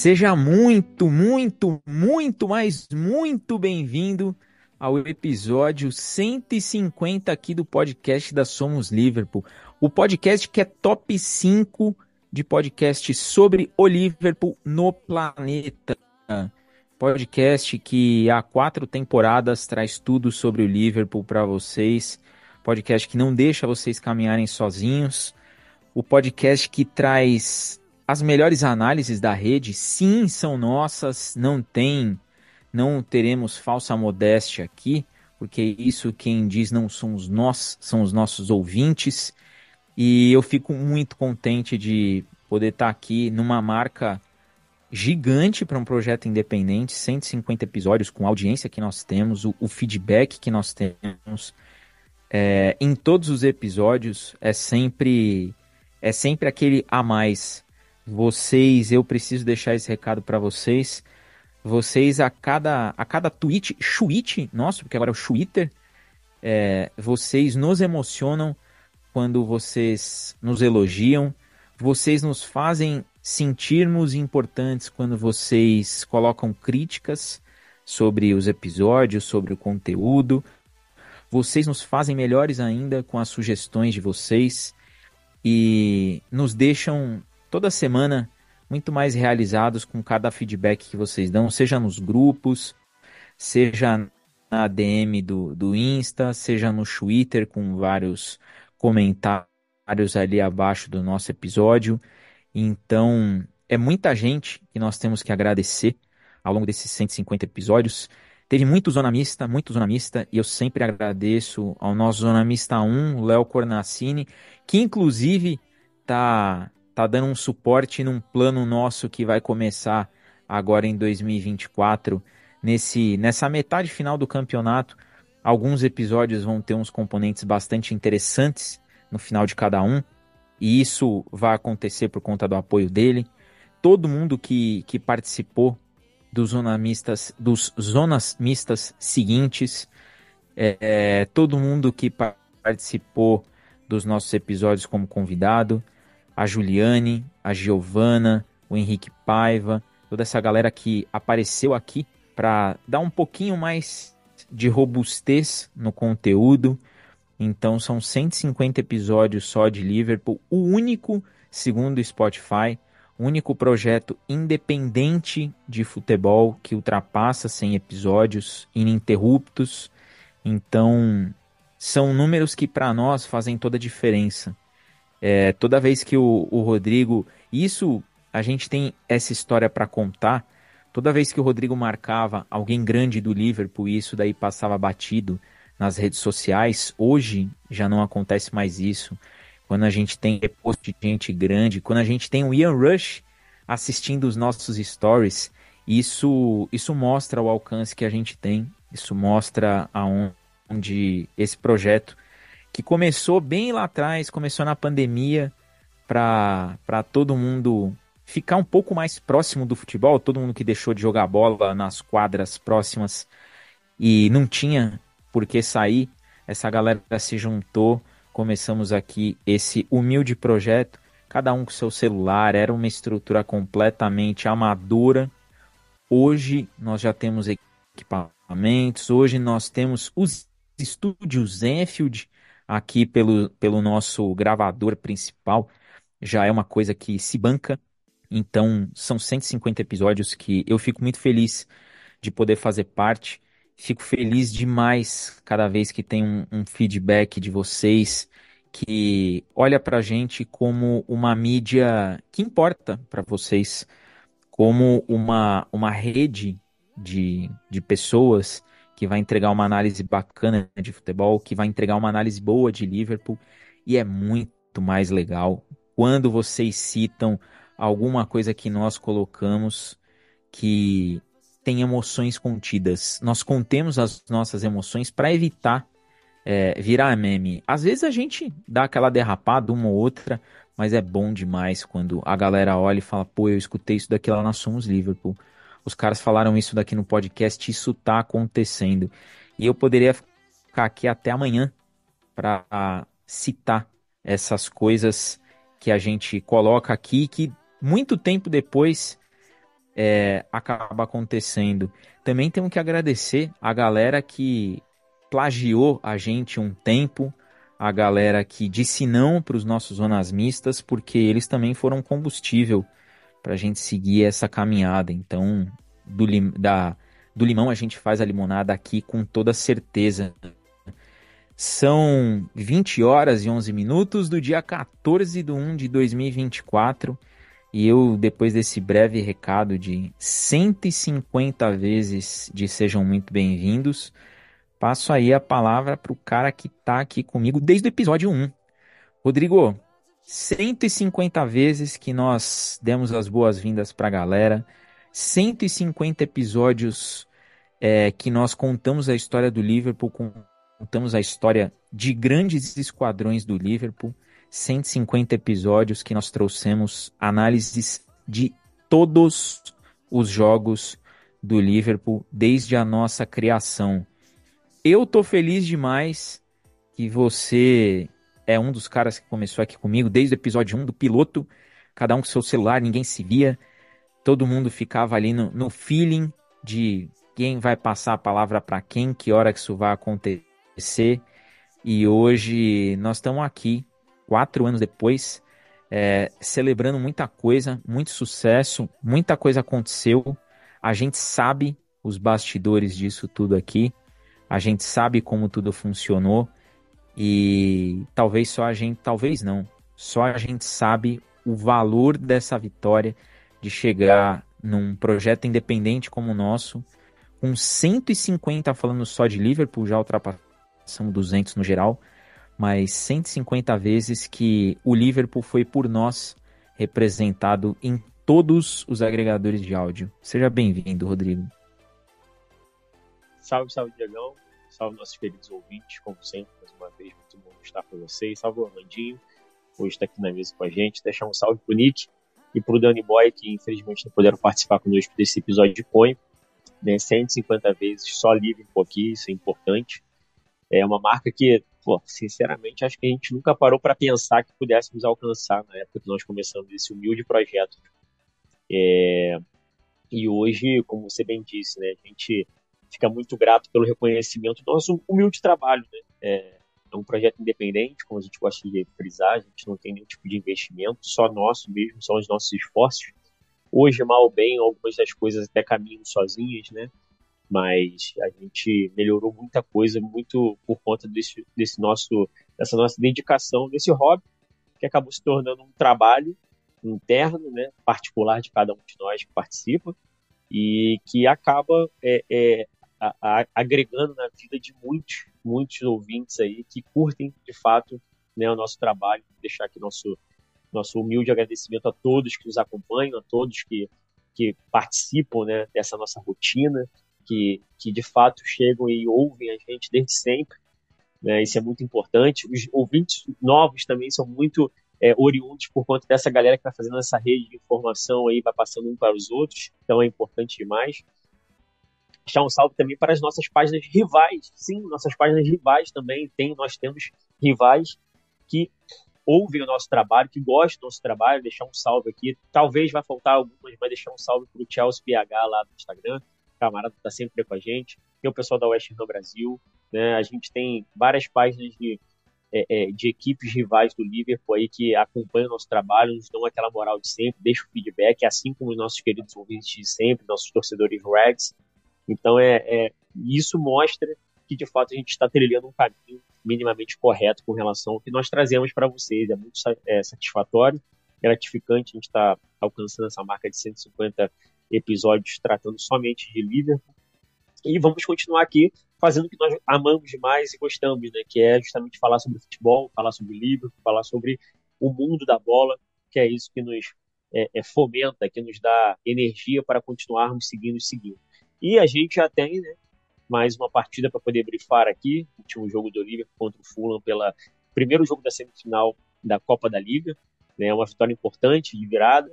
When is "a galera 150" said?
344.06-346.22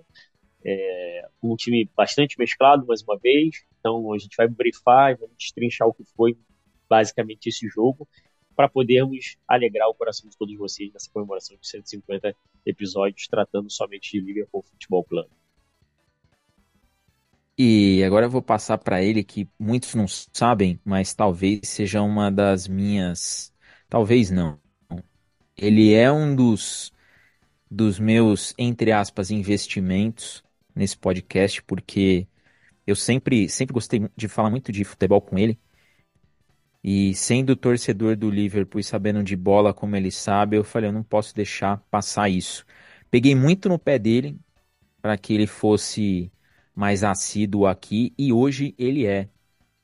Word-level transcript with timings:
é, 0.68 1.28
um 1.42 1.56
time 1.56 1.90
bastante 1.96 2.38
mesclado, 2.38 2.86
mais 2.86 3.02
uma 3.02 3.18
vez. 3.18 3.64
Então 3.80 4.12
a 4.14 4.18
gente 4.18 4.36
vai 4.36 4.48
brifar 4.48 5.18
vamos 5.18 5.36
destrinchar 5.38 5.88
o 5.88 5.94
que 5.94 6.04
foi 6.04 6.38
basicamente 6.90 7.48
esse 7.48 7.68
jogo 7.68 8.08
para 8.56 8.68
podermos 8.68 9.38
alegrar 9.48 9.88
o 9.88 9.94
coração 9.94 10.30
de 10.30 10.38
todos 10.38 10.58
vocês 10.58 10.92
nessa 10.92 11.10
comemoração 11.12 11.56
de 11.58 11.68
150 11.68 12.36
episódios 12.66 13.28
tratando 13.28 13.70
somente 13.70 14.12
de 14.12 14.20
Liverpool 14.20 14.64
Futebol 14.64 15.04
Clube. 15.04 15.30
E 17.58 18.04
agora 18.04 18.28
eu 18.28 18.30
vou 18.30 18.42
passar 18.42 18.78
para 18.78 19.02
ele 19.02 19.24
que 19.24 19.50
muitos 19.60 19.96
não 19.96 20.06
sabem, 20.08 20.80
mas 20.86 21.14
talvez 21.14 21.62
seja 21.64 22.02
uma 22.02 22.32
das 22.32 22.68
minhas. 22.68 23.52
Talvez 23.90 24.30
não. 24.30 24.60
Ele 25.58 25.94
é 25.94 26.12
um 26.12 26.36
dos, 26.36 26.94
dos 27.70 28.00
meus, 28.00 28.54
entre 28.58 28.92
aspas, 28.92 29.32
investimentos 29.32 30.44
nesse 30.76 30.98
podcast, 30.98 31.64
porque 31.64 32.28
eu 32.88 32.96
sempre, 32.96 33.50
sempre 33.50 33.74
gostei 33.74 34.10
de 34.16 34.28
falar 34.28 34.50
muito 34.52 34.72
de 34.72 34.84
futebol 34.84 35.22
com 35.22 35.38
ele. 35.38 35.60
E 36.84 37.14
sendo 37.16 37.56
torcedor 37.56 38.16
do 38.16 38.30
Liverpool 38.30 38.80
e 38.80 38.84
sabendo 38.84 39.24
de 39.24 39.36
bola 39.36 39.74
como 39.74 39.96
ele 39.96 40.12
sabe, 40.12 40.58
eu 40.58 40.64
falei, 40.64 40.90
eu 40.90 40.94
não 40.94 41.04
posso 41.04 41.36
deixar 41.36 41.80
passar 41.92 42.30
isso. 42.30 42.66
Peguei 43.12 43.36
muito 43.36 43.68
no 43.68 43.78
pé 43.80 44.00
dele 44.00 44.40
para 45.02 45.18
que 45.18 45.34
ele 45.34 45.48
fosse 45.48 46.32
mais 46.78 47.04
assíduo 47.04 47.68
aqui 47.68 48.14
e 48.20 48.32
hoje 48.34 48.76
ele 48.78 49.08
é. 49.08 49.30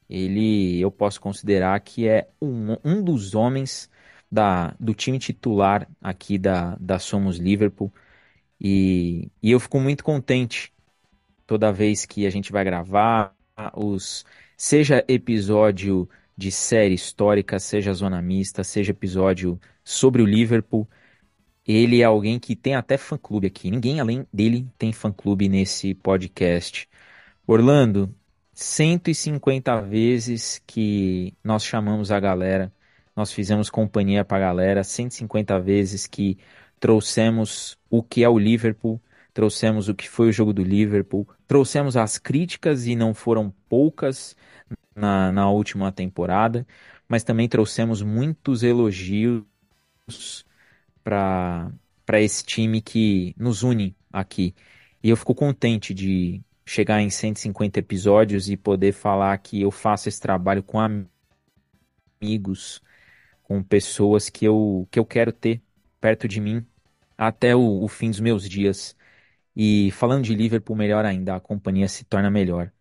Ele, 0.10 0.80
eu 0.82 0.92
posso 0.92 1.22
considerar 1.22 1.80
que 1.82 2.08
é 2.08 2.30
um, 2.42 2.78
um 2.86 3.04
dos 3.04 3.36
homens 3.36 3.90
da, 4.32 4.76
do 4.80 4.94
time 4.94 5.20
titular 5.20 5.90
aqui 6.02 6.38
da, 6.38 6.76
da 6.78 7.00
Somos 7.00 7.38
Liverpool. 7.38 7.94
E, 8.62 9.30
e 9.42 9.52
eu 9.52 9.60
fico 9.60 9.80
muito 9.80 10.04
contente 10.04 10.74
toda 11.48 11.72
vez 11.74 12.06
que 12.06 12.26
a 12.26 12.30
gente 12.30 12.52
vai 12.52 12.64
gravar 12.64 13.36
os 13.76 14.26
seja 14.58 15.04
episódio 15.08 16.10
de 16.38 16.52
série 16.52 16.94
histórica, 16.96 17.60
seja 17.60 17.94
zona 17.94 18.22
mista, 18.22 18.64
seja 18.64 18.92
episódio 18.92 19.60
sobre 19.84 20.22
o 20.22 20.26
Liverpool. 20.26 20.88
Ele 21.68 22.02
é 22.02 22.06
alguém 22.06 22.40
que 22.40 22.56
tem 22.56 22.76
até 22.76 22.98
fã-clube 22.98 23.48
aqui. 23.48 23.72
Ninguém 23.72 24.00
além 24.00 24.28
dele 24.34 24.68
tem 24.78 24.92
fã-clube 24.92 25.48
nesse 25.48 25.94
podcast. 25.96 26.90
Orlando, 27.48 28.14
150 28.54 29.82
vezes 29.82 30.62
que 30.68 31.34
nós 31.44 31.64
chamamos 31.64 32.12
a 32.12 32.20
galera, 32.20 32.72
nós 33.16 33.32
fizemos 33.32 33.70
companhia 33.70 34.26
pra 34.26 34.40
galera, 34.40 34.84
150 34.84 35.60
vezes 35.60 36.08
que 36.08 36.38
trouxemos 36.80 37.78
o 37.90 38.04
que 38.04 38.24
é 38.24 38.30
o 38.30 38.38
Liverpool, 38.38 39.02
trouxemos 39.34 39.90
o 39.90 39.96
que 39.96 40.10
foi 40.10 40.30
o 40.30 40.32
jogo 40.32 40.54
do 40.54 40.64
Liverpool, 40.64 41.28
trouxemos 41.48 41.98
as 41.98 42.18
críticas 42.18 42.86
e 42.88 42.96
não 42.96 43.14
foram 43.14 43.54
poucas 43.70 44.36
na, 44.96 45.32
na 45.32 45.50
última 45.50 45.92
temporada, 45.92 46.66
mas 47.08 47.24
também 47.24 47.48
trouxemos 47.48 48.02
muitos 48.02 48.64
elogios 48.64 49.44
para 51.04 51.72
esse 52.22 52.44
time 52.44 52.82
que 52.82 53.36
nos 53.38 53.64
une 53.64 53.96
aqui. 54.12 54.56
E 55.04 55.10
eu 55.10 55.18
fico 55.18 55.36
contente 55.36 55.94
de 55.94 56.42
chegar 56.66 57.02
em 57.02 57.10
150 57.10 57.80
episódios 57.80 58.50
e 58.50 58.58
poder 58.58 58.94
falar 58.94 59.38
que 59.40 59.62
eu 59.62 59.72
faço 59.72 60.08
esse 60.10 60.20
trabalho 60.20 60.64
com 60.64 60.80
amigos, 62.22 62.82
com 63.44 63.62
pessoas 63.64 64.30
que 64.30 64.46
eu, 64.46 64.88
que 64.92 65.00
eu 65.00 65.06
quero 65.06 65.32
ter 65.32 65.62
perto 66.00 66.28
de 66.28 66.40
mim 66.40 66.66
até 67.18 67.56
o, 67.56 67.84
o 67.84 67.88
fim 67.88 68.10
dos 68.10 68.20
meus 68.20 68.48
dias. 68.50 68.96
E 69.56 69.92
falando 69.92 70.24
de 70.24 70.36
Liverpool, 70.36 70.76
melhor 70.76 71.06
ainda, 71.06 71.36
a 71.36 71.40
companhia 71.40 71.88
se 71.88 72.04
torna 72.06 72.32
melhor. 72.32 72.72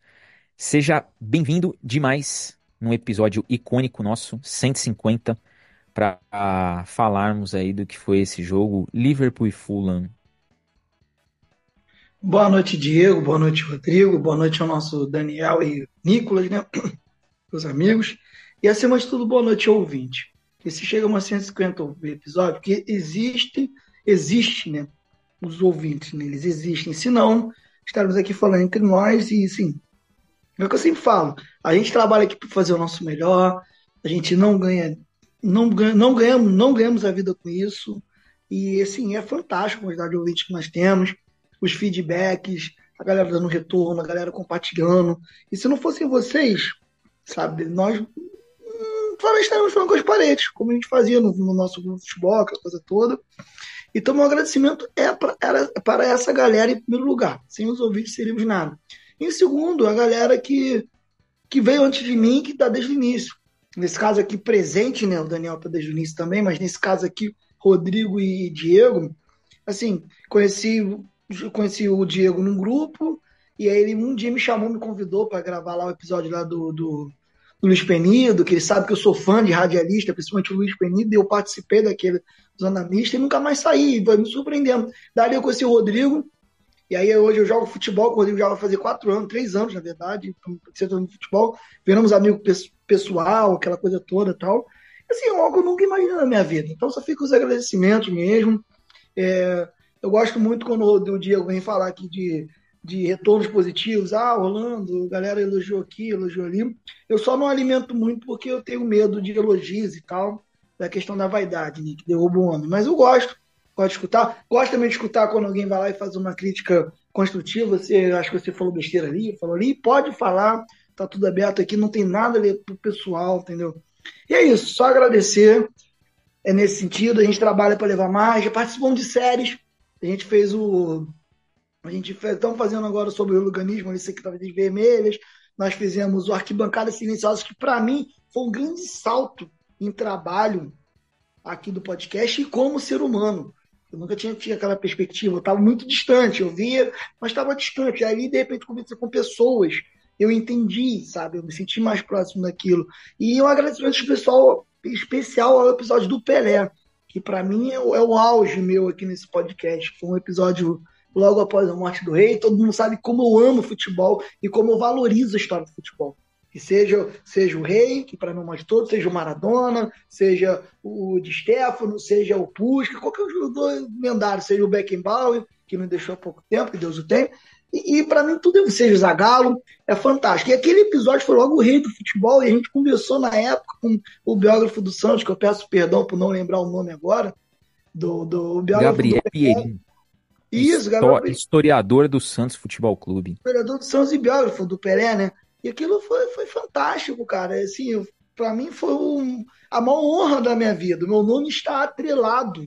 Seja 0.57 1.07
bem-vindo 1.21 1.77
demais 1.83 2.59
num 2.81 2.93
episódio 2.93 3.45
icônico 3.49 4.03
nosso, 4.03 4.41
150 4.43 5.39
para 5.93 6.85
falarmos 6.87 7.55
aí 7.55 7.73
do 7.73 7.87
que 7.87 7.99
foi 7.99 8.21
esse 8.21 8.43
jogo, 8.43 8.89
Liverpool 8.93 9.47
e 9.47 9.53
Fulham. 9.53 10.09
Boa 12.21 12.49
noite, 12.49 12.77
Diego. 12.77 13.21
Boa 13.21 13.39
noite, 13.39 13.65
Rodrigo. 13.65 14.19
Boa 14.19 14.37
noite 14.37 14.63
ao 14.63 14.69
nosso 14.69 15.07
Daniel 15.07 15.63
e 15.63 15.89
Nicolas, 16.05 16.49
né? 16.49 16.65
Os 17.53 17.67
amigos. 17.67 18.17
E 18.63 18.69
acima 18.69 18.97
de 18.99 19.07
tudo, 19.09 19.27
boa 19.27 19.43
noite, 19.43 19.69
ouvinte. 19.69 20.33
Que 20.61 20.71
se 20.71 20.87
chega 20.87 21.05
a 21.05 21.09
uma 21.09 21.21
150 21.21 21.97
episódio, 22.05 22.61
que 22.61 22.85
existe, 22.87 23.69
existe, 24.07 24.71
né? 24.71 24.87
Os 25.45 25.61
ouvintes, 25.61 26.13
né? 26.13 26.25
eles 26.25 26.45
existem. 26.45 26.93
Se 26.93 27.11
não, 27.11 27.51
estaremos 27.85 28.17
aqui 28.17 28.33
falando 28.33 28.63
entre 28.63 28.81
nós 28.81 29.33
e, 29.33 29.49
sim, 29.49 29.81
é 30.57 30.65
o 30.65 30.69
que 30.69 30.77
eu 30.77 30.79
sempre 30.79 31.01
falo. 31.01 31.35
A 31.63 31.75
gente 31.75 31.93
trabalha 31.93 32.23
aqui 32.23 32.37
para 32.37 32.49
fazer 32.49 32.73
o 32.73 32.79
nosso 32.79 33.05
melhor. 33.05 33.61
A 34.05 34.09
gente 34.09 34.37
não 34.37 34.57
ganha 34.57 34.97
não, 35.43 35.67
não, 35.67 36.15
ganhamos, 36.15 36.53
não 36.53 36.73
ganhamos 36.73 37.05
a 37.05 37.11
vida 37.11 37.35
com 37.35 37.49
isso. 37.49 38.01
E 38.51 38.81
assim, 38.81 39.17
é 39.17 39.23
fantástico 39.23 39.83
a 39.83 39.87
quantidade 39.87 40.11
de 40.11 40.17
ouvintes 40.17 40.47
que 40.47 40.53
nós 40.53 40.69
temos, 40.69 41.15
os 41.61 41.73
feedbacks, 41.73 42.71
a 42.99 43.03
galera 43.03 43.31
dando 43.31 43.49
retorno, 43.49 44.01
a 44.01 44.07
galera 44.07 44.31
compartilhando. 44.31 45.19
E 45.51 45.57
se 45.57 45.67
não 45.67 45.77
fossem 45.77 46.09
vocês, 46.09 46.71
sabe, 47.25 47.65
nós 47.65 47.99
hum, 47.99 49.17
talvez 49.19 49.45
estaríamos 49.45 49.73
falando 49.73 49.89
com 49.89 49.95
as 49.95 50.03
paredes, 50.03 50.49
como 50.51 50.71
a 50.71 50.75
gente 50.75 50.87
fazia 50.87 51.21
no, 51.21 51.33
no 51.33 51.55
nosso 51.55 51.83
grupo 51.83 51.99
de 51.99 52.09
futebol, 52.09 52.41
aquela 52.41 52.61
coisa 52.61 52.83
toda. 52.87 53.19
Então, 53.95 54.15
meu 54.15 54.25
agradecimento 54.25 54.89
é 54.95 55.13
pra, 55.13 55.37
era 55.41 55.67
para 55.83 56.05
essa 56.05 56.33
galera 56.33 56.71
em 56.71 56.81
primeiro 56.81 57.07
lugar. 57.07 57.41
Sem 57.49 57.69
os 57.69 57.81
ouvintes 57.81 58.15
seríamos 58.15 58.45
nada. 58.45 58.79
Em 59.19 59.31
segundo, 59.31 59.87
a 59.87 59.93
galera 59.93 60.39
que, 60.39 60.89
que 61.49 61.61
veio 61.61 61.83
antes 61.83 62.05
de 62.05 62.17
mim, 62.17 62.43
que 62.43 62.53
está 62.53 62.69
desde 62.69 62.91
o 62.91 62.95
início 62.95 63.35
nesse 63.77 63.99
caso 63.99 64.21
aqui 64.21 64.37
presente, 64.37 65.07
né? 65.07 65.21
O 65.21 65.29
Daniel 65.29 65.59
início 65.75 66.17
também, 66.17 66.43
mas 66.43 66.59
nesse 66.59 66.79
caso 66.79 67.07
aqui, 67.07 67.35
Rodrigo 67.59 68.21
e 68.21 68.51
Diego, 68.51 69.15
assim, 69.67 70.03
conheci, 70.29 70.81
conheci 71.53 71.89
o 71.89 72.05
Diego 72.05 72.43
num 72.43 72.57
grupo, 72.57 73.21
e 73.59 73.69
aí 73.69 73.79
ele 73.79 73.95
um 73.95 74.15
dia 74.15 74.31
me 74.31 74.41
chamou, 74.41 74.69
me 74.69 74.79
convidou 74.79 75.29
para 75.29 75.43
gravar 75.43 75.77
lá 75.77 75.87
o 75.87 75.91
episódio 75.91 76.31
lá 76.31 76.43
do, 76.43 76.73
do, 76.73 77.11
do, 77.61 77.69
Luiz 77.69 77.83
Penido, 77.83 78.45
que 78.45 78.55
ele 78.55 78.61
sabe 78.61 78.87
que 78.87 78.93
eu 78.93 78.97
sou 78.97 79.15
fã 79.15 79.45
de 79.45 79.53
radialista, 79.53 80.13
principalmente 80.13 80.53
o 80.53 80.57
Luiz 80.57 80.77
Penido, 80.77 81.13
e 81.13 81.17
eu 81.17 81.25
participei 81.25 81.83
daquele 81.83 82.21
Zona 82.61 82.85
Mista 82.89 83.17
e 83.17 83.21
nunca 83.21 83.39
mais 83.39 83.61
saí, 83.61 84.03
vai 84.03 84.17
me 84.17 84.27
surpreendendo. 84.27 84.91
Daí 85.15 85.35
eu 85.35 85.43
conheci 85.43 85.65
o 85.65 85.71
Rodrigo, 85.71 86.25
e 86.93 86.97
aí 86.97 87.17
hoje 87.17 87.39
eu 87.39 87.47
jogo 87.47 87.65
futebol, 87.65 88.13
o 88.13 88.15
Rodrigo 88.17 88.37
já 88.37 88.51
vai 88.51 88.59
fazer 88.59 88.77
quatro 88.77 89.11
anos, 89.11 89.27
três 89.27 89.57
anos, 89.57 89.73
na 89.73 89.81
verdade, 89.81 90.37
setor 90.75 91.01
de 91.01 91.11
futebol. 91.11 91.57
Viramos 91.87 92.13
amigos 92.13 92.71
pessoal, 92.87 93.55
aquela 93.55 93.79
coisa 93.79 93.99
toda 93.99 94.37
tal. 94.37 94.67
Assim, 95.11 95.29
é 95.29 95.31
algo 95.31 95.55
que 95.55 95.61
eu 95.61 95.65
nunca 95.65 95.85
imaginei 95.85 96.17
na 96.17 96.27
minha 96.27 96.45
vida. 96.45 96.69
Então 96.69 96.91
só 96.91 97.01
fica 97.01 97.25
os 97.25 97.33
agradecimentos 97.33 98.11
mesmo. 98.11 98.63
É, 99.17 99.67
eu 100.03 100.11
gosto 100.11 100.39
muito 100.39 100.67
quando 100.67 100.85
o 100.85 101.19
Diego 101.19 101.47
vem 101.47 101.63
falar 101.63 101.87
aqui 101.87 102.07
de, 102.07 102.47
de 102.85 103.07
retornos 103.07 103.47
positivos. 103.47 104.13
Ah, 104.13 104.37
Orlando, 104.37 105.07
a 105.07 105.09
galera 105.09 105.41
elogiou 105.41 105.81
aqui, 105.81 106.11
elogiou 106.11 106.45
ali. 106.45 106.77
Eu 107.09 107.17
só 107.17 107.39
não 107.39 107.49
alimento 107.49 107.95
muito 107.95 108.27
porque 108.27 108.51
eu 108.51 108.63
tenho 108.63 108.85
medo 108.85 109.23
de 109.23 109.33
elogios 109.33 109.97
e 109.97 110.03
tal, 110.03 110.45
da 110.79 110.91
questão 110.91 111.17
da 111.17 111.27
vaidade, 111.27 111.81
né, 111.81 111.95
que 111.97 112.07
derruba 112.07 112.39
o 112.39 112.49
homem. 112.49 112.69
Mas 112.69 112.85
eu 112.85 112.95
gosto 112.95 113.35
pode 113.75 113.93
escutar. 113.93 114.45
Gosto 114.51 114.73
também 114.73 114.89
de 114.89 114.95
escutar 114.95 115.29
quando 115.29 115.47
alguém 115.47 115.67
vai 115.67 115.79
lá 115.79 115.91
e 115.91 115.95
faz 115.95 116.17
uma 116.17 116.35
crítica 116.35 116.93
construtiva. 117.13 117.79
Você 117.79 118.13
acho 118.13 118.31
que 118.31 118.39
você 118.39 118.53
falou 118.53 118.73
besteira 118.73 119.09
ali, 119.09 119.37
falou 119.39 119.57
ali, 119.57 119.75
pode 119.75 120.13
falar, 120.17 120.65
tá 120.95 121.07
tudo 121.07 121.27
aberto 121.27 121.63
aqui, 121.63 121.77
não 121.77 121.89
tem 121.89 122.05
nada 122.05 122.39
ali 122.39 122.55
pro 122.55 122.77
pessoal, 122.77 123.39
entendeu? 123.39 123.83
E 124.29 124.35
é 124.35 124.43
isso, 124.43 124.75
só 124.75 124.85
agradecer. 124.85 125.69
É 126.45 126.53
nesse 126.53 126.81
sentido, 126.81 127.21
a 127.21 127.25
gente 127.25 127.39
trabalha 127.39 127.77
para 127.77 127.87
levar 127.87 128.09
mais, 128.09 128.45
já 128.45 128.51
participamos 128.51 128.99
de 128.99 129.07
séries. 129.07 129.59
A 130.03 130.07
gente 130.07 130.25
fez 130.25 130.53
o. 130.53 131.07
A 131.85 131.91
gente 131.91 132.13
estamos 132.13 132.59
fazendo 132.59 132.87
agora 132.87 133.11
sobre 133.11 133.37
o 133.37 133.45
organismo, 133.45 133.91
ali, 133.91 133.99
secretarias 133.99 134.55
vermelhas. 134.55 135.19
Nós 135.57 135.75
fizemos 135.75 136.29
o 136.29 136.33
Arquibancada 136.33 136.91
Silenciosa, 136.91 137.45
que 137.45 137.55
para 137.55 137.81
mim 137.81 138.07
foi 138.33 138.45
um 138.45 138.51
grande 138.51 138.81
salto 138.81 139.51
em 139.81 139.93
trabalho 139.93 140.73
aqui 141.45 141.71
do 141.71 141.81
podcast 141.81 142.41
e 142.41 142.45
como 142.45 142.81
ser 142.81 143.03
humano. 143.03 143.55
Eu 143.93 143.99
nunca 143.99 144.17
tinha 144.17 144.35
tido 144.35 144.55
aquela 144.55 144.75
perspectiva, 144.75 145.35
eu 145.35 145.39
estava 145.39 145.61
muito 145.61 145.87
distante, 145.87 146.41
eu 146.41 146.49
via, 146.49 146.91
mas 147.21 147.31
estava 147.31 147.55
distante. 147.55 148.03
Aí, 148.03 148.27
de 148.27 148.39
repente, 148.39 148.65
comecei 148.65 148.97
com 148.97 149.07
pessoas, 149.07 149.75
eu 150.19 150.31
entendi, 150.31 151.05
sabe? 151.05 151.37
Eu 151.37 151.43
me 151.43 151.53
senti 151.53 151.79
mais 151.79 152.01
próximo 152.01 152.43
daquilo. 152.43 152.87
E 153.21 153.41
um 153.43 153.47
agradecimento 153.47 154.07
pessoal, 154.07 154.67
especial 154.83 155.61
ao 155.61 155.71
episódio 155.71 156.09
do 156.09 156.23
Pelé, 156.23 156.71
que 157.07 157.21
para 157.21 157.45
mim 157.45 157.71
é 157.71 157.79
o, 157.79 157.95
é 157.95 158.03
o 158.03 158.17
auge 158.17 158.63
meu 158.63 158.89
aqui 158.89 159.05
nesse 159.05 159.31
podcast. 159.31 159.95
Foi 160.01 160.09
um 160.09 160.17
episódio 160.17 160.81
logo 161.15 161.41
após 161.41 161.69
a 161.69 161.77
morte 161.77 162.03
do 162.03 162.13
rei. 162.13 162.39
Todo 162.39 162.57
mundo 162.57 162.73
sabe 162.73 162.99
como 163.03 163.23
eu 163.23 163.47
amo 163.47 163.63
futebol 163.63 164.23
e 164.43 164.49
como 164.49 164.73
eu 164.73 164.79
valorizo 164.79 165.37
a 165.37 165.39
história 165.39 165.67
do 165.67 165.75
futebol 165.75 166.17
que 166.53 166.61
seja, 166.61 167.09
seja 167.25 167.59
o 167.59 167.63
Rei, 167.63 168.05
que 168.05 168.15
para 168.15 168.35
mim 168.35 168.43
é 168.43 168.45
mais 168.45 168.63
todo, 168.63 168.87
seja 168.87 169.09
o 169.09 169.13
Maradona, 169.13 169.91
seja 170.07 170.63
o 170.83 171.19
Di 171.19 171.33
Stefano, 171.33 171.99
seja 171.99 172.37
o 172.37 172.47
Puskas, 172.47 173.01
qualquer 173.01 173.27
jogador 173.31 173.89
lendário, 173.99 174.45
seja 174.45 174.63
o 174.63 174.69
Beckenbauer, 174.69 175.47
que 175.67 175.79
me 175.79 175.87
deixou 175.87 176.13
há 176.13 176.17
pouco 176.17 176.45
tempo, 176.51 176.71
que 176.71 176.77
Deus 176.77 176.99
o 176.99 177.07
tem. 177.07 177.31
E, 177.73 178.01
e 178.01 178.05
para 178.05 178.23
mim 178.23 178.39
tudo, 178.39 178.71
seja 178.71 178.95
o 178.95 178.99
Zagallo, 178.99 179.63
é 179.87 179.95
fantástico. 179.95 180.51
E 180.51 180.53
aquele 180.53 180.81
episódio 180.81 181.25
foi 181.25 181.37
logo 181.37 181.55
o 181.55 181.63
rei 181.63 181.81
do 181.81 181.89
futebol, 181.89 182.43
e 182.43 182.49
a 182.49 182.51
gente 182.51 182.71
conversou 182.71 183.19
na 183.19 183.35
época 183.35 183.79
com 183.81 183.99
o 184.23 184.37
biógrafo 184.37 184.83
do 184.83 184.93
Santos, 184.93 185.25
que 185.25 185.31
eu 185.31 185.37
peço 185.37 185.67
perdão 185.71 186.07
por 186.07 186.19
não 186.19 186.29
lembrar 186.29 186.61
o 186.61 186.71
nome 186.71 186.93
agora, 186.93 187.35
do, 187.95 188.27
do 188.27 188.61
biógrafo 188.61 188.93
Gabriel 188.93 189.23
Pierin. 189.33 189.81
Isso, 190.53 190.91
Gabriel 190.91 191.25
Historiador 191.25 192.09
do 192.09 192.21
Santos 192.21 192.57
Futebol 192.57 192.95
Clube. 192.95 193.33
Historiador 193.33 193.79
do 193.79 193.85
Santos 193.85 194.13
e 194.13 194.19
biógrafo 194.19 194.67
do 194.67 194.77
Pelé, 194.77 195.17
né? 195.17 195.33
E 195.63 195.69
aquilo 195.69 196.01
foi, 196.01 196.29
foi 196.29 196.47
fantástico, 196.47 197.25
cara. 197.25 197.55
Assim, 197.61 198.05
para 198.35 198.55
mim 198.55 198.71
foi 198.71 198.95
um, 198.95 199.45
a 199.71 199.81
maior 199.81 200.01
honra 200.01 200.41
da 200.41 200.57
minha 200.57 200.75
vida. 200.75 201.07
Meu 201.07 201.23
nome 201.23 201.49
está 201.49 201.83
atrelado 201.83 202.67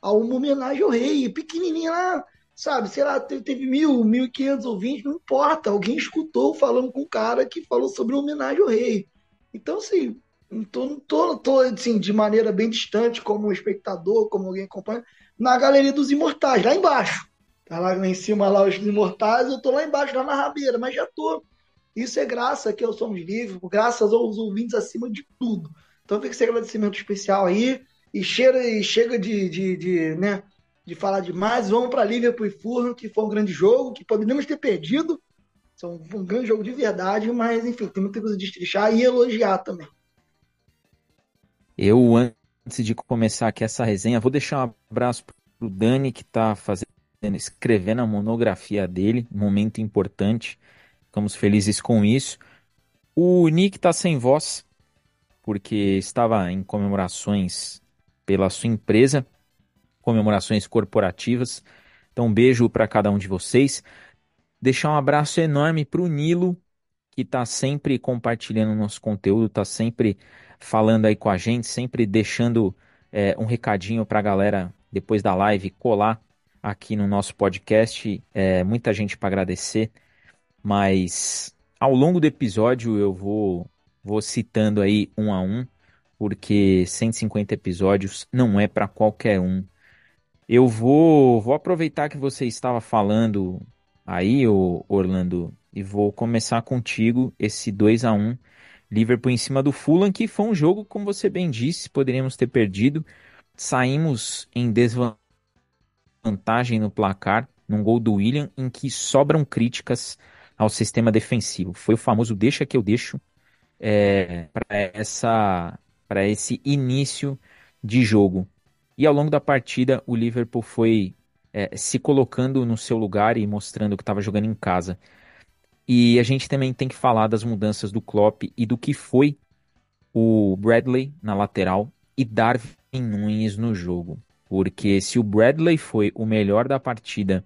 a 0.00 0.12
uma 0.12 0.34
homenagem 0.34 0.82
ao 0.82 0.90
rei. 0.90 1.28
Pequenininha 1.28 1.90
lá, 1.90 2.24
sabe? 2.54 2.88
Sei 2.88 3.02
lá, 3.02 3.18
teve 3.18 3.66
mil, 3.66 4.04
mil 4.04 4.24
e 4.24 4.30
quinhentos 4.30 4.66
ouvintes, 4.66 5.04
não 5.04 5.14
importa. 5.14 5.70
Alguém 5.70 5.96
escutou 5.96 6.54
falando 6.54 6.92
com 6.92 7.02
um 7.02 7.08
cara 7.08 7.46
que 7.46 7.64
falou 7.66 7.88
sobre 7.88 8.14
homenagem 8.14 8.62
ao 8.62 8.68
rei. 8.68 9.08
Então, 9.52 9.78
assim, 9.78 10.20
não 10.50 10.64
tô, 10.64 11.00
tô, 11.00 11.36
tô 11.38 11.60
assim, 11.60 11.98
de 11.98 12.12
maneira 12.12 12.52
bem 12.52 12.70
distante, 12.70 13.22
como 13.22 13.52
espectador, 13.52 14.28
como 14.28 14.46
alguém 14.46 14.64
acompanha, 14.64 15.04
na 15.38 15.56
galeria 15.58 15.92
dos 15.92 16.10
imortais, 16.10 16.64
lá 16.64 16.74
embaixo. 16.74 17.26
Tá 17.64 17.78
lá 17.78 17.96
em 18.06 18.14
cima 18.14 18.48
lá 18.48 18.62
os 18.62 18.74
imortais, 18.76 19.48
eu 19.48 19.60
tô 19.60 19.70
lá 19.70 19.84
embaixo, 19.84 20.14
lá 20.14 20.22
na 20.22 20.34
rabeira, 20.34 20.78
mas 20.78 20.94
já 20.94 21.06
tô. 21.14 21.42
Isso 21.94 22.18
é 22.18 22.24
graça 22.24 22.72
que 22.72 22.84
eu 22.84 22.92
Somos 22.92 23.20
Livres, 23.20 23.58
graças 23.70 24.12
aos 24.12 24.36
ouvintes 24.36 24.74
acima 24.74 25.10
de 25.10 25.26
tudo. 25.38 25.70
Então 26.04 26.20
fica 26.20 26.34
esse 26.34 26.44
agradecimento 26.44 26.96
especial 26.96 27.46
aí. 27.46 27.80
E 28.12 28.22
chega, 28.22 28.64
e 28.64 28.82
chega 28.82 29.18
de, 29.18 29.48
de, 29.48 29.76
de, 29.76 30.14
né, 30.14 30.42
de 30.84 30.94
falar 30.94 31.20
demais. 31.20 31.70
Vamos 31.70 31.90
para 31.90 32.04
Liverpool 32.04 32.46
e 32.46 32.50
Fulham, 32.50 32.94
que 32.94 33.08
foi 33.08 33.24
um 33.24 33.28
grande 33.28 33.52
jogo, 33.52 33.92
que 33.92 34.04
poderíamos 34.04 34.46
ter 34.46 34.56
perdido. 34.56 35.20
Foi 35.76 36.20
um 36.20 36.24
grande 36.24 36.46
jogo 36.46 36.62
de 36.62 36.70
verdade, 36.70 37.30
mas 37.32 37.64
enfim, 37.66 37.88
tem 37.88 38.02
muita 38.02 38.20
coisa 38.20 38.36
de 38.36 38.44
estrichar 38.44 38.94
e 38.94 39.02
elogiar 39.02 39.58
também. 39.58 39.88
Eu, 41.76 42.14
antes 42.16 42.84
de 42.84 42.94
começar 42.94 43.48
aqui 43.48 43.64
essa 43.64 43.84
resenha, 43.84 44.20
vou 44.20 44.30
deixar 44.30 44.66
um 44.66 44.74
abraço 44.90 45.24
pro 45.58 45.68
Dani, 45.68 46.12
que 46.12 46.22
está 46.22 46.54
fazendo, 46.54 46.86
escrevendo 47.34 48.02
a 48.02 48.06
monografia 48.06 48.86
dele, 48.86 49.26
um 49.32 49.38
momento 49.38 49.80
importante. 49.80 50.58
Ficamos 51.14 51.36
felizes 51.36 51.80
com 51.80 52.04
isso. 52.04 52.36
O 53.14 53.46
Nick 53.46 53.76
está 53.76 53.92
sem 53.92 54.18
voz, 54.18 54.66
porque 55.42 55.96
estava 55.96 56.50
em 56.50 56.64
comemorações 56.64 57.80
pela 58.26 58.50
sua 58.50 58.70
empresa, 58.70 59.24
comemorações 60.02 60.66
corporativas. 60.66 61.62
Então, 62.10 62.26
um 62.26 62.34
beijo 62.34 62.68
para 62.68 62.88
cada 62.88 63.12
um 63.12 63.16
de 63.16 63.28
vocês. 63.28 63.80
Deixar 64.60 64.90
um 64.90 64.96
abraço 64.96 65.40
enorme 65.40 65.84
para 65.84 66.00
o 66.00 66.08
Nilo, 66.08 66.60
que 67.12 67.22
está 67.22 67.46
sempre 67.46 67.96
compartilhando 67.96 68.74
nosso 68.74 69.00
conteúdo, 69.00 69.46
está 69.46 69.64
sempre 69.64 70.18
falando 70.58 71.06
aí 71.06 71.14
com 71.14 71.30
a 71.30 71.36
gente, 71.36 71.68
sempre 71.68 72.06
deixando 72.06 72.74
é, 73.12 73.36
um 73.38 73.44
recadinho 73.44 74.04
para 74.04 74.18
a 74.18 74.22
galera 74.22 74.74
depois 74.90 75.22
da 75.22 75.32
live 75.32 75.70
colar 75.70 76.20
aqui 76.60 76.96
no 76.96 77.06
nosso 77.06 77.36
podcast. 77.36 78.20
É, 78.34 78.64
muita 78.64 78.92
gente 78.92 79.16
para 79.16 79.28
agradecer, 79.28 79.92
mas 80.64 81.56
ao 81.80 81.94
longo 81.94 82.20
do 82.20 82.26
episódio 82.28 82.98
eu 82.98 83.14
vou, 83.14 83.70
vou 84.04 84.22
citando 84.22 84.82
aí 84.82 85.12
um 85.18 85.34
a 85.34 85.42
um, 85.42 85.66
porque 86.18 86.86
150 86.86 87.54
episódios 87.54 88.28
não 88.32 88.60
é 88.60 88.68
para 88.68 88.88
qualquer 88.88 89.40
um. 89.40 89.66
Eu 90.48 90.68
vou, 90.68 91.40
vou 91.40 91.54
aproveitar 91.54 92.08
que 92.08 92.18
você 92.18 92.46
estava 92.46 92.80
falando 92.80 93.60
aí, 94.06 94.46
Orlando, 94.48 95.56
e 95.72 95.82
vou 95.82 96.12
começar 96.12 96.60
contigo 96.62 97.34
esse 97.38 97.72
2 97.72 98.04
a 98.04 98.12
1 98.12 98.38
Liverpool 98.90 99.32
em 99.32 99.36
cima 99.38 99.62
do 99.62 99.72
Fulham, 99.72 100.12
que 100.12 100.28
foi 100.28 100.46
um 100.46 100.54
jogo, 100.54 100.84
como 100.84 101.04
você 101.06 101.28
bem 101.30 101.50
disse, 101.50 101.90
poderíamos 101.90 102.36
ter 102.36 102.46
perdido. 102.46 103.04
Saímos 103.56 104.48
em 104.54 104.70
desvantagem 104.72 105.18
no 106.80 106.90
placar, 106.90 107.48
num 107.68 107.82
gol 107.82 107.98
do 108.00 108.14
William, 108.14 108.50
em 108.56 108.68
que 108.70 108.90
sobram 108.90 109.44
críticas 109.44 110.18
ao 110.56 110.68
sistema 110.68 111.10
defensivo. 111.12 111.72
Foi 111.74 111.94
o 111.94 111.98
famoso 111.98 112.34
deixa 112.34 112.66
que 112.66 112.76
eu 112.76 112.82
deixo 112.82 113.20
é, 113.78 114.44
para 114.52 114.66
essa 114.94 115.78
para 116.08 116.26
esse 116.26 116.60
início 116.64 117.38
de 117.82 118.02
jogo. 118.04 118.48
E 118.96 119.06
ao 119.06 119.14
longo 119.14 119.30
da 119.30 119.40
partida, 119.40 120.02
o 120.06 120.14
Liverpool 120.16 120.62
foi 120.62 121.16
é, 121.52 121.76
se 121.76 121.98
colocando 121.98 122.64
no 122.66 122.76
seu 122.76 122.96
lugar 122.98 123.36
e 123.36 123.46
mostrando 123.46 123.96
que 123.96 124.02
estava 124.02 124.20
jogando 124.20 124.44
em 124.46 124.54
casa. 124.54 124.98
E 125.86 126.18
a 126.18 126.22
gente 126.22 126.48
também 126.48 126.72
tem 126.72 126.88
que 126.88 126.94
falar 126.94 127.28
das 127.28 127.44
mudanças 127.44 127.92
do 127.92 128.00
Klopp 128.00 128.44
e 128.56 128.66
do 128.66 128.78
que 128.78 128.94
foi 128.94 129.38
o 130.12 130.56
Bradley 130.58 131.14
na 131.22 131.34
lateral 131.34 131.92
e 132.16 132.24
Darwin 132.24 133.02
Nunes 133.02 133.56
no 133.56 133.74
jogo. 133.74 134.22
Porque 134.46 135.00
se 135.00 135.18
o 135.18 135.22
Bradley 135.22 135.76
foi 135.78 136.12
o 136.14 136.24
melhor 136.26 136.68
da 136.68 136.80
partida 136.80 137.44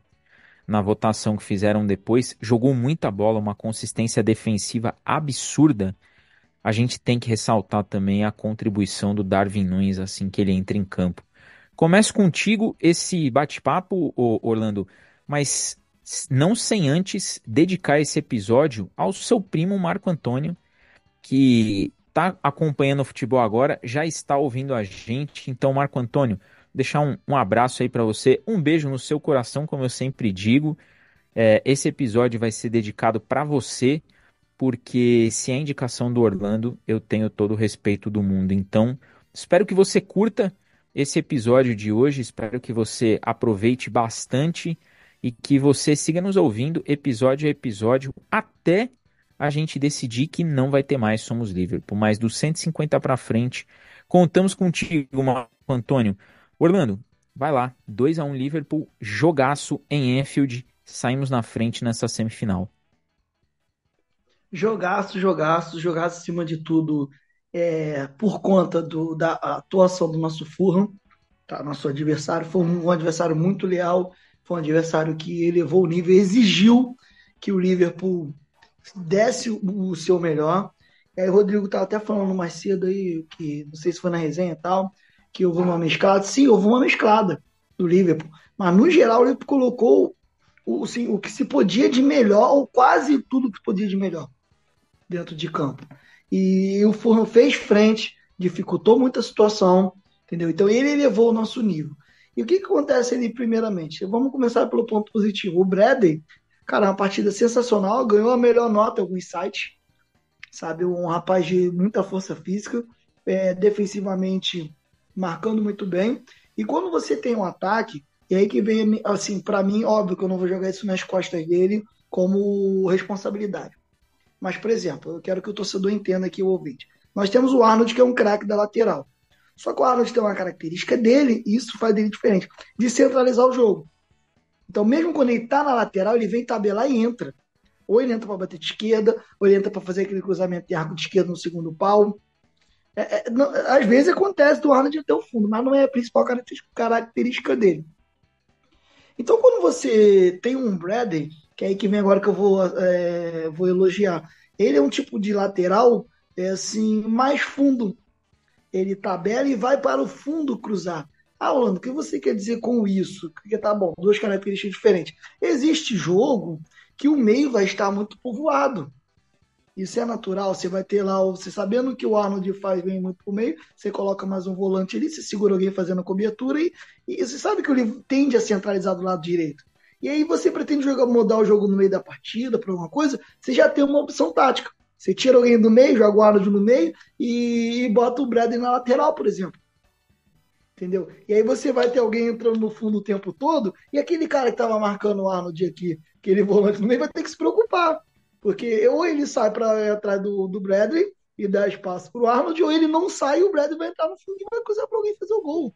na 0.68 0.82
votação 0.82 1.34
que 1.34 1.42
fizeram 1.42 1.86
depois, 1.86 2.36
jogou 2.40 2.74
muita 2.74 3.10
bola, 3.10 3.40
uma 3.40 3.54
consistência 3.54 4.22
defensiva 4.22 4.94
absurda. 5.02 5.96
A 6.62 6.72
gente 6.72 7.00
tem 7.00 7.18
que 7.18 7.28
ressaltar 7.28 7.84
também 7.84 8.22
a 8.24 8.30
contribuição 8.30 9.14
do 9.14 9.24
Darwin 9.24 9.64
Nunes 9.64 9.98
assim 9.98 10.28
que 10.28 10.42
ele 10.42 10.52
entra 10.52 10.76
em 10.76 10.84
campo. 10.84 11.22
Começo 11.74 12.12
contigo 12.12 12.76
esse 12.78 13.30
bate-papo, 13.30 14.12
Orlando, 14.14 14.86
mas 15.26 15.78
não 16.28 16.54
sem 16.54 16.90
antes 16.90 17.40
dedicar 17.46 17.98
esse 17.98 18.18
episódio 18.18 18.90
ao 18.94 19.12
seu 19.12 19.40
primo 19.40 19.78
Marco 19.78 20.10
Antônio, 20.10 20.54
que 21.22 21.94
está 22.08 22.36
acompanhando 22.42 23.00
o 23.00 23.04
futebol 23.04 23.40
agora, 23.40 23.80
já 23.82 24.04
está 24.04 24.36
ouvindo 24.36 24.74
a 24.74 24.82
gente. 24.82 25.50
Então, 25.50 25.72
Marco 25.72 25.98
Antônio, 25.98 26.38
deixar 26.78 27.00
um, 27.00 27.18
um 27.26 27.36
abraço 27.36 27.82
aí 27.82 27.88
para 27.88 28.04
você, 28.04 28.42
um 28.46 28.60
beijo 28.62 28.88
no 28.88 28.98
seu 28.98 29.20
coração, 29.20 29.66
como 29.66 29.84
eu 29.84 29.90
sempre 29.90 30.32
digo. 30.32 30.78
É, 31.34 31.62
esse 31.64 31.88
episódio 31.88 32.40
vai 32.40 32.50
ser 32.52 32.70
dedicado 32.70 33.20
para 33.20 33.44
você, 33.44 34.02
porque 34.56 35.30
se 35.30 35.52
é 35.52 35.56
indicação 35.56 36.12
do 36.12 36.22
Orlando, 36.22 36.78
eu 36.86 37.00
tenho 37.00 37.28
todo 37.30 37.52
o 37.52 37.56
respeito 37.56 38.08
do 38.10 38.22
mundo. 38.22 38.52
Então, 38.52 38.98
espero 39.32 39.66
que 39.66 39.74
você 39.74 40.00
curta 40.00 40.54
esse 40.94 41.18
episódio 41.18 41.74
de 41.76 41.92
hoje, 41.92 42.20
espero 42.22 42.60
que 42.60 42.72
você 42.72 43.18
aproveite 43.22 43.90
bastante 43.90 44.78
e 45.22 45.30
que 45.32 45.58
você 45.58 45.96
siga 45.96 46.20
nos 46.20 46.36
ouvindo 46.36 46.82
episódio 46.86 47.48
a 47.48 47.50
episódio 47.50 48.14
até 48.30 48.90
a 49.38 49.50
gente 49.50 49.78
decidir 49.78 50.26
que 50.28 50.42
não 50.42 50.70
vai 50.70 50.82
ter 50.82 50.96
mais 50.98 51.20
Somos 51.22 51.50
Liverpool. 51.50 51.96
Mas 51.96 52.18
dos 52.18 52.36
150 52.36 52.98
para 53.00 53.16
frente, 53.16 53.66
contamos 54.08 54.54
contigo, 54.54 55.22
Marco 55.22 55.50
Antônio. 55.68 56.16
Orlando, 56.58 56.98
vai 57.34 57.52
lá, 57.52 57.74
2 57.86 58.18
a 58.18 58.24
1 58.24 58.34
Liverpool, 58.34 58.88
jogaço 59.00 59.80
em 59.88 60.18
Enfield, 60.18 60.66
saímos 60.84 61.30
na 61.30 61.42
frente 61.42 61.84
nessa 61.84 62.08
semifinal. 62.08 62.68
Jogaço, 64.50 65.20
jogaço, 65.20 65.78
jogaço 65.78 66.18
acima 66.18 66.44
de 66.44 66.56
tudo 66.56 67.08
é, 67.52 68.08
por 68.08 68.40
conta 68.40 68.82
do, 68.82 69.14
da 69.14 69.34
atuação 69.34 70.10
do 70.10 70.18
nosso 70.18 70.44
Fulham, 70.44 70.92
tá? 71.46 71.62
nosso 71.62 71.86
adversário, 71.86 72.46
foi 72.46 72.64
um, 72.64 72.90
adversário 72.90 73.36
muito 73.36 73.66
leal, 73.66 74.12
foi 74.42 74.56
um 74.56 74.60
adversário 74.60 75.16
que 75.16 75.44
elevou 75.44 75.84
o 75.84 75.86
nível, 75.86 76.14
exigiu 76.14 76.96
que 77.40 77.52
o 77.52 77.58
Liverpool 77.58 78.34
desse 78.96 79.50
o, 79.50 79.94
seu 79.94 80.18
melhor. 80.18 80.72
E 81.16 81.20
aí 81.20 81.28
o 81.28 81.32
Rodrigo 81.32 81.66
estava 81.66 81.84
até 81.84 82.00
falando 82.00 82.34
mais 82.34 82.54
cedo 82.54 82.86
aí, 82.86 83.24
que 83.36 83.64
não 83.66 83.74
sei 83.74 83.92
se 83.92 84.00
foi 84.00 84.10
na 84.10 84.16
resenha 84.16 84.52
e 84.52 84.56
tal, 84.56 84.92
que 85.38 85.46
houve 85.46 85.62
uma 85.62 85.78
mesclada. 85.78 86.24
Sim, 86.24 86.48
houve 86.48 86.66
uma 86.66 86.80
mesclada 86.80 87.40
do 87.78 87.86
Liverpool. 87.86 88.28
Mas 88.58 88.76
no 88.76 88.90
geral 88.90 89.20
o 89.20 89.22
Liverpool 89.22 89.46
colocou 89.46 90.16
o, 90.66 90.82
assim, 90.82 91.06
o 91.06 91.16
que 91.16 91.30
se 91.30 91.44
podia 91.44 91.88
de 91.88 92.02
melhor, 92.02 92.50
ou 92.50 92.66
quase 92.66 93.22
tudo 93.22 93.52
que 93.52 93.62
podia 93.62 93.86
de 93.86 93.96
melhor 93.96 94.28
dentro 95.08 95.36
de 95.36 95.48
campo. 95.48 95.86
E 96.30 96.84
o 96.84 96.92
Fulham 96.92 97.24
fez 97.24 97.54
frente, 97.54 98.16
dificultou 98.36 98.98
muita 98.98 99.22
situação, 99.22 99.92
entendeu? 100.26 100.50
Então 100.50 100.68
ele 100.68 100.90
elevou 100.90 101.30
o 101.30 101.32
nosso 101.32 101.62
nível. 101.62 101.94
E 102.36 102.42
o 102.42 102.46
que, 102.46 102.58
que 102.58 102.64
acontece 102.64 103.14
ali, 103.14 103.32
primeiramente? 103.32 104.04
Vamos 104.04 104.32
começar 104.32 104.66
pelo 104.66 104.86
ponto 104.86 105.12
positivo. 105.12 105.60
O 105.60 105.64
Bradley, 105.64 106.20
cara, 106.66 106.86
uma 106.86 106.96
partida 106.96 107.30
sensacional, 107.30 108.04
ganhou 108.04 108.32
a 108.32 108.36
melhor 108.36 108.68
nota 108.68 109.00
em 109.00 109.04
alguns 109.04 109.28
sabe? 110.50 110.84
Um 110.84 111.06
rapaz 111.06 111.46
de 111.46 111.70
muita 111.70 112.02
força 112.02 112.34
física, 112.34 112.84
é, 113.24 113.54
defensivamente 113.54 114.74
marcando 115.18 115.60
muito 115.62 115.84
bem. 115.84 116.22
E 116.56 116.64
quando 116.64 116.90
você 116.90 117.16
tem 117.16 117.34
um 117.34 117.44
ataque, 117.44 118.04
e 118.30 118.36
aí 118.36 118.48
que 118.48 118.62
vem, 118.62 119.00
assim, 119.04 119.40
para 119.40 119.62
mim, 119.62 119.84
óbvio 119.84 120.16
que 120.16 120.22
eu 120.22 120.28
não 120.28 120.38
vou 120.38 120.46
jogar 120.46 120.70
isso 120.70 120.86
nas 120.86 121.02
costas 121.02 121.46
dele 121.46 121.82
como 122.08 122.86
responsabilidade. 122.88 123.76
Mas, 124.40 124.56
por 124.56 124.70
exemplo, 124.70 125.12
eu 125.12 125.20
quero 125.20 125.42
que 125.42 125.50
o 125.50 125.54
torcedor 125.54 125.90
entenda 125.90 126.26
aqui 126.26 126.42
o 126.42 126.46
ouvinte. 126.46 126.86
Nós 127.14 127.28
temos 127.28 127.52
o 127.52 127.62
Arnold, 127.62 127.92
que 127.92 128.00
é 128.00 128.04
um 128.04 128.14
craque 128.14 128.46
da 128.46 128.54
lateral. 128.54 129.08
Só 129.56 129.72
que 129.72 129.82
o 129.82 129.84
Arnold 129.84 130.12
tem 130.12 130.22
uma 130.22 130.34
característica 130.34 130.96
dele, 130.96 131.42
e 131.44 131.56
isso 131.56 131.76
faz 131.78 131.92
dele 131.92 132.10
diferente, 132.10 132.48
de 132.78 132.88
centralizar 132.88 133.44
o 133.44 133.52
jogo. 133.52 133.88
Então, 134.70 134.84
mesmo 134.84 135.12
quando 135.12 135.30
ele 135.30 135.44
está 135.44 135.64
na 135.64 135.74
lateral, 135.74 136.14
ele 136.14 136.28
vem 136.28 136.46
tabelar 136.46 136.88
e 136.88 136.96
entra. 136.96 137.34
Ou 137.88 138.00
ele 138.00 138.12
entra 138.12 138.28
para 138.28 138.36
bater 138.36 138.58
de 138.58 138.66
esquerda, 138.66 139.20
ou 139.40 139.48
ele 139.48 139.56
entra 139.56 139.70
para 139.70 139.80
fazer 139.80 140.02
aquele 140.02 140.22
cruzamento 140.22 140.68
de 140.68 140.74
arco 140.74 140.94
de 140.94 141.00
esquerda 141.00 141.30
no 141.30 141.36
segundo 141.36 141.74
pau. 141.74 142.20
É, 142.98 143.28
é, 143.28 143.30
não, 143.30 143.48
às 143.48 143.86
vezes 143.86 144.08
acontece 144.08 144.60
do 144.60 144.72
Arnold 144.72 144.98
até 144.98 145.14
o 145.14 145.22
fundo, 145.22 145.48
mas 145.48 145.64
não 145.64 145.72
é 145.72 145.84
a 145.84 145.88
principal 145.88 146.26
característica 146.74 147.54
dele. 147.54 147.86
Então, 149.16 149.40
quando 149.40 149.62
você 149.62 150.36
tem 150.42 150.56
um 150.56 150.76
Bradley, 150.76 151.30
que 151.56 151.64
é 151.64 151.68
aí 151.68 151.76
que 151.76 151.86
vem 151.86 152.00
agora 152.00 152.20
que 152.20 152.26
eu 152.26 152.32
vou, 152.32 152.60
é, 152.64 153.48
vou 153.50 153.68
elogiar, 153.68 154.28
ele 154.58 154.76
é 154.76 154.82
um 154.82 154.90
tipo 154.90 155.20
de 155.20 155.32
lateral 155.32 156.06
é 156.36 156.50
assim 156.50 157.02
mais 157.02 157.40
fundo. 157.40 157.96
Ele 158.72 158.96
tabela 158.96 159.48
e 159.48 159.54
vai 159.54 159.80
para 159.80 160.02
o 160.02 160.08
fundo 160.08 160.58
cruzar. 160.58 161.08
Ah, 161.38 161.52
Orlando, 161.52 161.78
o 161.78 161.80
que 161.80 161.90
você 161.90 162.18
quer 162.18 162.34
dizer 162.34 162.58
com 162.58 162.86
isso? 162.86 163.30
Porque 163.32 163.56
tá 163.58 163.72
bom, 163.72 163.92
duas 163.96 164.18
características 164.18 164.72
diferentes. 164.72 165.14
Existe 165.40 165.96
jogo 165.96 166.60
que 166.96 167.06
o 167.06 167.16
meio 167.16 167.50
vai 167.52 167.64
estar 167.64 167.92
muito 167.92 168.18
povoado. 168.20 168.92
Isso 169.78 170.00
é 170.00 170.04
natural. 170.04 170.52
Você 170.52 170.66
vai 170.66 170.82
ter 170.82 171.04
lá, 171.04 171.22
você 171.22 171.52
sabendo 171.52 171.94
que 171.94 172.04
o 172.04 172.16
Arnold 172.16 172.52
faz 172.54 172.82
bem 172.82 173.00
muito 173.00 173.22
pro 173.24 173.32
meio, 173.32 173.54
você 173.76 173.92
coloca 173.92 174.26
mais 174.26 174.44
um 174.48 174.54
volante 174.54 174.96
ali, 174.96 175.08
você 175.08 175.22
segura 175.22 175.54
alguém 175.54 175.70
fazendo 175.70 176.00
a 176.00 176.04
cobertura 176.04 176.60
e, 176.60 176.72
e 177.06 177.24
você 177.24 177.38
sabe 177.38 177.62
que 177.62 177.72
livro 177.72 178.02
tende 178.08 178.36
a 178.36 178.40
centralizar 178.40 178.96
do 178.96 179.02
lado 179.02 179.22
direito. 179.22 179.62
E 180.02 180.08
aí 180.08 180.24
você 180.24 180.50
pretende 180.50 180.84
jogar, 180.84 181.06
mudar 181.06 181.38
o 181.38 181.44
jogo 181.44 181.68
no 181.68 181.76
meio 181.76 181.88
da 181.88 182.02
partida 182.02 182.58
para 182.58 182.72
alguma 182.72 182.88
coisa, 182.88 183.20
você 183.40 183.52
já 183.52 183.68
tem 183.68 183.84
uma 183.84 184.00
opção 184.00 184.32
tática. 184.32 184.68
Você 184.96 185.14
tira 185.14 185.36
alguém 185.36 185.60
do 185.60 185.70
meio, 185.70 185.96
joga 185.96 186.18
o 186.18 186.22
Arnold 186.22 186.50
no 186.50 186.60
meio 186.60 186.92
e, 187.18 187.84
e 187.84 187.88
bota 187.88 188.20
o 188.20 188.26
Bradley 188.26 188.58
na 188.58 188.72
lateral, 188.72 189.14
por 189.14 189.28
exemplo 189.28 189.60
entendeu? 190.76 191.08
E 191.26 191.34
aí 191.34 191.42
você 191.42 191.72
vai 191.72 191.90
ter 191.90 191.98
alguém 191.98 192.28
entrando 192.28 192.60
no 192.60 192.70
fundo 192.70 192.98
o 192.98 193.02
tempo 193.02 193.32
todo, 193.32 193.74
e 193.92 193.98
aquele 193.98 194.28
cara 194.28 194.46
que 194.46 194.54
estava 194.54 194.78
marcando 194.78 195.24
o 195.24 195.28
Arnold 195.28 195.66
aqui, 195.66 195.98
aquele 196.20 196.40
volante 196.44 196.80
no 196.80 196.86
meio, 196.86 197.00
vai 197.00 197.08
ter 197.08 197.24
que 197.24 197.30
se 197.30 197.36
preocupar. 197.36 198.00
Porque 198.40 198.86
ou 198.88 199.04
ele 199.04 199.26
sai 199.26 199.52
para 199.52 199.92
atrás 199.92 200.22
do, 200.22 200.46
do 200.46 200.60
Bradley 200.60 201.06
e 201.36 201.46
dá 201.46 201.66
espaço 201.68 202.10
para 202.10 202.20
o 202.20 202.26
Arnold, 202.26 202.62
ou 202.62 202.72
ele 202.72 202.86
não 202.86 203.08
sai 203.08 203.40
e 203.40 203.44
o 203.44 203.52
Bradley 203.52 203.78
vai 203.78 203.88
entrar 203.88 204.08
no 204.08 204.18
fundo 204.18 204.38
e 204.40 204.46
vai 204.50 204.62
cruzar 204.62 204.86
para 204.86 204.98
alguém 204.98 205.16
fazer 205.16 205.34
o 205.34 205.42
gol. 205.42 205.74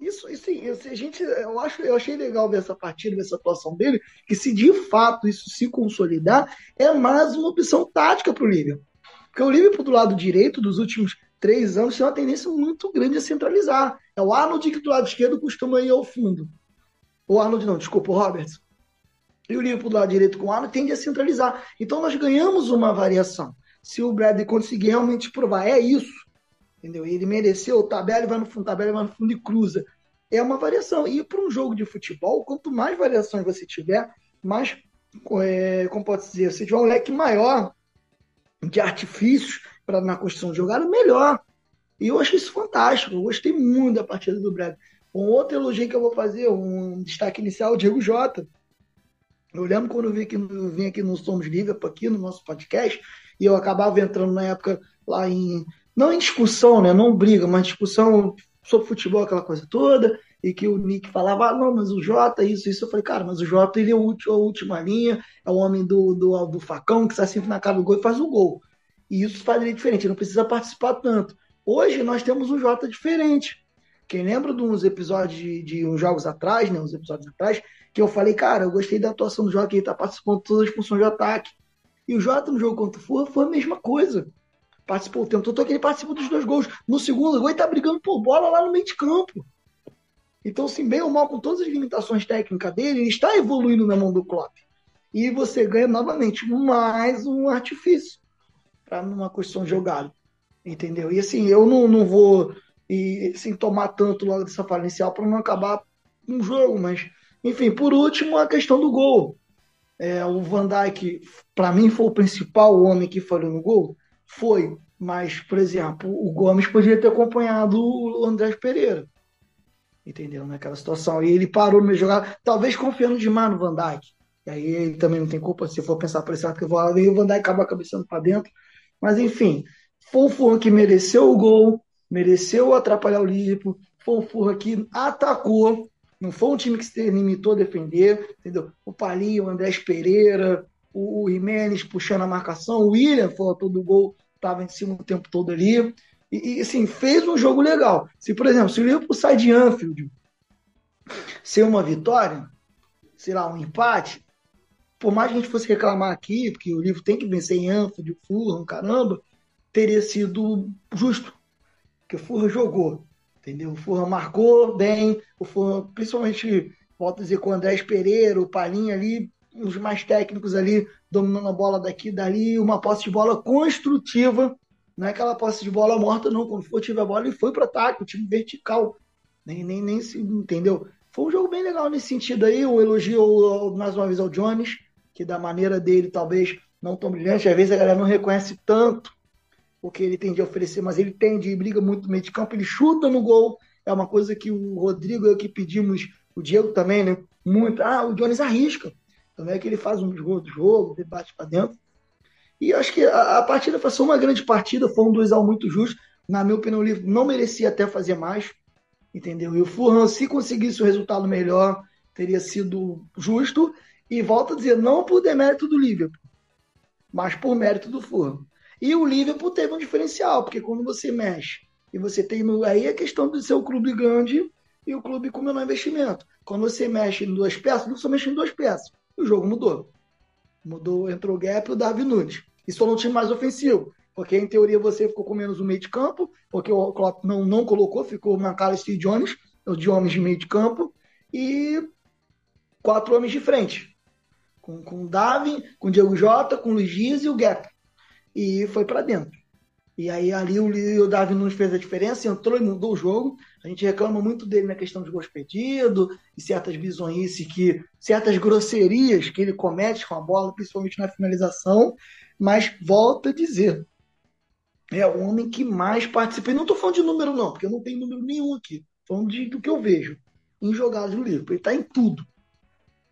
Isso, 0.00 0.26
sim, 0.36 0.70
a 0.70 0.94
gente, 0.94 1.22
eu, 1.22 1.60
acho, 1.60 1.82
eu 1.82 1.94
achei 1.94 2.16
legal 2.16 2.48
ver 2.48 2.58
essa 2.58 2.74
partida, 2.74 3.16
ver 3.16 3.22
essa 3.22 3.36
atuação 3.36 3.76
dele, 3.76 4.00
que 4.26 4.34
se 4.34 4.54
de 4.54 4.72
fato 4.72 5.28
isso 5.28 5.50
se 5.50 5.68
consolidar, 5.68 6.56
é 6.78 6.90
mais 6.94 7.36
uma 7.36 7.48
opção 7.48 7.84
tática 7.84 8.32
para 8.32 8.44
o 8.44 8.48
Liverpool. 8.48 8.86
Porque 9.26 9.42
o 9.42 9.50
Liverpool 9.50 9.84
do 9.84 9.90
lado 9.90 10.14
direito, 10.14 10.60
dos 10.60 10.78
últimos 10.78 11.16
três 11.38 11.76
anos, 11.76 11.96
tem 11.96 12.06
uma 12.06 12.12
tendência 12.12 12.50
muito 12.50 12.90
grande 12.90 13.18
a 13.18 13.20
centralizar. 13.20 13.98
É 14.16 14.22
o 14.22 14.32
Arnold 14.32 14.70
que 14.70 14.80
do 14.80 14.88
lado 14.88 15.06
esquerdo 15.06 15.38
costuma 15.38 15.82
ir 15.82 15.90
ao 15.90 16.02
fundo. 16.02 16.48
O 17.28 17.38
Arnold 17.38 17.66
não, 17.66 17.76
desculpa, 17.76 18.10
o 18.10 18.14
Roberts. 18.14 18.58
E 19.52 19.56
o 19.56 19.60
Liverpool 19.60 19.90
do 19.90 19.96
lado 19.96 20.10
direito 20.10 20.38
com 20.38 20.46
o 20.46 20.52
Arnold 20.52 20.72
tende 20.72 20.92
a 20.92 20.96
centralizar. 20.96 21.64
Então 21.78 22.00
nós 22.00 22.14
ganhamos 22.16 22.70
uma 22.70 22.92
variação. 22.92 23.54
Se 23.82 24.02
o 24.02 24.12
Bradley 24.12 24.44
conseguir 24.44 24.88
realmente 24.88 25.30
provar, 25.30 25.66
é 25.66 25.78
isso. 25.78 26.12
Entendeu? 26.78 27.04
Ele 27.04 27.26
mereceu, 27.26 27.78
o 27.78 27.82
tabela 27.82 28.26
vai 28.26 28.38
no 28.38 28.46
fundo, 28.46 28.64
tabela 28.64 28.92
vai 28.92 29.02
no 29.04 29.12
fundo 29.12 29.32
e 29.32 29.40
cruza. 29.40 29.84
É 30.30 30.40
uma 30.42 30.58
variação. 30.58 31.06
E 31.06 31.22
para 31.22 31.40
um 31.40 31.50
jogo 31.50 31.74
de 31.74 31.84
futebol, 31.84 32.44
quanto 32.44 32.70
mais 32.70 32.96
variações 32.96 33.44
você 33.44 33.66
tiver, 33.66 34.08
mais, 34.42 34.76
é, 35.42 35.88
como 35.88 36.04
pode 36.04 36.22
dizer, 36.30 36.52
você 36.52 36.64
tiver 36.64 36.78
um 36.78 36.84
leque 36.84 37.10
maior 37.10 37.72
de 38.62 38.80
artifícios 38.80 39.62
para 39.84 40.00
na 40.00 40.16
construção 40.16 40.52
de 40.52 40.58
jogada, 40.58 40.88
melhor. 40.88 41.40
E 41.98 42.08
eu 42.08 42.18
achei 42.18 42.36
isso 42.36 42.52
fantástico. 42.52 43.14
Eu 43.14 43.22
gostei 43.22 43.52
muito 43.52 43.96
da 43.96 44.04
partida 44.04 44.40
do 44.40 44.52
Brad. 44.52 44.74
Um 45.14 45.24
outro 45.24 45.58
elogio 45.58 45.88
que 45.88 45.96
eu 45.96 46.00
vou 46.00 46.14
fazer, 46.14 46.48
um 46.48 47.02
destaque 47.02 47.40
inicial, 47.40 47.74
o 47.74 47.76
Diego 47.76 48.00
Jota. 48.00 48.46
Eu 49.52 49.64
lembro 49.64 49.88
quando 49.88 50.06
eu 50.06 50.12
vim 50.12 50.22
aqui, 50.22 50.36
eu 50.36 50.70
vim 50.70 50.86
aqui 50.86 51.02
no 51.02 51.16
Somos 51.16 51.46
Liverpool, 51.46 51.90
aqui 51.90 52.08
no 52.08 52.18
nosso 52.18 52.44
podcast, 52.44 53.00
e 53.38 53.44
eu 53.44 53.56
acabava 53.56 54.00
entrando 54.00 54.32
na 54.32 54.44
época 54.44 54.80
lá 55.06 55.28
em. 55.28 55.64
Não 55.94 56.12
em 56.12 56.18
discussão, 56.18 56.80
né? 56.80 56.92
Não 56.92 57.16
briga, 57.16 57.46
mas 57.46 57.66
discussão 57.66 58.34
sobre 58.62 58.86
futebol, 58.86 59.22
aquela 59.22 59.42
coisa 59.42 59.66
toda, 59.68 60.18
e 60.42 60.54
que 60.54 60.68
o 60.68 60.78
Nick 60.78 61.10
falava, 61.10 61.48
ah, 61.48 61.54
não, 61.54 61.74
mas 61.74 61.90
o 61.90 62.00
Jota, 62.00 62.44
isso, 62.44 62.68
isso. 62.68 62.84
Eu 62.84 62.90
falei, 62.90 63.02
cara, 63.02 63.24
mas 63.24 63.40
o 63.40 63.44
Jota 63.44 63.80
ele 63.80 63.90
é 63.90 63.94
a 63.94 64.32
última 64.32 64.80
linha, 64.80 65.22
é 65.44 65.50
o 65.50 65.56
homem 65.56 65.84
do, 65.84 66.14
do, 66.14 66.46
do 66.46 66.60
facão 66.60 67.06
que 67.06 67.14
está 67.14 67.26
sempre 67.26 67.48
na 67.48 67.60
cara 67.60 67.76
do 67.76 67.82
gol 67.82 67.98
e 67.98 68.02
faz 68.02 68.20
o 68.20 68.28
gol. 68.28 68.60
E 69.10 69.24
isso 69.24 69.42
faz 69.42 69.60
ele 69.60 69.74
diferente, 69.74 70.06
não 70.06 70.14
precisa 70.14 70.44
participar 70.44 70.94
tanto. 70.94 71.36
Hoje 71.66 72.02
nós 72.02 72.22
temos 72.22 72.50
um 72.50 72.58
Jota 72.58 72.88
diferente. 72.88 73.56
Quem 74.10 74.24
lembra 74.24 74.52
de 74.52 74.60
uns 74.60 74.82
episódios 74.82 75.38
de, 75.38 75.62
de 75.62 75.86
uns 75.86 76.00
jogos 76.00 76.26
atrás, 76.26 76.68
né, 76.68 76.80
uns 76.80 76.92
episódios 76.92 77.28
atrás, 77.28 77.62
que 77.94 78.02
eu 78.02 78.08
falei, 78.08 78.34
cara, 78.34 78.64
eu 78.64 78.70
gostei 78.72 78.98
da 78.98 79.10
atuação 79.10 79.44
do 79.44 79.52
Jota, 79.52 79.68
que 79.68 79.76
ele 79.76 79.84
tá 79.84 79.94
participando 79.94 80.38
de 80.38 80.42
todas 80.42 80.68
as 80.68 80.74
funções 80.74 80.98
de 80.98 81.04
ataque. 81.04 81.52
E 82.08 82.16
o 82.16 82.20
Jota 82.20 82.50
no 82.50 82.58
jogo 82.58 82.74
contra 82.74 83.00
o 83.00 83.26
foi 83.26 83.44
a 83.44 83.48
mesma 83.48 83.80
coisa. 83.80 84.28
Participou 84.84 85.22
o 85.22 85.26
tempo 85.28 85.44
todo, 85.44 85.64
que 85.64 85.70
ele 85.70 85.78
participou 85.78 86.12
dos 86.12 86.28
dois 86.28 86.44
gols. 86.44 86.66
No 86.88 86.98
segundo 86.98 87.38
gol, 87.38 87.50
ele 87.50 87.58
tá 87.58 87.68
brigando 87.68 88.00
por 88.00 88.20
bola 88.20 88.50
lá 88.50 88.66
no 88.66 88.72
meio 88.72 88.84
de 88.84 88.96
campo. 88.96 89.46
Então, 90.44 90.64
assim, 90.64 90.88
bem 90.88 91.02
ou 91.02 91.08
mal, 91.08 91.28
com 91.28 91.38
todas 91.38 91.60
as 91.60 91.68
limitações 91.68 92.26
técnicas 92.26 92.74
dele, 92.74 93.02
ele 93.02 93.08
está 93.08 93.36
evoluindo 93.36 93.86
na 93.86 93.94
mão 93.94 94.12
do 94.12 94.24
Klopp. 94.24 94.56
E 95.14 95.30
você 95.30 95.64
ganha 95.64 95.86
novamente 95.86 96.44
mais 96.48 97.24
um 97.28 97.48
artifício 97.48 98.18
para 98.84 99.02
numa 99.02 99.30
questão 99.30 99.64
jogada. 99.64 100.12
Entendeu? 100.66 101.12
E 101.12 101.20
assim, 101.20 101.46
eu 101.46 101.64
não, 101.64 101.86
não 101.86 102.04
vou 102.04 102.52
e, 102.90 103.32
assim, 103.34 103.54
tomar 103.54 103.88
tanto 103.88 104.26
logo 104.26 104.44
dessa 104.44 104.64
fala 104.64 104.82
inicial 104.82 105.12
para 105.12 105.26
não 105.26 105.38
acabar 105.38 105.82
um 106.28 106.42
jogo, 106.42 106.78
mas 106.78 107.08
enfim, 107.42 107.70
por 107.70 107.92
último, 107.92 108.36
a 108.36 108.46
questão 108.46 108.80
do 108.80 108.90
gol. 108.90 109.38
É, 109.98 110.24
o 110.24 110.40
Van 110.42 110.66
Dijk, 110.66 111.20
para 111.54 111.72
mim, 111.72 111.88
foi 111.88 112.06
o 112.06 112.10
principal 112.10 112.82
homem 112.82 113.08
que 113.08 113.20
falhou 113.20 113.52
no 113.52 113.62
gol? 113.62 113.96
Foi. 114.26 114.76
Mas, 114.98 115.40
por 115.40 115.56
exemplo, 115.56 116.10
o 116.10 116.32
Gomes 116.32 116.66
podia 116.66 117.00
ter 117.00 117.08
acompanhado 117.08 117.78
o 117.80 118.24
Andrés 118.26 118.56
Pereira. 118.56 119.06
Entendeu? 120.04 120.46
Naquela 120.46 120.76
situação. 120.76 121.22
E 121.22 121.30
ele 121.30 121.46
parou 121.46 121.80
no 121.80 121.86
meio 121.86 121.98
jogar, 121.98 122.38
talvez 122.44 122.76
confiando 122.76 123.18
demais 123.18 123.50
no 123.50 123.58
Van 123.58 123.74
Dijk. 123.74 124.06
E 124.46 124.50
aí 124.50 124.66
ele 124.66 124.96
também 124.96 125.20
não 125.20 125.28
tem 125.28 125.40
culpa 125.40 125.68
se 125.68 125.80
for 125.80 125.96
pensar 125.96 126.22
por 126.22 126.34
esse 126.34 126.44
lado 126.44 126.58
que 126.58 126.64
eu 126.64 126.68
vou 126.68 126.78
lá, 126.78 126.90
o 126.90 127.14
Van 127.14 127.26
Dijk 127.26 127.40
acaba 127.40 127.66
cabeçando 127.66 128.06
para 128.06 128.20
dentro. 128.20 128.50
Mas 129.00 129.18
enfim, 129.18 129.64
foi 130.10 130.26
o 130.26 130.28
Fulham 130.28 130.58
que 130.58 130.70
mereceu 130.70 131.30
o 131.30 131.36
gol, 131.36 131.82
mereceu 132.10 132.74
atrapalhar 132.74 133.20
o 133.20 133.24
Liverpool, 133.24 133.78
foi 133.98 134.18
o 134.18 134.22
Fulham 134.22 134.58
que 134.58 134.88
atacou, 134.92 135.90
não 136.20 136.32
foi 136.32 136.50
um 136.50 136.56
time 136.56 136.76
que 136.76 136.84
se 136.84 137.10
limitou 137.10 137.52
a 137.52 137.56
defender, 137.56 138.34
entendeu? 138.40 138.72
O 138.84 138.92
Palinho, 138.92 139.44
o 139.44 139.48
Andrés 139.48 139.78
Pereira, 139.78 140.66
o, 140.92 141.30
Jimenez 141.30 141.82
puxando 141.84 142.22
a 142.22 142.26
marcação, 142.26 142.80
o 142.80 142.90
William 142.90 143.30
foi 143.30 143.46
o 143.46 143.48
autor 143.50 143.68
do 143.70 143.82
gol, 143.82 144.16
estava 144.34 144.62
em 144.62 144.68
cima 144.68 144.94
o 144.94 145.04
tempo 145.04 145.30
todo 145.30 145.50
ali. 145.50 145.94
E, 146.30 146.56
e, 146.56 146.60
assim, 146.60 146.86
fez 146.86 147.26
um 147.26 147.36
jogo 147.36 147.62
legal. 147.62 148.08
Se, 148.18 148.34
por 148.34 148.46
exemplo, 148.46 148.68
se 148.68 148.80
o 148.80 148.84
Liverpool 148.84 149.14
sai 149.14 149.36
de 149.36 149.50
Anfield 149.50 150.10
ser 151.42 151.62
uma 151.62 151.82
vitória, 151.82 152.48
sei 153.16 153.34
lá, 153.34 153.52
um 153.52 153.56
empate, 153.56 154.24
por 154.98 155.12
mais 155.12 155.30
que 155.30 155.38
a 155.38 155.40
gente 155.40 155.50
fosse 155.50 155.66
reclamar 155.66 156.12
aqui, 156.12 156.50
porque 156.50 156.74
o 156.74 156.80
livro 156.80 157.02
tem 157.02 157.16
que 157.16 157.26
vencer 157.26 157.56
em 157.56 157.70
Anfield, 157.70 158.16
Fulham, 158.26 158.64
caramba, 158.64 159.20
teria 159.72 160.02
sido 160.02 160.70
justo, 160.92 161.32
porque 162.10 162.16
o 162.16 162.18
Fulham 162.18 162.48
jogou, 162.48 163.06
entendeu? 163.38 163.70
O 163.70 163.76
Fulham 163.76 164.08
marcou 164.08 164.76
bem, 164.76 165.22
o 165.38 165.44
Fulham, 165.44 165.92
principalmente, 165.94 166.72
volto 166.98 167.20
a 167.20 167.22
dizer, 167.22 167.38
com 167.38 167.50
o 167.50 167.52
Andrés 167.52 167.82
Pereira, 167.82 168.40
o 168.40 168.48
Palinha 168.48 168.94
ali, 168.94 169.30
os 169.54 169.76
mais 169.76 170.02
técnicos 170.02 170.56
ali, 170.56 170.88
dominando 171.08 171.46
a 171.46 171.52
bola 171.52 171.78
daqui 171.78 172.08
e 172.08 172.12
dali, 172.12 172.58
uma 172.58 172.80
posse 172.80 173.04
de 173.04 173.10
bola 173.10 173.40
construtiva, 173.40 174.56
não 174.96 175.06
é 175.06 175.10
aquela 175.10 175.36
posse 175.36 175.62
de 175.62 175.70
bola 175.70 175.98
morta, 175.98 176.30
não. 176.30 176.48
Quando 176.48 176.64
for 176.64 176.80
tiver 176.80 177.00
a 177.00 177.04
bola, 177.04 177.26
ele 177.26 177.36
foi 177.36 177.52
para 177.52 177.64
ataque, 177.64 178.02
o 178.02 178.06
time 178.06 178.26
vertical. 178.26 178.96
Nem, 179.46 179.64
nem, 179.64 179.80
nem 179.80 180.00
se 180.02 180.20
entendeu. 180.20 180.86
Foi 181.12 181.26
um 181.26 181.30
jogo 181.30 181.48
bem 181.48 181.62
legal 181.62 181.88
nesse 181.88 182.08
sentido 182.08 182.44
aí. 182.44 182.66
Um 182.66 182.80
elogio 182.80 183.74
mais 183.76 183.96
uma 183.96 184.06
vez 184.06 184.20
ao 184.20 184.28
Jones, 184.28 184.76
que 185.14 185.24
da 185.24 185.38
maneira 185.38 185.80
dele 185.80 186.10
talvez 186.10 186.58
não 186.82 186.96
tão 186.96 187.10
brilhante, 187.10 187.48
às 187.48 187.56
vezes 187.56 187.72
a 187.72 187.76
galera 187.76 187.98
não 187.98 188.04
reconhece 188.04 188.58
tanto 188.66 189.10
o 189.82 189.90
que 189.90 190.02
ele 190.02 190.18
tem 190.18 190.32
de 190.32 190.42
oferecer, 190.42 190.82
mas 190.82 190.98
ele 190.98 191.10
tem 191.10 191.38
de 191.38 191.54
briga 191.56 191.80
muito 191.80 192.04
no 192.04 192.10
meio 192.10 192.22
de 192.22 192.30
campo, 192.30 192.54
ele 192.54 192.64
chuta 192.64 193.08
no 193.08 193.22
gol, 193.22 193.58
é 193.84 193.92
uma 193.92 194.06
coisa 194.06 194.34
que 194.36 194.50
o 194.50 194.78
Rodrigo 194.78 195.26
é 195.26 195.30
o 195.30 195.36
que 195.36 195.48
pedimos, 195.48 196.08
o 196.34 196.42
Diego 196.42 196.72
também, 196.72 197.02
né? 197.02 197.16
Muito. 197.44 197.82
Ah, 197.82 198.04
o 198.06 198.14
Jones 198.14 198.40
arrisca. 198.40 198.92
Também 199.34 199.54
é 199.54 199.58
que 199.58 199.66
ele 199.66 199.76
faz 199.76 200.02
um 200.02 200.14
gol 200.14 200.40
do 200.40 200.50
jogo, 200.50 200.94
ele 200.98 201.08
bate 201.08 201.34
para 201.34 201.46
dentro. 201.46 201.78
E 202.60 202.74
acho 202.74 202.92
que 202.92 203.04
a, 203.06 203.38
a 203.38 203.42
partida 203.42 203.78
foi 203.78 203.90
só 203.90 204.04
uma 204.04 204.18
grande 204.18 204.42
partida, 204.44 204.88
foi 204.88 205.04
um 205.04 205.12
2x1 205.12 205.46
muito 205.46 205.70
justo. 205.70 205.98
Na 206.28 206.44
minha 206.44 206.56
opinião, 206.56 206.80
o 206.80 206.84
livro 206.84 207.08
não 207.08 207.24
merecia 207.24 207.70
até 207.70 207.86
fazer 207.86 208.14
mais, 208.14 208.52
entendeu? 209.14 209.56
E 209.56 209.62
o 209.62 209.66
Furran, 209.66 210.06
se 210.06 210.28
conseguisse 210.28 210.82
o 210.82 210.84
resultado 210.84 211.26
melhor, 211.26 211.82
teria 212.14 212.38
sido 212.38 213.02
justo. 213.16 213.74
E 214.10 214.20
volto 214.20 214.52
a 214.52 214.56
dizer, 214.56 214.76
não 214.76 215.04
por 215.04 215.22
demérito 215.22 215.66
do 215.66 215.78
Liverpool, 215.78 216.20
mas 217.12 217.34
por 217.34 217.54
mérito 217.54 217.90
do 217.90 218.02
Fulham. 218.02 218.44
E 218.80 218.94
o 218.94 219.04
Liverpool 219.04 219.50
teve 219.50 219.74
um 219.74 219.78
diferencial, 219.78 220.44
porque 220.44 220.60
quando 220.60 220.82
você 220.82 221.12
mexe 221.12 221.60
e 221.92 221.98
você 221.98 222.22
tem 222.22 222.42
aí 222.64 222.88
a 222.88 222.94
questão 222.94 223.30
de 223.30 223.42
ser 223.42 223.54
o 223.54 223.62
clube 223.62 223.92
grande 223.94 224.50
e 224.86 224.94
o 224.94 225.02
clube 225.02 225.30
com 225.30 225.42
menor 225.42 225.62
investimento. 225.62 226.24
Quando 226.44 226.62
você 226.62 226.88
mexe 226.88 227.24
em 227.24 227.34
duas 227.34 227.56
peças, 227.56 227.86
não 227.86 227.96
só 227.96 228.08
mexe 228.08 228.30
em 228.30 228.34
duas 228.34 228.50
peças. 228.50 228.90
O 229.16 229.24
jogo 229.24 229.46
mudou. 229.46 229.90
Mudou, 230.64 231.10
entrou 231.10 231.36
o 231.36 231.38
Gap 231.38 231.68
e 231.68 231.72
o 231.72 231.76
Darwin 231.76 232.04
Nunes. 232.04 232.42
E 232.66 232.72
só 232.72 232.86
não 232.86 232.96
time 232.96 233.12
mais 233.12 233.30
ofensivo. 233.30 233.92
Porque, 234.14 234.36
em 234.36 234.46
teoria, 234.46 234.78
você 234.78 235.08
ficou 235.08 235.24
com 235.24 235.34
menos 235.34 235.60
o 235.60 235.64
meio 235.64 235.80
de 235.80 235.88
campo, 235.88 236.30
porque 236.50 236.70
o 236.70 236.92
Klopp 236.92 237.24
não, 237.24 237.44
não 237.44 237.64
colocou, 237.64 238.04
ficou 238.04 238.38
cara 238.54 238.76
Steve 238.76 238.98
Jones, 238.98 239.36
de 239.78 239.88
homens 239.88 240.12
de 240.12 240.20
meio 240.20 240.38
de 240.38 240.46
campo. 240.46 240.92
E 241.32 241.82
quatro 242.82 243.14
homens 243.14 243.32
de 243.32 243.40
frente. 243.40 243.96
Com, 244.60 244.82
com 244.82 245.04
o 245.04 245.08
Davi, 245.08 245.62
com 245.78 245.88
o 245.88 245.90
Diego 245.90 246.14
Jota, 246.14 246.56
com 246.56 246.70
o 246.70 246.74
Luiz 246.74 247.22
e 247.22 247.28
o 247.28 247.34
Gueto. 247.34 247.68
E 248.40 248.66
foi 248.68 248.86
para 248.86 249.02
dentro. 249.02 249.38
E 249.98 250.08
aí 250.08 250.32
ali 250.32 250.58
o, 250.58 251.04
o 251.04 251.06
Davi 251.06 251.34
Nunes 251.34 251.52
fez 251.52 251.74
a 251.74 251.78
diferença, 251.78 252.26
entrou 252.26 252.56
e 252.56 252.62
mudou 252.62 252.94
o 252.94 252.96
jogo. 252.96 253.36
A 253.62 253.68
gente 253.68 253.84
reclama 253.84 254.18
muito 254.22 254.46
dele 254.46 254.66
na 254.66 254.74
questão 254.74 255.02
de 255.02 255.10
gols 255.10 255.26
perdidos 255.26 256.08
e 256.34 256.40
certas 256.40 256.74
bizonhices 256.74 257.46
que, 257.46 257.84
certas 257.98 258.38
grosserias 258.38 259.28
que 259.28 259.42
ele 259.42 259.52
comete 259.52 260.08
com 260.08 260.14
a 260.14 260.22
bola, 260.22 260.54
principalmente 260.54 260.98
na 260.98 261.06
finalização. 261.06 261.94
Mas 262.38 262.74
volta 262.80 263.28
a 263.28 263.34
dizer, 263.34 263.86
é 264.90 265.06
o 265.06 265.20
homem 265.20 265.50
que 265.50 265.62
mais 265.62 266.06
participa. 266.06 266.50
E 266.50 266.54
não 266.54 266.62
estou 266.62 266.78
falando 266.78 266.94
de 266.94 267.02
número, 267.02 267.34
não, 267.34 267.52
porque 267.52 267.66
eu 267.66 267.70
não 267.70 267.82
tenho 267.82 268.00
número 268.00 268.22
nenhum 268.22 268.54
aqui. 268.54 268.82
Falando 269.06 269.28
de, 269.28 269.50
do 269.50 269.60
que 269.60 269.68
eu 269.68 269.82
vejo 269.82 270.16
em 270.62 270.72
jogadas 270.72 271.14
do 271.14 271.22
livro. 271.22 271.52
Ele 271.52 271.60
está 271.60 271.74
em 271.74 271.82
tudo. 271.82 272.24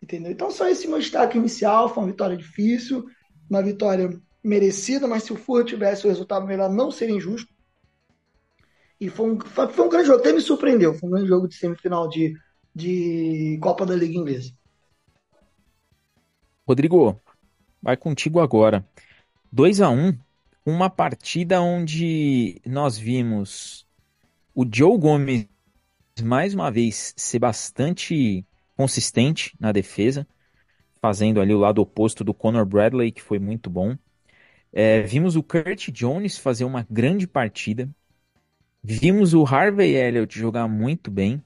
Entendeu? 0.01 0.31
Então, 0.31 0.49
só 0.49 0.67
esse 0.67 0.87
meu 0.87 0.97
destaque 0.97 1.37
inicial. 1.37 1.87
Foi 1.87 2.01
uma 2.01 2.09
vitória 2.09 2.35
difícil, 2.35 3.05
uma 3.47 3.61
vitória 3.61 4.09
merecida, 4.43 5.07
mas 5.07 5.23
se 5.23 5.33
o 5.33 5.35
Furra 5.35 5.63
tivesse 5.63 6.05
o 6.05 6.09
resultado 6.09 6.45
melhor, 6.45 6.69
não 6.69 6.91
seria 6.91 7.15
injusto. 7.15 7.51
E 8.99 9.09
foi 9.09 9.31
um, 9.31 9.39
foi 9.39 9.85
um 9.85 9.89
grande 9.89 10.07
jogo, 10.07 10.19
até 10.19 10.33
me 10.33 10.41
surpreendeu. 10.41 10.93
Foi 10.93 11.07
um 11.07 11.11
grande 11.13 11.27
jogo 11.27 11.47
de 11.47 11.55
semifinal 11.55 12.09
de, 12.09 12.35
de 12.75 13.57
Copa 13.61 13.85
da 13.85 13.95
Liga 13.95 14.17
Inglesa. 14.17 14.51
Rodrigo, 16.67 17.19
vai 17.81 17.95
contigo 17.95 18.39
agora. 18.39 18.85
2 19.51 19.81
a 19.81 19.89
1 19.89 20.07
um, 20.07 20.17
uma 20.65 20.89
partida 20.89 21.61
onde 21.61 22.61
nós 22.65 22.97
vimos 22.97 23.87
o 24.53 24.65
Joe 24.69 24.97
Gomes 24.97 25.47
mais 26.21 26.53
uma 26.53 26.69
vez 26.69 27.13
ser 27.15 27.39
bastante 27.39 28.45
consistente 28.75 29.55
na 29.59 29.71
defesa, 29.71 30.27
fazendo 31.01 31.39
ali 31.39 31.53
o 31.53 31.59
lado 31.59 31.81
oposto 31.81 32.23
do 32.23 32.33
Conor 32.33 32.65
Bradley, 32.65 33.11
que 33.11 33.21
foi 33.21 33.39
muito 33.39 33.69
bom. 33.69 33.97
É, 34.71 35.01
vimos 35.01 35.35
o 35.35 35.43
Kurt 35.43 35.89
Jones 35.91 36.37
fazer 36.37 36.63
uma 36.63 36.85
grande 36.89 37.27
partida. 37.27 37.89
Vimos 38.83 39.33
o 39.33 39.43
Harvey 39.45 39.95
Elliott 39.95 40.37
jogar 40.37 40.67
muito 40.67 41.11
bem. 41.11 41.43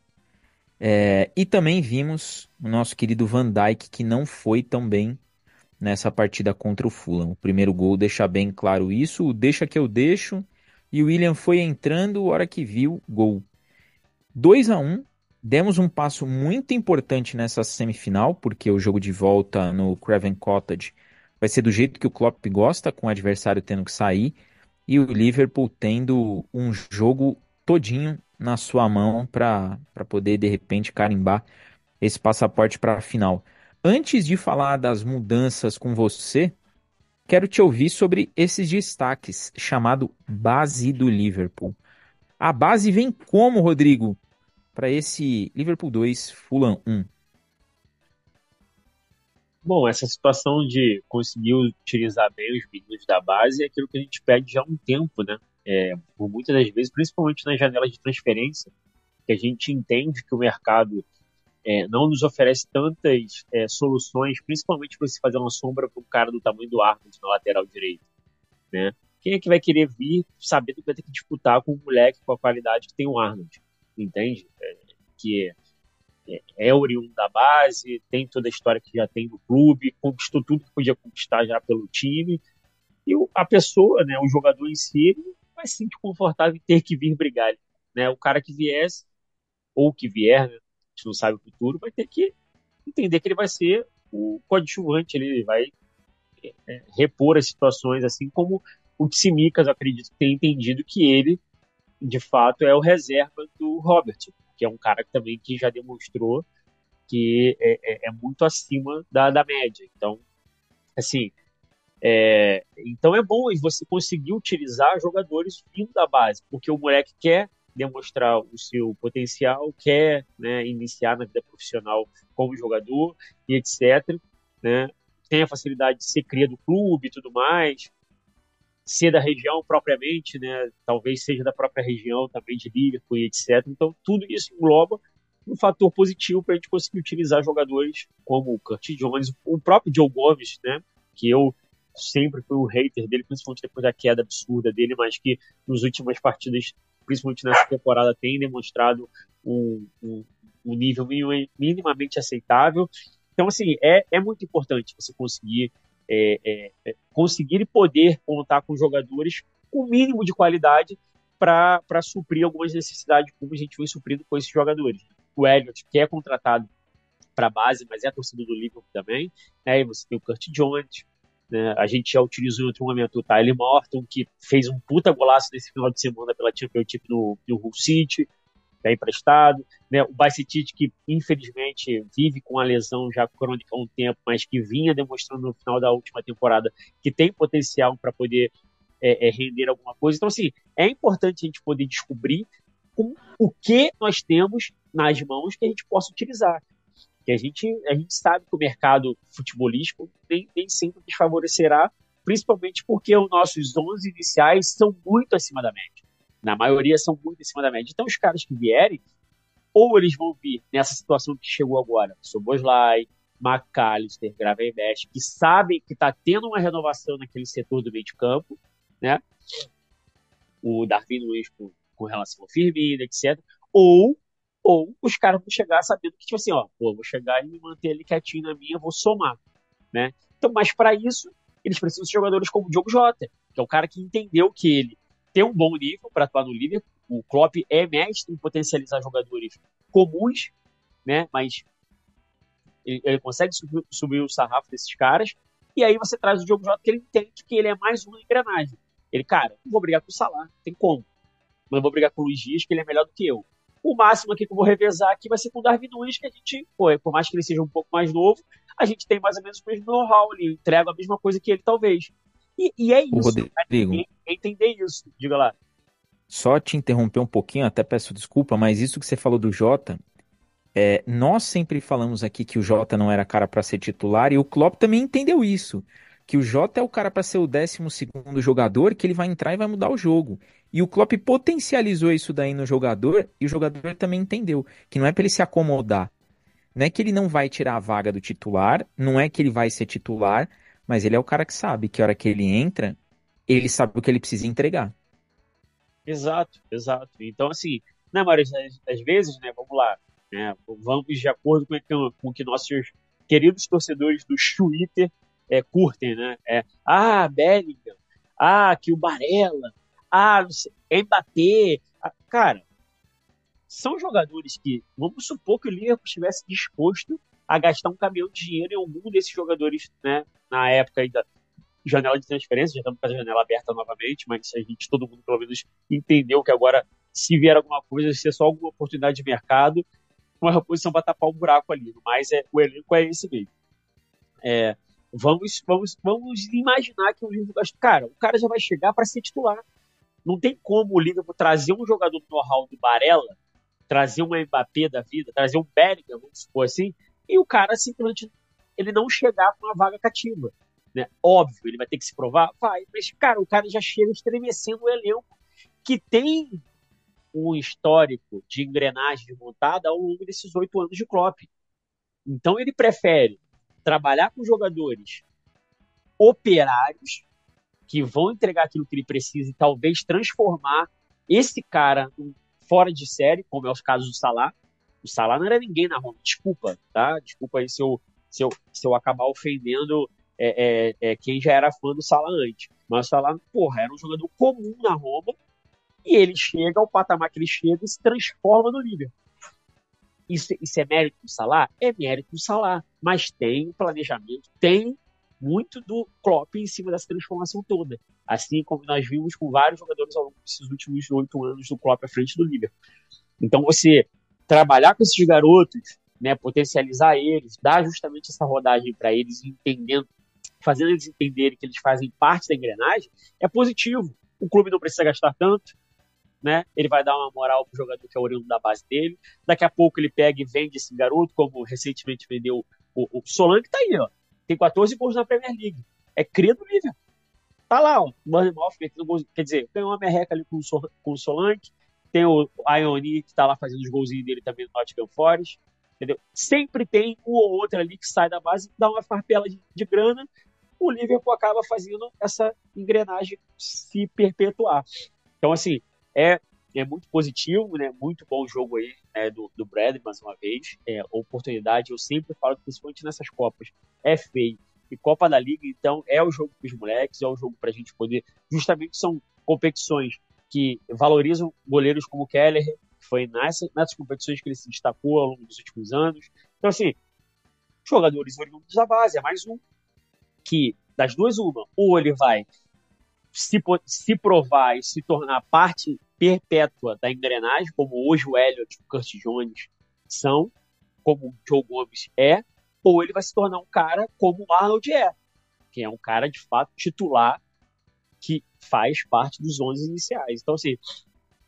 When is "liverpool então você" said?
402.45-404.07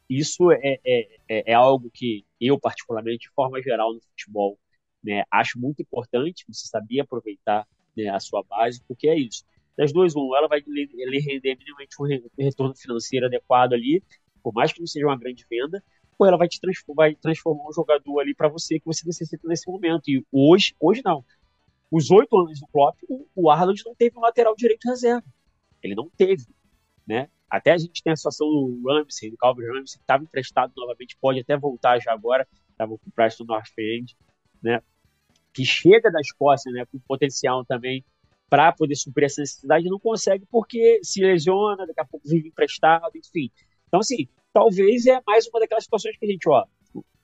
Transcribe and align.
isso 0.09 0.51
é, 0.51 0.77
é, 0.85 1.07
é, 1.29 1.51
é 1.51 1.53
algo 1.53 1.89
que 1.89 2.25
eu, 2.39 2.59
particularmente, 2.59 3.29
de 3.29 3.33
forma 3.33 3.61
geral 3.61 3.93
no 3.93 4.01
futebol, 4.01 4.59
né, 5.01 5.23
acho 5.31 5.57
muito 5.57 5.81
importante 5.81 6.43
você 6.47 6.67
saber 6.67 6.99
aproveitar 6.99 7.65
né, 7.95 8.09
a 8.09 8.19
sua 8.19 8.43
base, 8.43 8.83
porque 8.85 9.07
é 9.07 9.17
isso. 9.17 9.45
Das 9.77 9.93
duas, 9.93 10.13
um, 10.17 10.35
ela 10.35 10.49
vai 10.49 10.61
lhe 10.67 11.19
render 11.19 11.55
minimamente 11.55 11.95
um 12.01 12.43
retorno 12.43 12.75
financeiro 12.75 13.27
adequado 13.27 13.71
ali, 13.71 14.03
por 14.43 14.53
mais 14.53 14.73
que 14.73 14.81
não 14.81 14.87
seja 14.87 15.05
uma 15.05 15.17
grande 15.17 15.45
venda, 15.49 15.81
ou 16.19 16.27
ela 16.27 16.37
vai 16.37 16.47
te 16.47 16.59
transformar, 16.59 17.03
vai 17.03 17.15
transformar 17.15 17.69
um 17.69 17.73
jogador 17.73 18.19
ali 18.19 18.35
para 18.35 18.49
você 18.49 18.79
que 18.79 18.85
você 18.85 19.05
necessita 19.05 19.47
nesse 19.47 19.69
momento. 19.69 20.09
E 20.09 20.25
hoje, 20.31 20.75
hoje 20.79 21.01
não. 21.05 21.23
Os 21.89 22.11
oito 22.11 22.37
anos 22.37 22.59
do 22.59 22.67
Klopp, 22.67 22.97
o 23.33 23.49
Arnold 23.49 23.81
não 23.85 23.95
teve 23.95 24.17
um 24.17 24.21
lateral 24.21 24.55
direito 24.55 24.89
reserva. 24.89 25.23
Ele 25.81 25.95
não 25.95 26.09
teve, 26.09 26.43
né? 27.07 27.29
Até 27.49 27.71
a 27.71 27.77
gente 27.77 28.01
tem 28.03 28.13
a 28.13 28.15
situação 28.15 28.47
do 28.47 28.81
Ramsey, 28.85 29.29
do 29.31 29.37
Calvin 29.37 29.65
Ramsey, 29.67 29.97
que 29.97 30.03
estava 30.03 30.23
emprestado 30.23 30.73
novamente, 30.75 31.17
pode 31.19 31.39
até 31.39 31.55
voltar 31.57 31.99
já 31.99 32.11
agora. 32.11 32.47
estava 32.71 32.97
com 32.97 33.09
o 33.09 33.11
Preston 33.11 33.45
North 33.45 33.71
End, 33.77 34.15
né? 34.61 34.81
Que 35.53 35.63
chega 35.63 36.11
da 36.11 36.19
Escócia, 36.19 36.71
né? 36.71 36.85
Com 36.85 36.99
potencial 36.99 37.63
também 37.63 38.03
para 38.49 38.71
poder 38.71 38.95
suprir 38.95 39.25
essa 39.25 39.41
necessidade, 39.41 39.85
não 39.85 39.99
consegue 39.99 40.45
porque 40.49 40.99
se 41.03 41.21
lesiona, 41.21 41.85
daqui 41.85 41.99
a 41.99 42.05
pouco 42.05 42.27
vive 42.27 42.47
emprestado, 42.47 43.11
enfim. 43.15 43.51
Então, 43.87 43.99
assim, 43.99 44.27
talvez 44.53 45.05
é 45.07 45.21
mais 45.25 45.47
uma 45.47 45.59
daquelas 45.59 45.83
situações 45.83 46.17
que 46.17 46.25
a 46.25 46.29
gente, 46.29 46.47
ó, 46.47 46.65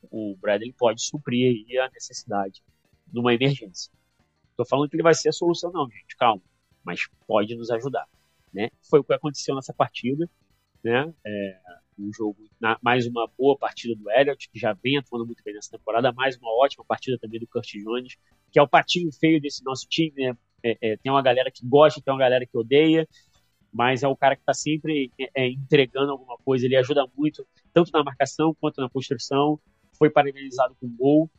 o 0.09 0.35
Bradley 0.41 0.73
pode 0.73 1.01
suprir 1.01 1.63
a 1.79 1.89
necessidade 1.89 2.61
numa 3.13 3.33
emergência. 3.33 3.91
Estou 4.49 4.65
falando 4.65 4.89
que 4.89 4.95
ele 4.95 5.03
vai 5.03 5.13
ser 5.13 5.29
a 5.29 5.31
solução, 5.33 5.71
não, 5.71 5.89
gente, 5.89 6.15
calma, 6.17 6.41
mas 6.83 7.07
pode 7.27 7.55
nos 7.55 7.69
ajudar, 7.71 8.07
né? 8.53 8.69
Foi 8.89 8.99
o 8.99 9.03
que 9.03 9.13
aconteceu 9.13 9.55
nessa 9.55 9.73
partida, 9.73 10.29
né? 10.83 11.13
É, 11.25 11.59
um 11.97 12.11
jogo, 12.13 12.37
na, 12.59 12.77
mais 12.81 13.05
uma 13.05 13.29
boa 13.37 13.57
partida 13.57 13.95
do 13.95 14.09
Elliott, 14.11 14.49
que 14.49 14.59
já 14.59 14.73
vem 14.73 14.97
atuando 14.97 15.25
muito 15.25 15.43
bem 15.43 15.53
nessa 15.53 15.71
temporada, 15.71 16.11
mais 16.11 16.37
uma 16.37 16.51
ótima 16.63 16.83
partida 16.85 17.17
também 17.19 17.39
do 17.39 17.47
Curtis 17.47 17.83
Jones, 17.83 18.15
que 18.51 18.59
é 18.59 18.61
o 18.61 18.67
patinho 18.67 19.11
feio 19.11 19.39
desse 19.39 19.63
nosso 19.63 19.87
time, 19.87 20.13
né? 20.15 20.37
É, 20.63 20.77
é, 20.81 20.97
tem 20.97 21.11
uma 21.11 21.21
galera 21.21 21.49
que 21.51 21.65
gosta, 21.65 22.01
tem 22.01 22.13
uma 22.13 22.19
galera 22.19 22.45
que 22.45 22.57
odeia, 22.57 23.07
mas 23.73 24.03
é 24.03 24.07
o 24.07 24.15
cara 24.15 24.35
que 24.35 24.41
está 24.41 24.53
sempre 24.53 25.11
é, 25.19 25.29
é, 25.43 25.47
entregando 25.49 26.11
alguma 26.11 26.37
coisa. 26.37 26.65
Ele 26.65 26.75
ajuda 26.75 27.05
muito, 27.17 27.47
tanto 27.73 27.91
na 27.91 28.03
marcação 28.03 28.55
quanto 28.59 28.81
na 28.81 28.89
construção. 28.89 29.59
Foi 29.97 30.09
parabenizado 30.09 30.75
com 30.79 30.87
gol. 30.89 31.29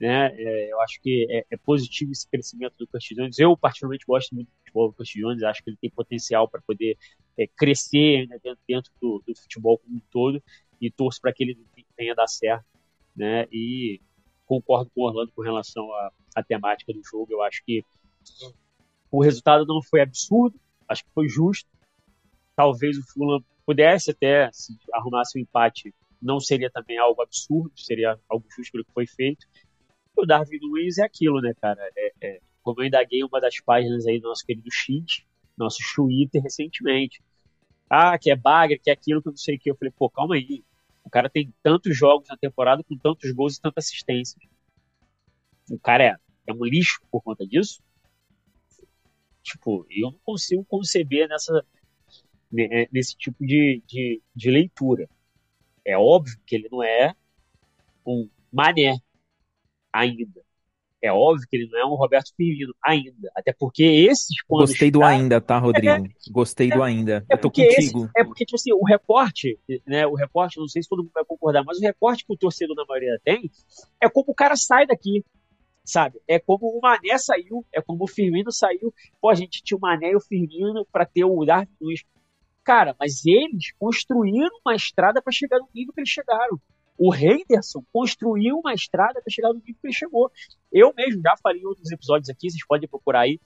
Né? 0.00 0.34
É, 0.34 0.72
eu 0.72 0.80
acho 0.80 0.98
que 1.02 1.26
é, 1.28 1.44
é, 1.50 1.56
positivo 1.58 2.10
esse 2.10 2.26
crescimento 2.26 2.74
do 2.78 2.86
Curtis 2.86 3.16
Jones. 3.16 3.38
Eu, 3.38 3.54
particularmente, 3.54 4.06
gosto 4.06 4.34
muito 4.34 4.48
do 4.48 4.56
futebol 4.58 4.88
do 4.88 4.94
Curtis 4.94 5.14
Jones. 5.14 5.42
Acho 5.42 5.62
que 5.62 5.70
ele 5.70 5.78
tem 5.78 5.90
potencial 5.90 6.48
para 6.48 6.62
poder 6.62 6.96
é, 7.36 7.46
crescer 7.46 8.26
né, 8.26 8.38
dentro, 8.42 8.60
dentro 8.66 8.92
do, 9.00 9.22
do, 9.26 9.36
futebol 9.36 9.78
como 9.78 9.96
um 9.96 10.00
todo 10.10 10.42
e 10.80 10.90
torço 10.90 11.20
para 11.20 11.32
que 11.34 11.44
ele 11.44 11.58
tenha 11.96 12.14
dar 12.14 12.26
certo. 12.26 12.64
Né? 13.14 13.46
E 13.52 14.00
concordo 14.46 14.90
com 14.94 15.02
o 15.02 15.04
Orlando 15.04 15.32
com 15.32 15.42
relação 15.42 15.86
à 16.34 16.42
temática 16.42 16.94
do 16.94 17.02
jogo. 17.04 17.30
Eu 17.30 17.42
acho 17.42 17.62
que 17.64 17.84
o 19.10 19.22
resultado 19.22 19.66
não 19.66 19.82
foi 19.82 20.00
absurdo, 20.00 20.58
acho 20.88 21.04
que 21.04 21.10
foi 21.12 21.28
justo. 21.28 21.68
Talvez 22.56 22.96
o 22.96 23.02
Fulham 23.12 23.44
pudesse 23.66 24.12
até, 24.12 24.50
se 24.50 24.74
arrumasse 24.94 25.38
um 25.38 25.42
empate, 25.42 25.94
não 26.20 26.40
seria 26.40 26.70
também 26.70 26.98
algo 26.98 27.20
absurdo, 27.22 27.72
seria 27.76 28.18
algo 28.28 28.46
justo 28.54 28.72
pelo 28.72 28.84
que 28.84 28.92
foi 28.92 29.06
feito. 29.06 29.46
O 30.20 30.26
Darwin 30.26 30.58
Nunes 30.60 30.98
é 30.98 31.04
aquilo, 31.04 31.40
né, 31.40 31.54
cara? 31.60 31.80
É, 31.96 32.12
é, 32.20 32.40
como 32.62 32.82
eu 32.82 32.86
indaguei 32.86 33.22
uma 33.24 33.40
das 33.40 33.60
páginas 33.60 34.06
aí 34.06 34.20
do 34.20 34.28
nosso 34.28 34.44
querido 34.44 34.70
X, 34.70 35.24
nosso 35.56 35.78
Twitter 35.94 36.42
recentemente. 36.42 37.22
Ah, 37.88 38.18
que 38.18 38.30
é 38.30 38.36
bagre, 38.36 38.78
que 38.78 38.90
é 38.90 38.92
aquilo, 38.92 39.20
que 39.20 39.28
eu 39.28 39.32
não 39.32 39.36
sei 39.36 39.56
o 39.56 39.58
que. 39.58 39.70
Eu 39.70 39.76
falei, 39.76 39.92
pô, 39.96 40.08
calma 40.08 40.36
aí. 40.36 40.64
O 41.04 41.10
cara 41.10 41.28
tem 41.28 41.52
tantos 41.62 41.96
jogos 41.96 42.28
na 42.28 42.36
temporada 42.36 42.84
com 42.84 42.96
tantos 42.96 43.30
gols 43.32 43.56
e 43.56 43.60
tanta 43.60 43.80
assistência. 43.80 44.38
O 45.70 45.78
cara 45.78 46.04
é, 46.04 46.16
é 46.46 46.52
um 46.52 46.64
lixo 46.64 47.00
por 47.10 47.22
conta 47.22 47.46
disso? 47.46 47.82
Tipo, 49.42 49.86
eu 49.90 50.12
não 50.12 50.18
consigo 50.24 50.64
conceber 50.64 51.28
nessa, 51.28 51.64
é, 52.56 52.88
nesse 52.92 53.16
tipo 53.16 53.44
de, 53.44 53.82
de, 53.86 54.22
de 54.34 54.50
leitura. 54.50 55.08
É 55.84 55.96
óbvio 55.96 56.38
que 56.46 56.54
ele 56.54 56.68
não 56.70 56.82
é 56.82 57.14
um 58.06 58.28
mané 58.52 59.00
ainda. 59.92 60.42
É 61.02 61.10
óbvio 61.10 61.46
que 61.48 61.56
ele 61.56 61.68
não 61.70 61.78
é 61.78 61.86
um 61.86 61.94
Roberto 61.94 62.30
Firmino 62.36 62.74
ainda. 62.84 63.32
Até 63.34 63.54
porque 63.54 63.82
esses 63.82 64.44
pontos. 64.46 64.70
Gostei 64.70 64.90
do 64.90 65.02
ainda, 65.02 65.40
tá, 65.40 65.58
Rodrigo? 65.58 66.06
É, 66.06 66.30
Gostei 66.30 66.70
é, 66.70 66.74
do 66.74 66.82
ainda. 66.82 67.24
É 67.30 67.34
Eu 67.34 67.38
tô 67.38 67.50
contigo. 67.50 68.04
Esse, 68.04 68.10
é 68.16 68.22
porque, 68.22 68.44
tipo 68.44 68.56
assim, 68.56 68.72
o 68.72 68.84
recorte, 68.84 69.58
né? 69.86 70.06
O 70.06 70.14
recorte, 70.14 70.58
não 70.58 70.68
sei 70.68 70.82
se 70.82 70.88
todo 70.88 71.02
mundo 71.02 71.12
vai 71.14 71.24
concordar, 71.24 71.64
mas 71.64 71.78
o 71.78 71.80
recorte 71.80 72.26
que 72.26 72.32
o 72.32 72.36
torcedor 72.36 72.76
na 72.76 72.84
maioria 72.84 73.18
tem 73.24 73.50
é 74.02 74.10
como 74.10 74.30
o 74.30 74.34
cara 74.34 74.56
sai 74.56 74.86
daqui 74.86 75.24
sabe? 75.90 76.20
É 76.28 76.38
como 76.38 76.66
o 76.68 76.80
Mané 76.80 77.18
saiu, 77.18 77.66
é 77.72 77.82
como 77.82 78.04
o 78.04 78.06
Firmino 78.06 78.52
saiu. 78.52 78.94
Pô, 79.20 79.28
a 79.28 79.34
gente 79.34 79.62
tinha 79.62 79.76
o 79.76 79.80
Mané 79.80 80.10
e 80.10 80.16
o 80.16 80.20
Firmino 80.20 80.86
para 80.92 81.04
ter 81.04 81.24
o 81.24 81.44
Darwin 81.44 81.68
Nunes. 81.80 82.04
Cara, 82.62 82.94
mas 82.98 83.24
eles 83.26 83.72
construíram 83.78 84.54
uma 84.64 84.74
estrada 84.74 85.20
para 85.20 85.32
chegar 85.32 85.58
no 85.58 85.68
nível 85.74 85.92
que 85.92 86.00
eles 86.00 86.10
chegaram. 86.10 86.60
O 87.02 87.14
Henderson 87.14 87.82
construiu 87.90 88.58
uma 88.58 88.74
estrada 88.74 89.22
para 89.22 89.32
chegar 89.32 89.48
no 89.48 89.54
nível 89.54 89.74
que 89.80 89.86
ele 89.86 89.94
chegou. 89.94 90.30
Eu 90.70 90.92
mesmo 90.94 91.22
já 91.22 91.34
falei 91.42 91.62
em 91.62 91.64
outros 91.64 91.90
episódios 91.90 92.28
aqui, 92.28 92.50
vocês 92.50 92.66
podem 92.66 92.86
procurar 92.86 93.20
aí. 93.20 93.40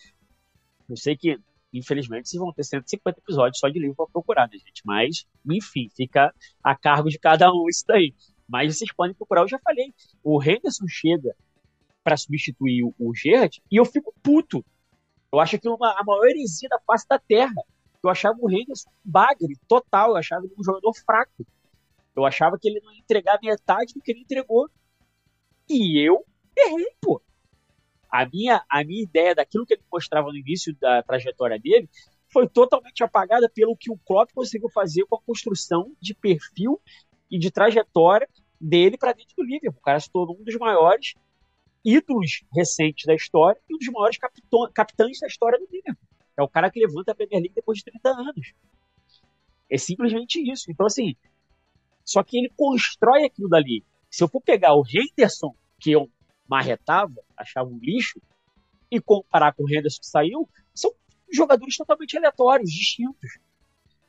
Eu 0.88 0.96
sei 0.96 1.16
que, 1.16 1.38
infelizmente, 1.72 2.28
vocês 2.28 2.40
vão 2.40 2.52
ter 2.52 2.64
150 2.64 3.20
episódios 3.20 3.60
só 3.60 3.68
de 3.68 3.78
livro 3.78 3.94
para 3.94 4.08
procurar, 4.08 4.48
né, 4.48 4.58
gente? 4.58 4.82
Mas, 4.84 5.24
enfim, 5.48 5.88
fica 5.94 6.34
a 6.64 6.74
cargo 6.74 7.08
de 7.08 7.16
cada 7.16 7.48
um 7.52 7.68
isso 7.68 7.84
daí. 7.86 8.12
Mas 8.48 8.76
vocês 8.76 8.92
podem 8.92 9.14
procurar, 9.14 9.42
eu 9.42 9.48
já 9.48 9.60
falei. 9.60 9.94
O 10.20 10.42
Henderson 10.42 10.88
chega 10.88 11.32
para 12.02 12.16
substituir 12.16 12.82
o, 12.82 12.92
o 12.98 13.14
Gerrard, 13.14 13.62
e 13.70 13.76
eu 13.76 13.84
fico 13.84 14.12
puto. 14.20 14.64
Eu 15.32 15.38
acho 15.38 15.54
aquilo 15.54 15.76
uma, 15.76 15.92
a 15.92 16.02
maior 16.02 16.26
heresia 16.26 16.68
da 16.68 16.80
face 16.80 17.06
da 17.08 17.20
terra. 17.20 17.62
Eu 18.02 18.10
achava 18.10 18.36
o 18.36 18.50
Henderson 18.50 18.90
um 18.90 19.10
bagre 19.12 19.56
total, 19.68 20.10
eu 20.10 20.16
achava 20.16 20.44
ele 20.44 20.54
um 20.58 20.64
jogador 20.64 20.92
fraco. 21.06 21.46
Eu 22.14 22.24
achava 22.24 22.58
que 22.58 22.68
ele 22.68 22.80
não 22.80 22.92
ia 22.92 23.00
entregar 23.00 23.38
metade 23.42 23.94
do 23.94 24.00
que 24.00 24.12
ele 24.12 24.20
entregou. 24.20 24.68
E 25.68 25.98
eu 25.98 26.24
errei, 26.56 26.86
pô. 27.00 27.20
A 28.10 28.26
minha, 28.26 28.64
a 28.68 28.84
minha 28.84 29.02
ideia 29.02 29.34
daquilo 29.34 29.66
que 29.66 29.74
ele 29.74 29.82
mostrava 29.90 30.28
no 30.28 30.36
início 30.36 30.74
da 30.76 31.02
trajetória 31.02 31.58
dele 31.58 31.88
foi 32.28 32.48
totalmente 32.48 33.02
apagada 33.02 33.48
pelo 33.48 33.76
que 33.76 33.90
o 33.90 33.98
Klopp 33.98 34.30
conseguiu 34.32 34.68
fazer 34.68 35.04
com 35.06 35.16
a 35.16 35.22
construção 35.22 35.92
de 36.00 36.14
perfil 36.14 36.80
e 37.30 37.38
de 37.38 37.50
trajetória 37.50 38.28
dele 38.60 38.96
para 38.96 39.12
dentro 39.12 39.34
do 39.36 39.44
Liverpool. 39.44 39.80
O 39.80 39.84
cara 39.84 39.98
se 40.00 40.10
tornou 40.10 40.36
um 40.38 40.44
dos 40.44 40.56
maiores 40.56 41.14
ídolos 41.84 42.44
recentes 42.52 43.04
da 43.04 43.14
história 43.14 43.60
e 43.68 43.74
um 43.74 43.78
dos 43.78 43.88
maiores 43.88 44.18
capitães 44.72 45.18
da 45.20 45.26
história 45.26 45.58
do 45.58 45.66
Liverpool. 45.70 46.08
É 46.36 46.42
o 46.42 46.48
cara 46.48 46.70
que 46.70 46.80
levanta 46.80 47.12
a 47.12 47.14
Premier 47.14 47.40
League 47.40 47.54
depois 47.54 47.78
de 47.78 47.84
30 47.84 48.08
anos. 48.10 48.54
É 49.70 49.78
simplesmente 49.78 50.40
isso. 50.40 50.70
Então, 50.70 50.86
assim, 50.86 51.14
só 52.04 52.22
que 52.22 52.38
ele 52.38 52.52
constrói 52.56 53.24
aquilo 53.24 53.48
dali. 53.48 53.84
Se 54.10 54.22
eu 54.22 54.28
for 54.28 54.40
pegar 54.40 54.74
o 54.74 54.84
Henderson, 54.86 55.54
que 55.80 55.92
eu 55.92 56.10
marretava, 56.48 57.14
achava 57.36 57.68
um 57.68 57.78
lixo, 57.78 58.20
e 58.90 59.00
comparar 59.00 59.52
com 59.54 59.64
o 59.64 59.68
Henderson 59.68 60.00
que 60.00 60.06
saiu, 60.06 60.48
são 60.72 60.92
jogadores 61.32 61.76
totalmente 61.76 62.16
aleatórios, 62.16 62.70
distintos. 62.70 63.38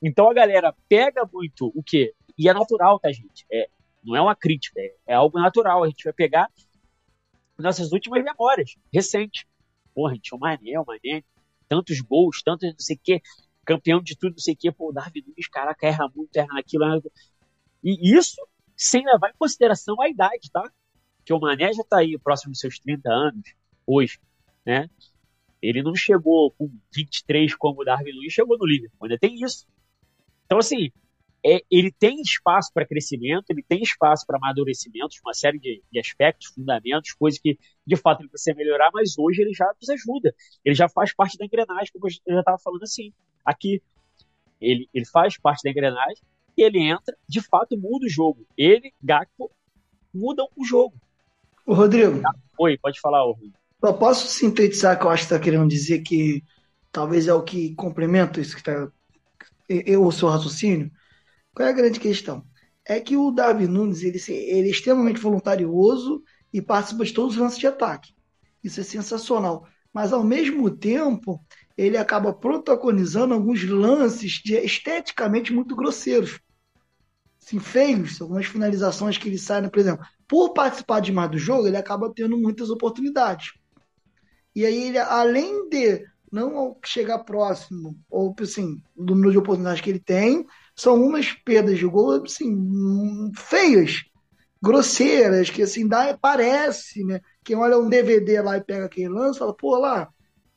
Então 0.02 0.30
a 0.30 0.34
galera 0.34 0.76
pega 0.88 1.28
muito 1.32 1.72
o 1.74 1.82
quê? 1.82 2.14
E 2.38 2.50
é 2.50 2.54
natural, 2.54 3.00
tá, 3.00 3.12
gente? 3.12 3.46
É, 3.52 3.68
não 4.04 4.16
é 4.16 4.22
uma 4.22 4.36
crítica, 4.36 4.80
é, 4.80 4.94
é 5.08 5.14
algo 5.16 5.40
natural. 5.40 5.84
A 5.84 5.88
gente 5.88 6.04
vai 6.04 6.14
pegar 6.14 6.50
nossas 7.58 7.92
últimas 7.92 8.24
memórias, 8.24 8.76
recentes. 8.94 9.46
Porra, 9.94 10.12
a 10.12 10.16
gente 10.16 10.26
tinha 10.26 10.38
o 10.38 10.40
Mané, 10.40 10.80
o 10.80 10.86
Mané, 10.86 11.24
tantos 11.68 12.02
gols, 12.02 12.42
tantos 12.44 12.70
não 12.70 12.80
sei 12.80 12.98
o 12.98 13.00
quê, 13.02 13.22
campeão 13.66 14.02
de 14.02 14.18
tudo, 14.18 14.34
não 14.34 14.40
sei 14.40 14.54
o 14.54 14.58
quê. 14.58 14.72
Pô, 14.72 14.90
o 14.90 14.94
Davi 14.94 15.24
Luiz, 15.26 15.48
caraca, 15.48 15.88
erra 15.88 16.12
muito, 16.14 16.36
erra 16.36 16.54
naquilo. 16.54 16.84
Erra... 16.84 17.02
E 17.86 18.18
isso 18.18 18.42
sem 18.76 19.06
levar 19.06 19.30
em 19.30 19.38
consideração 19.38 20.02
a 20.02 20.10
idade, 20.10 20.50
tá? 20.52 20.68
Que 21.24 21.32
o 21.32 21.40
Mané 21.40 21.72
já 21.72 21.84
tá 21.84 22.00
aí 22.00 22.18
próximo 22.18 22.52
dos 22.52 22.60
seus 22.60 22.80
30 22.80 23.08
anos, 23.08 23.54
hoje, 23.86 24.20
né? 24.66 24.90
Ele 25.62 25.84
não 25.84 25.96
chegou 25.96 26.52
com 26.52 26.70
23 26.94 27.56
como 27.56 27.82
o 27.82 27.86
Darwin 27.86 28.12
Luiz 28.12 28.34
chegou 28.34 28.58
no 28.58 28.66
Liverpool, 28.66 29.06
ainda 29.06 29.20
tem 29.20 29.36
isso. 29.36 29.68
Então, 30.46 30.58
assim, 30.58 30.92
é, 31.46 31.62
ele 31.70 31.92
tem 31.92 32.20
espaço 32.22 32.72
para 32.74 32.88
crescimento, 32.88 33.46
ele 33.50 33.62
tem 33.62 33.84
espaço 33.84 34.26
para 34.26 34.38
amadurecimento, 34.38 35.16
uma 35.24 35.34
série 35.34 35.60
de, 35.60 35.84
de, 35.92 36.00
aspectos, 36.00 36.48
fundamentos, 36.48 37.14
coisas 37.14 37.40
que 37.40 37.58
de 37.86 37.96
fato 37.96 38.22
ele 38.22 38.30
precisa 38.30 38.56
melhorar, 38.56 38.90
mas 38.92 39.16
hoje 39.18 39.44
ele 39.44 39.54
já 39.54 39.72
nos 39.80 39.90
ajuda. 39.90 40.34
Ele 40.64 40.74
já 40.74 40.90
faz 40.90 41.14
parte 41.14 41.38
da 41.38 41.46
engrenagem, 41.46 41.92
como 41.94 42.08
eu 42.08 42.34
já 42.34 42.40
estava 42.40 42.58
falando 42.58 42.84
assim. 42.84 43.14
Aqui, 43.44 43.82
ele, 44.60 44.90
ele 44.92 45.06
faz 45.06 45.38
parte 45.38 45.64
da 45.64 45.70
engrenagem 45.70 46.18
e 46.58 46.64
ele 46.64 46.80
entra, 46.80 47.16
de 47.28 47.42
fato 47.42 47.78
muda 47.78 48.06
o 48.06 48.10
jogo. 48.10 48.46
Ele, 48.58 48.94
Gakpo, 49.02 49.52
mudam 50.14 50.48
o 50.56 50.66
jogo. 50.66 50.96
O 51.66 51.74
Rodrigo. 51.74 52.22
Oi, 52.58 52.78
pode 52.78 53.00
falar, 53.00 53.24
Rodrigo. 53.24 53.54
Só 53.84 53.94
posso 53.94 54.28
sintetizar 54.28 54.98
que 54.98 55.06
eu 55.06 55.10
acho 55.10 55.28
que 55.28 55.34
está 55.34 55.44
querendo 55.44 55.68
dizer 55.68 56.02
que 56.02 56.44
talvez 56.92 57.28
é 57.28 57.34
o 57.34 57.44
que 57.44 57.76
complementa 57.76 58.40
isso 58.40 58.54
que 58.54 58.62
está. 58.62 58.88
Eu, 59.68 60.06
o 60.06 60.12
seu 60.12 60.30
raciocínio 60.30 60.92
qual 61.56 61.70
é 61.70 61.72
a 61.72 61.76
grande 61.76 62.02
questão? 62.02 62.46
É 62.86 63.00
que 63.00 63.16
o 63.16 63.32
Davi 63.32 63.66
Nunes 63.66 64.04
ele, 64.04 64.20
ele 64.28 64.68
é 64.68 64.72
extremamente 64.72 65.22
voluntarioso 65.22 66.22
e 66.52 66.62
participa 66.62 67.06
de 67.06 67.14
todos 67.14 67.34
os 67.34 67.40
lances 67.40 67.58
de 67.58 67.66
ataque. 67.66 68.14
Isso 68.62 68.82
é 68.82 68.84
sensacional. 68.84 69.66
Mas, 69.94 70.12
ao 70.12 70.24
mesmo 70.24 70.70
tempo, 70.70 71.40
ele 71.78 71.96
acaba 71.96 72.34
protagonizando 72.34 73.34
alguns 73.34 73.64
lances 73.64 74.34
de, 74.44 74.56
esteticamente 74.58 75.54
muito 75.54 75.76
grosseiros. 75.76 76.42
Assim, 77.46 77.60
feios, 77.60 78.20
algumas 78.20 78.48
finalizações 78.48 79.18
que 79.20 79.28
ele 79.30 79.38
sai, 79.38 79.62
né? 79.62 79.70
por 79.70 79.80
exemplo, 79.80 80.04
por 80.28 80.54
participar 80.54 81.00
demais 81.00 81.30
do 81.30 81.38
jogo, 81.38 81.68
ele 81.68 81.78
acaba 81.78 82.12
tendo 82.12 82.36
muitas 82.38 82.72
oportunidades. 82.72 83.54
E 84.56 84.66
aí, 84.66 84.88
ele, 84.88 84.98
além 84.98 85.70
de 85.70 86.04
não 86.32 86.76
chegar 86.84 87.20
próximo, 87.20 87.96
ou 88.10 88.36
assim, 88.42 88.82
do 88.96 89.14
número 89.14 89.32
de 89.32 89.38
oportunidades 89.38 89.82
que 89.82 89.90
ele 89.90 90.00
tem, 90.00 90.46
são 90.76 90.96
umas 91.02 91.32
perdas 91.34 91.78
de 91.78 91.86
gol 91.86 92.24
assim, 92.24 93.32
feias. 93.36 94.04
grosseiras, 94.62 95.50
que 95.50 95.62
assim, 95.64 95.88
dá, 95.88 96.18
parece, 96.20 97.04
né? 97.04 97.22
Quem 97.44 97.56
olha 97.58 97.78
um 97.78 97.90
DVD 97.90 98.42
lá 98.42 98.58
e 98.58 98.64
pega 98.64 98.86
aquele 98.86 99.10
lance, 99.10 99.40
fala, 99.40 99.56
pô, 99.56 99.78
lá, 99.78 100.10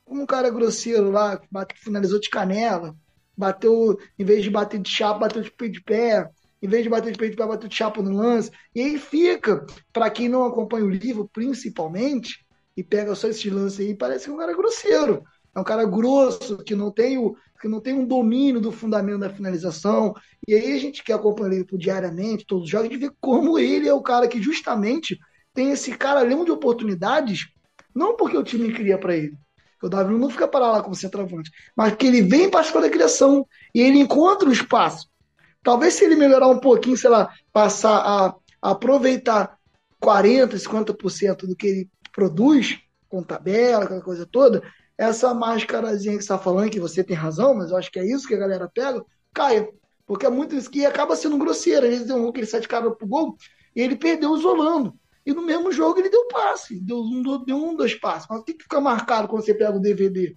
um 0.07 0.25
cara 0.25 0.49
grosseiro 0.49 1.11
lá, 1.11 1.41
bate, 1.51 1.75
finalizou 1.79 2.19
de 2.19 2.29
canela, 2.29 2.95
bateu, 3.37 3.97
em 4.17 4.25
vez 4.25 4.43
de 4.43 4.49
bater 4.49 4.79
de 4.81 4.89
chapa, 4.89 5.19
bateu 5.21 5.43
de 5.43 5.51
pé 5.51 5.67
de 5.69 5.81
pé, 5.83 6.29
em 6.61 6.67
vez 6.67 6.83
de 6.83 6.89
bater 6.89 7.11
de 7.11 7.17
peito 7.17 7.37
pé, 7.37 7.45
bateu 7.45 7.69
de 7.69 7.75
chapa 7.75 8.01
no 8.01 8.15
lance. 8.15 8.51
E 8.75 8.81
aí 8.81 8.97
fica, 8.97 9.65
para 9.93 10.09
quem 10.09 10.27
não 10.27 10.45
acompanha 10.45 10.85
o 10.85 10.89
livro, 10.89 11.29
principalmente, 11.31 12.45
e 12.75 12.83
pega 12.83 13.15
só 13.15 13.27
esse 13.27 13.49
lance 13.49 13.81
aí, 13.81 13.95
parece 13.95 14.25
que 14.25 14.31
é 14.31 14.33
um 14.33 14.37
cara 14.37 14.55
grosseiro. 14.55 15.23
É 15.55 15.59
um 15.59 15.63
cara 15.63 15.85
grosso, 15.85 16.57
que 16.59 16.75
não 16.75 16.91
tem, 16.91 17.17
o, 17.17 17.35
que 17.59 17.67
não 17.67 17.81
tem 17.81 17.93
um 17.93 18.05
domínio 18.05 18.61
do 18.61 18.71
fundamento 18.71 19.19
da 19.19 19.29
finalização. 19.29 20.13
E 20.47 20.53
aí 20.53 20.73
a 20.73 20.77
gente 20.77 21.03
que 21.03 21.11
acompanha 21.11 21.55
ele 21.55 21.77
diariamente, 21.77 22.45
todos 22.45 22.65
os 22.65 22.69
jogos, 22.69 22.87
a 22.87 22.91
gente 22.91 23.01
vê 23.01 23.11
como 23.19 23.57
ele 23.57 23.87
é 23.87 23.93
o 23.93 24.01
cara 24.01 24.27
que 24.27 24.41
justamente 24.41 25.17
tem 25.53 25.71
esse 25.71 25.91
caralhão 25.97 26.45
de 26.45 26.51
oportunidades, 26.51 27.47
não 27.93 28.15
porque 28.15 28.37
o 28.37 28.43
time 28.43 28.71
cria 28.71 28.97
para 28.97 29.15
ele. 29.15 29.35
O 29.81 29.89
Davi 29.89 30.13
não 30.13 30.29
fica 30.29 30.47
parado 30.47 30.73
lá 30.73 30.83
como 30.83 30.95
centroavante, 30.95 31.51
mas 31.75 31.95
que 31.95 32.05
ele 32.05 32.21
vem 32.21 32.49
participar 32.49 32.81
da 32.81 32.89
criação 32.89 33.47
e 33.73 33.81
ele 33.81 33.99
encontra 33.99 34.47
o 34.47 34.51
espaço. 34.51 35.07
Talvez 35.63 35.93
se 35.93 36.05
ele 36.05 36.15
melhorar 36.15 36.47
um 36.47 36.59
pouquinho, 36.59 36.97
sei 36.97 37.09
lá, 37.09 37.31
passar 37.51 37.97
a, 37.97 38.35
aproveitar 38.61 39.57
40%, 40.01 40.57
50% 40.57 41.47
do 41.47 41.55
que 41.55 41.67
ele 41.67 41.89
produz, 42.13 42.79
com 43.07 43.23
tabela, 43.23 43.85
aquela 43.85 44.01
coisa 44.01 44.25
toda, 44.25 44.61
essa 44.97 45.33
máscarazinha 45.33 46.17
que 46.17 46.23
você 46.23 46.25
está 46.25 46.37
falando, 46.37 46.69
que 46.69 46.79
você 46.79 47.03
tem 47.03 47.15
razão, 47.15 47.55
mas 47.55 47.71
eu 47.71 47.77
acho 47.77 47.91
que 47.91 47.99
é 47.99 48.05
isso 48.05 48.27
que 48.27 48.35
a 48.35 48.39
galera 48.39 48.69
pega, 48.73 49.03
caia. 49.33 49.69
Porque 50.05 50.25
é 50.25 50.29
muito 50.29 50.55
isso 50.55 50.69
que 50.69 50.85
acaba 50.85 51.15
sendo 51.15 51.37
grosseiro. 51.37 51.85
Às 51.85 51.91
vezes 51.91 52.07
deu 52.07 52.17
um 52.17 52.23
gol 52.23 52.33
que 52.33 52.39
ele 52.39 52.47
sai 52.47 52.59
de 52.59 52.67
cara 52.67 52.89
pro 52.91 53.07
gol 53.07 53.37
e 53.75 53.81
ele 53.81 53.95
perdeu 53.95 54.35
isolando. 54.35 54.93
E 55.25 55.33
no 55.33 55.43
mesmo 55.43 55.71
jogo 55.71 55.99
ele 55.99 56.09
deu 56.09 56.27
passe, 56.27 56.79
deu 56.81 56.97
um, 56.97 57.21
deu 57.45 57.55
um 57.55 57.75
dois 57.75 57.93
passes. 57.93 58.27
Mas 58.29 58.39
o 58.39 58.43
que 58.43 58.53
fica 58.53 58.81
marcado 58.81 59.27
quando 59.27 59.45
você 59.45 59.53
pega 59.53 59.77
o 59.77 59.79
DVD? 59.79 60.35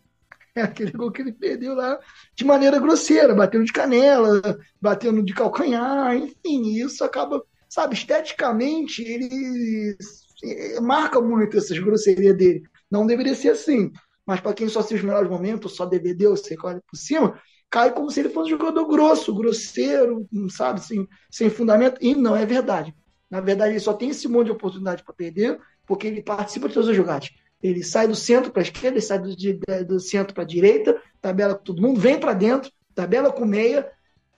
É 0.55 0.63
aquele 0.63 0.93
gol 0.93 1.11
que 1.11 1.23
ele 1.23 1.33
perdeu 1.33 1.75
lá 1.75 1.99
de 2.35 2.45
maneira 2.45 2.79
grosseira, 2.79 3.35
batendo 3.35 3.65
de 3.65 3.73
canela, 3.73 4.41
batendo 4.81 5.23
de 5.23 5.33
calcanhar, 5.35 6.15
enfim, 6.17 6.75
isso 6.77 7.03
acaba, 7.05 7.43
sabe, 7.69 7.95
esteticamente 7.95 9.03
ele 9.03 9.97
marca 10.83 11.21
muito 11.21 11.57
essas 11.57 11.79
grosserias 11.79 12.37
dele. 12.37 12.63
Não 12.91 13.07
deveria 13.07 13.35
ser 13.35 13.51
assim. 13.51 13.91
Mas 14.27 14.41
para 14.41 14.55
quem 14.55 14.69
só 14.69 14.81
assiste 14.81 15.01
os 15.01 15.05
melhores 15.05 15.31
momentos, 15.31 15.75
só 15.75 15.85
DVD, 15.85 16.27
ou 16.29 16.37
você 16.37 16.57
olha 16.63 16.83
por 16.89 16.97
cima, 16.97 17.41
cai 17.69 17.93
como 17.93 18.11
se 18.11 18.21
ele 18.21 18.29
fosse 18.29 18.55
um 18.55 18.59
jogador 18.59 18.87
grosso, 18.87 19.35
grosseiro, 19.35 20.29
sabe, 20.51 20.81
sem, 20.81 21.09
sem 21.31 21.51
fundamento. 21.51 21.99
E 22.01 22.15
não 22.15 22.37
é 22.37 22.47
verdade. 22.47 22.95
Na 23.31 23.41
verdade, 23.41 23.73
ele 23.73 23.81
só 23.81 23.95
tem 23.95 24.11
esse 24.11 24.29
monte 24.29 24.47
de 24.47 24.53
oportunidade 24.53 25.03
para 25.03 25.15
perder 25.15 25.59
porque 25.87 26.07
ele 26.07 26.23
participa 26.23 26.69
de 26.69 26.75
todas 26.75 26.89
as 26.89 26.97
jogadas. 26.97 27.31
Ele 27.63 27.83
sai 27.83 28.09
do 28.09 28.15
centro 28.15 28.51
para 28.51 28.63
a 28.63 28.65
esquerda, 28.65 28.99
ele 28.99 29.01
sai 29.01 29.19
do, 29.19 29.35
do 29.87 30.01
centro 30.01 30.35
para 30.35 30.43
a 30.43 30.47
direita, 30.47 31.01
tabela 31.21 31.55
com 31.55 31.63
todo 31.63 31.83
mundo, 31.83 32.01
vem 32.01 32.19
para 32.19 32.33
dentro, 32.33 32.71
tabela 32.95 33.33
com 33.33 33.45
meia. 33.45 33.91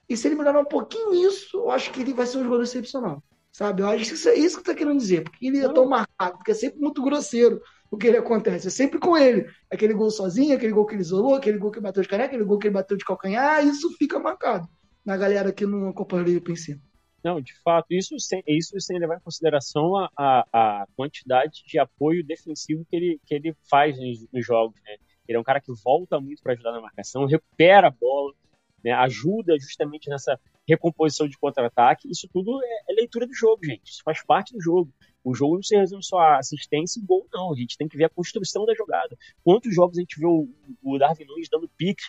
E 0.09 0.17
se 0.17 0.29
ele 0.29 0.35
melhorar 0.35 0.61
um 0.61 0.67
pouquinho 0.67 1.15
isso, 1.15 1.57
eu 1.57 1.71
acho 1.71 1.91
que 1.91 2.03
ele 2.03 2.13
vai 2.13 2.27
ser 2.27 2.39
um 2.39 2.45
jogador 2.45 2.63
excepcional. 2.63 3.23
Sabe? 3.51 3.83
Eu 3.83 3.89
acho 3.89 4.09
que 4.09 4.15
isso 4.15 4.29
é 4.29 4.35
isso 4.35 4.57
que 4.57 4.63
está 4.63 4.75
querendo 4.75 4.99
dizer. 4.99 5.23
Porque 5.23 5.47
ele 5.47 5.65
é 5.65 5.73
tão 5.73 5.89
marcado, 5.89 6.37
porque 6.37 6.51
é 6.51 6.55
sempre 6.55 6.81
muito 6.81 7.03
grosseiro 7.03 7.61
o 7.91 7.97
que 7.97 8.09
ele 8.09 8.17
acontece. 8.17 8.67
É 8.67 8.71
sempre 8.71 8.99
com 8.99 9.17
ele. 9.17 9.47
Aquele 9.71 9.95
gol 9.95 10.11
sozinho, 10.11 10.57
aquele 10.57 10.73
gol 10.73 10.85
que 10.85 10.95
ele 10.95 11.03
isolou, 11.03 11.37
aquele 11.37 11.57
gol 11.57 11.71
que 11.71 11.81
bateu 11.81 12.03
de 12.03 12.09
caneca, 12.09 12.29
aquele 12.29 12.45
gol 12.45 12.59
que 12.59 12.67
ele 12.67 12.75
bateu 12.75 12.97
de 12.97 13.05
calcanhar, 13.05 13.65
isso 13.65 13.91
fica 13.97 14.19
marcado 14.19 14.69
na 15.05 15.17
galera 15.17 15.53
que 15.53 15.65
não 15.65 15.89
acompanha 15.89 16.25
o 16.25 16.57
cima. 16.57 16.81
Não, 17.25 17.41
de 17.41 17.55
fato, 17.61 17.87
isso 17.91 18.21
sem, 18.21 18.43
isso 18.47 18.79
sem 18.79 18.99
levar 18.99 19.17
em 19.17 19.21
consideração 19.21 19.97
a, 19.97 20.11
a, 20.15 20.45
a, 20.53 20.87
quantidade 20.95 21.65
de 21.67 21.79
apoio 21.79 22.23
defensivo 22.23 22.85
que 22.85 22.95
ele, 22.95 23.21
que 23.25 23.35
ele 23.35 23.57
faz 23.71 23.99
nos, 23.99 24.31
nos 24.31 24.45
jogos. 24.45 24.79
Né? 24.83 24.99
Ele 25.27 25.39
é 25.39 25.41
um 25.41 25.45
cara 25.45 25.59
que 25.59 25.73
volta 25.83 26.21
muito 26.21 26.43
para 26.43 26.53
ajudar 26.53 26.73
na 26.73 26.83
marcação, 26.83 27.25
recupera 27.25 27.89
a 27.89 27.91
bola, 27.91 28.35
né? 28.85 28.93
ajuda 28.93 29.59
justamente 29.59 30.11
nessa 30.11 30.39
recomposição 30.69 31.27
de 31.27 31.39
contra-ataque. 31.39 32.11
Isso 32.11 32.29
tudo 32.31 32.63
é, 32.63 32.93
é, 32.93 32.93
leitura 32.93 33.27
do 33.27 33.33
jogo, 33.33 33.65
gente. 33.65 33.91
Isso 33.91 34.03
faz 34.05 34.23
parte 34.23 34.53
do 34.53 34.61
jogo. 34.61 34.93
O 35.25 35.35
jogo 35.35 35.55
não 35.55 35.63
se 35.63 35.75
resume 35.75 36.05
só 36.05 36.19
a 36.19 36.39
assistência 36.39 37.01
e 37.01 37.07
gol, 37.07 37.27
não. 37.33 37.55
A 37.55 37.57
gente 37.57 37.79
tem 37.79 37.89
que 37.89 37.97
ver 37.97 38.05
a 38.05 38.11
construção 38.11 38.67
da 38.67 38.75
jogada. 38.75 39.17
Quantos 39.43 39.75
jogos 39.75 39.97
a 39.97 40.01
gente 40.03 40.19
viu 40.19 40.29
o, 40.29 40.55
o 40.83 40.99
Darwin 40.99 41.25
Nunes 41.25 41.49
dando 41.51 41.71
pique 41.71 42.05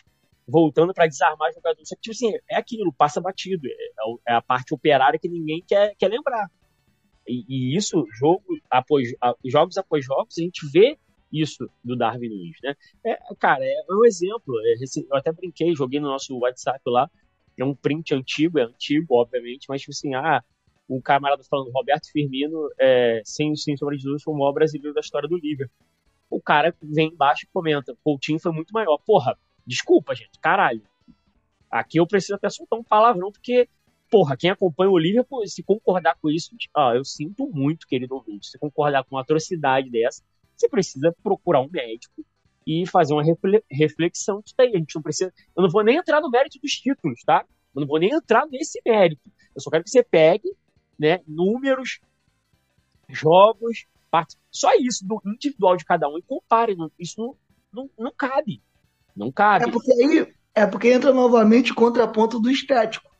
voltando 0.46 0.94
para 0.94 1.06
desarmar 1.06 1.52
jogadores. 1.52 1.88
Tipo 2.00 2.10
assim, 2.10 2.32
é 2.48 2.56
aquilo, 2.56 2.92
passa 2.92 3.20
batido. 3.20 3.66
É, 3.66 4.32
é, 4.32 4.34
a 4.34 4.42
parte 4.42 4.72
operária 4.72 5.18
que 5.18 5.28
ninguém 5.28 5.62
quer, 5.66 5.94
quer 5.96 6.08
lembrar. 6.08 6.50
E, 7.26 7.44
e 7.48 7.76
isso, 7.76 8.04
jogo 8.18 8.44
após, 8.70 9.08
jogos 9.44 9.76
após 9.76 10.04
jogos, 10.04 10.38
a 10.38 10.42
gente 10.42 10.66
vê 10.70 10.96
isso 11.32 11.68
do 11.82 11.96
Darwin 11.96 12.28
Nunes, 12.28 12.56
né? 12.62 12.74
É, 13.04 13.18
cara, 13.38 13.64
é 13.64 13.84
um 13.90 14.04
exemplo. 14.04 14.54
É, 14.60 14.74
eu 15.10 15.16
até 15.16 15.32
brinquei, 15.32 15.74
joguei 15.74 15.98
no 15.98 16.08
nosso 16.08 16.36
WhatsApp 16.38 16.80
lá. 16.86 17.10
É 17.58 17.64
um 17.64 17.74
print 17.74 18.14
antigo, 18.14 18.58
é 18.58 18.62
antigo, 18.62 19.14
obviamente, 19.14 19.66
mas 19.68 19.80
tipo 19.80 19.90
assim, 19.90 20.14
ah, 20.14 20.44
o 20.86 21.00
camarada 21.00 21.42
falando 21.42 21.70
Roberto 21.72 22.10
Firmino, 22.12 22.68
é, 22.78 23.22
sem, 23.24 23.56
sem 23.56 23.76
sombra 23.76 23.96
de 23.96 24.04
dúvida, 24.04 24.22
foi 24.22 24.34
o 24.34 24.36
maior 24.36 24.52
brasileiro 24.52 24.94
da 24.94 25.00
história 25.00 25.28
do 25.28 25.38
Liverpool. 25.38 25.74
O 26.28 26.40
cara 26.40 26.74
vem 26.82 27.08
embaixo 27.08 27.44
e 27.44 27.48
comenta, 27.52 27.96
Coutinho 28.04 28.38
foi 28.38 28.52
muito 28.52 28.72
maior. 28.72 28.98
Porra, 28.98 29.38
Desculpa, 29.66 30.14
gente, 30.14 30.38
caralho. 30.40 30.82
Aqui 31.70 31.98
eu 31.98 32.06
preciso 32.06 32.36
até 32.36 32.48
soltar 32.48 32.78
um 32.78 32.84
palavrão, 32.84 33.32
porque, 33.32 33.68
porra, 34.10 34.36
quem 34.36 34.50
acompanha 34.50 34.90
o 34.90 34.98
Liverpool, 34.98 35.46
se 35.46 35.62
concordar 35.62 36.16
com 36.20 36.30
isso, 36.30 36.54
ah, 36.74 36.92
eu 36.94 37.04
sinto 37.04 37.48
muito, 37.48 37.86
querido 37.86 38.14
ouvinte, 38.14 38.46
se 38.46 38.58
concordar 38.58 39.04
com 39.04 39.16
uma 39.16 39.22
atrocidade 39.22 39.90
dessa, 39.90 40.22
você 40.56 40.68
precisa 40.68 41.14
procurar 41.22 41.60
um 41.60 41.68
médico 41.68 42.24
e 42.66 42.86
fazer 42.86 43.12
uma 43.12 43.22
reflexão 43.70 44.40
disso 44.40 44.54
daí. 44.56 44.74
A 44.74 44.78
gente 44.78 44.94
não 44.94 45.02
precisa. 45.02 45.32
Eu 45.56 45.62
não 45.62 45.70
vou 45.70 45.84
nem 45.84 45.96
entrar 45.96 46.20
no 46.20 46.30
mérito 46.30 46.58
dos 46.60 46.72
títulos, 46.72 47.22
tá? 47.24 47.44
Eu 47.74 47.80
não 47.80 47.86
vou 47.86 47.98
nem 47.98 48.10
entrar 48.10 48.46
nesse 48.46 48.80
mérito. 48.84 49.30
Eu 49.54 49.60
só 49.60 49.70
quero 49.70 49.84
que 49.84 49.90
você 49.90 50.02
pegue 50.02 50.50
né, 50.98 51.20
números, 51.26 52.00
jogos, 53.08 53.86
partes, 54.10 54.36
só 54.50 54.74
isso 54.74 55.06
do 55.06 55.20
individual 55.26 55.76
de 55.76 55.84
cada 55.84 56.08
um 56.08 56.18
e 56.18 56.22
compare. 56.22 56.76
Isso 56.98 57.20
não, 57.20 57.36
não, 57.72 57.90
não 57.98 58.12
cabe. 58.12 58.62
Não 59.16 59.32
cabe. 59.32 59.64
É 59.64 59.70
porque 59.70 59.92
aí 59.92 60.34
é 60.54 60.66
porque 60.66 60.88
entra 60.88 61.12
novamente 61.12 61.74
contra 61.74 62.04
a 62.04 62.08
ponto 62.08 62.40
do 62.40 62.50
estético. 62.50 63.10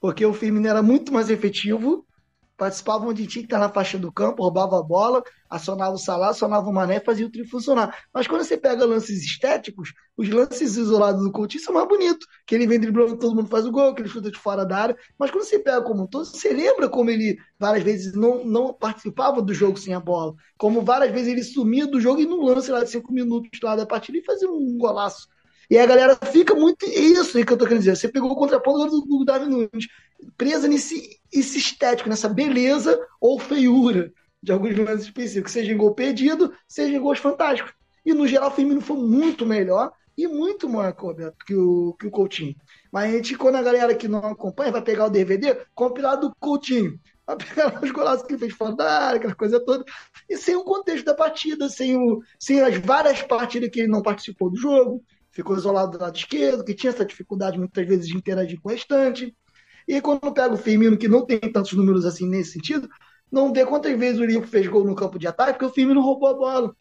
Porque 0.00 0.24
o 0.24 0.34
Firmino 0.34 0.68
era 0.68 0.82
muito 0.82 1.12
mais 1.12 1.30
efetivo, 1.30 2.06
participava 2.56 3.06
onde 3.06 3.26
tinha 3.26 3.42
que 3.42 3.46
estar 3.46 3.58
na 3.58 3.68
faixa 3.68 3.98
do 3.98 4.12
campo, 4.12 4.42
roubava 4.42 4.78
a 4.78 4.82
bola, 4.82 5.22
acionava 5.48 5.94
o 5.94 5.98
Salah, 5.98 6.28
acionava 6.28 6.68
o 6.68 6.72
Mané 6.72 7.00
fazia 7.00 7.26
o 7.26 7.30
tri 7.30 7.46
funcionar. 7.46 7.96
Mas 8.12 8.26
quando 8.26 8.44
você 8.44 8.56
pega 8.56 8.84
lances 8.84 9.24
estéticos, 9.24 9.92
os 10.16 10.28
lances 10.28 10.76
isolados 10.76 11.24
do 11.24 11.32
Coutinho 11.32 11.64
são 11.64 11.74
mais 11.74 11.88
bonitos. 11.88 12.26
Que 12.46 12.54
ele 12.54 12.66
vem 12.66 12.78
driblando, 12.78 13.16
todo 13.16 13.34
mundo 13.34 13.48
faz 13.48 13.66
o 13.66 13.72
gol, 13.72 13.94
que 13.94 14.02
ele 14.02 14.08
chuta 14.08 14.30
de 14.30 14.38
fora 14.38 14.64
da 14.64 14.76
área. 14.76 14.96
Mas 15.18 15.30
quando 15.30 15.44
você 15.44 15.58
pega 15.58 15.82
como 15.82 16.04
um 16.04 16.06
todo, 16.06 16.26
você 16.26 16.52
lembra 16.52 16.88
como 16.88 17.10
ele 17.10 17.38
várias 17.58 17.82
vezes 17.82 18.14
não, 18.14 18.44
não 18.44 18.72
participava 18.72 19.40
do 19.40 19.54
jogo 19.54 19.78
sem 19.78 19.94
a 19.94 20.00
bola. 20.00 20.34
Como 20.58 20.82
várias 20.82 21.10
vezes 21.12 21.28
ele 21.28 21.42
sumia 21.42 21.86
do 21.86 22.00
jogo 22.00 22.20
e 22.20 22.26
no 22.26 22.42
lance 22.42 22.70
lá 22.70 22.84
de 22.84 22.90
cinco 22.90 23.12
minutos 23.12 23.58
lá 23.62 23.74
da 23.74 23.86
partida 23.86 24.18
e 24.18 24.24
fazia 24.24 24.50
um 24.50 24.76
golaço. 24.78 25.28
E 25.70 25.78
a 25.78 25.86
galera 25.86 26.16
fica 26.16 26.54
muito. 26.54 26.84
Isso 26.86 27.36
aí 27.36 27.44
que 27.44 27.52
eu 27.52 27.56
tô 27.56 27.64
querendo 27.64 27.80
dizer. 27.80 27.96
Você 27.96 28.08
pegou 28.08 28.30
o 28.30 28.36
contraponto 28.36 28.88
do, 28.88 29.00
do 29.02 29.24
Davi 29.24 29.46
Nunes, 29.46 29.86
presa 30.36 30.68
nesse 30.68 31.18
esse 31.32 31.58
estético, 31.58 32.08
nessa 32.08 32.28
beleza 32.28 32.98
ou 33.20 33.38
feiura 33.38 34.12
de 34.42 34.52
alguns 34.52 34.76
lances 34.76 35.06
específicos, 35.06 35.52
seja 35.52 35.72
em 35.72 35.76
gol 35.76 35.94
perdido, 35.94 36.52
seja 36.68 36.94
em 36.94 37.00
gols 37.00 37.18
fantásticos. 37.18 37.72
E 38.04 38.12
no 38.12 38.26
geral, 38.26 38.50
o 38.50 38.52
Firmino 38.52 38.80
foi 38.80 38.98
muito 38.98 39.46
melhor 39.46 39.90
e 40.16 40.28
muito 40.28 40.68
mais 40.68 40.94
Roberto, 40.96 41.44
que 41.44 41.54
o, 41.54 41.94
que 41.98 42.06
o 42.06 42.10
Coutinho. 42.10 42.54
Mas 42.92 43.08
a 43.08 43.16
gente, 43.16 43.36
quando 43.36 43.56
a 43.56 43.62
galera 43.62 43.94
que 43.94 44.06
não 44.06 44.20
acompanha, 44.20 44.70
vai 44.70 44.82
pegar 44.82 45.06
o 45.06 45.10
DVD 45.10 45.56
compilado 45.74 46.28
do 46.28 46.34
Coutinho. 46.38 47.00
Vai 47.26 47.36
pegar 47.38 47.82
os 47.82 47.90
golaços 47.90 48.26
que 48.26 48.34
ele 48.34 48.40
fez 48.40 48.52
fora 48.52 48.76
da 48.76 49.06
área, 49.06 49.16
aquela 49.16 49.34
coisa 49.34 49.58
toda. 49.58 49.82
E 50.28 50.36
sem 50.36 50.54
o 50.54 50.62
contexto 50.62 51.06
da 51.06 51.14
partida, 51.14 51.68
sem, 51.68 51.96
o, 51.96 52.22
sem 52.38 52.60
as 52.60 52.76
várias 52.76 53.22
partidas 53.22 53.70
que 53.70 53.80
ele 53.80 53.88
não 53.88 54.02
participou 54.02 54.50
do 54.50 54.56
jogo, 54.56 55.02
ficou 55.34 55.56
isolado 55.56 55.98
do 55.98 56.02
lado 56.02 56.16
esquerdo, 56.16 56.64
que 56.64 56.74
tinha 56.74 56.90
essa 56.90 57.04
dificuldade 57.04 57.58
muitas 57.58 57.86
vezes 57.86 58.06
de 58.06 58.16
interagir 58.16 58.60
com 58.60 58.68
o 58.68 58.72
restante. 58.72 59.36
E 59.86 60.00
quando 60.00 60.32
pega 60.32 60.54
o 60.54 60.56
Firmino, 60.56 60.96
que 60.96 61.08
não 61.08 61.26
tem 61.26 61.38
tantos 61.40 61.72
números 61.72 62.06
assim 62.06 62.26
nesse 62.26 62.52
sentido, 62.52 62.88
não 63.30 63.52
vê 63.52 63.66
quantas 63.66 63.98
vezes 63.98 64.20
o 64.20 64.24
Liverpool 64.24 64.48
fez 64.48 64.66
gol 64.68 64.84
no 64.84 64.94
campo 64.94 65.18
de 65.18 65.26
ataque, 65.26 65.54
porque 65.54 65.64
o 65.64 65.74
Firmino 65.74 66.00
roubou 66.00 66.28
a 66.28 66.34
bola. 66.34 66.76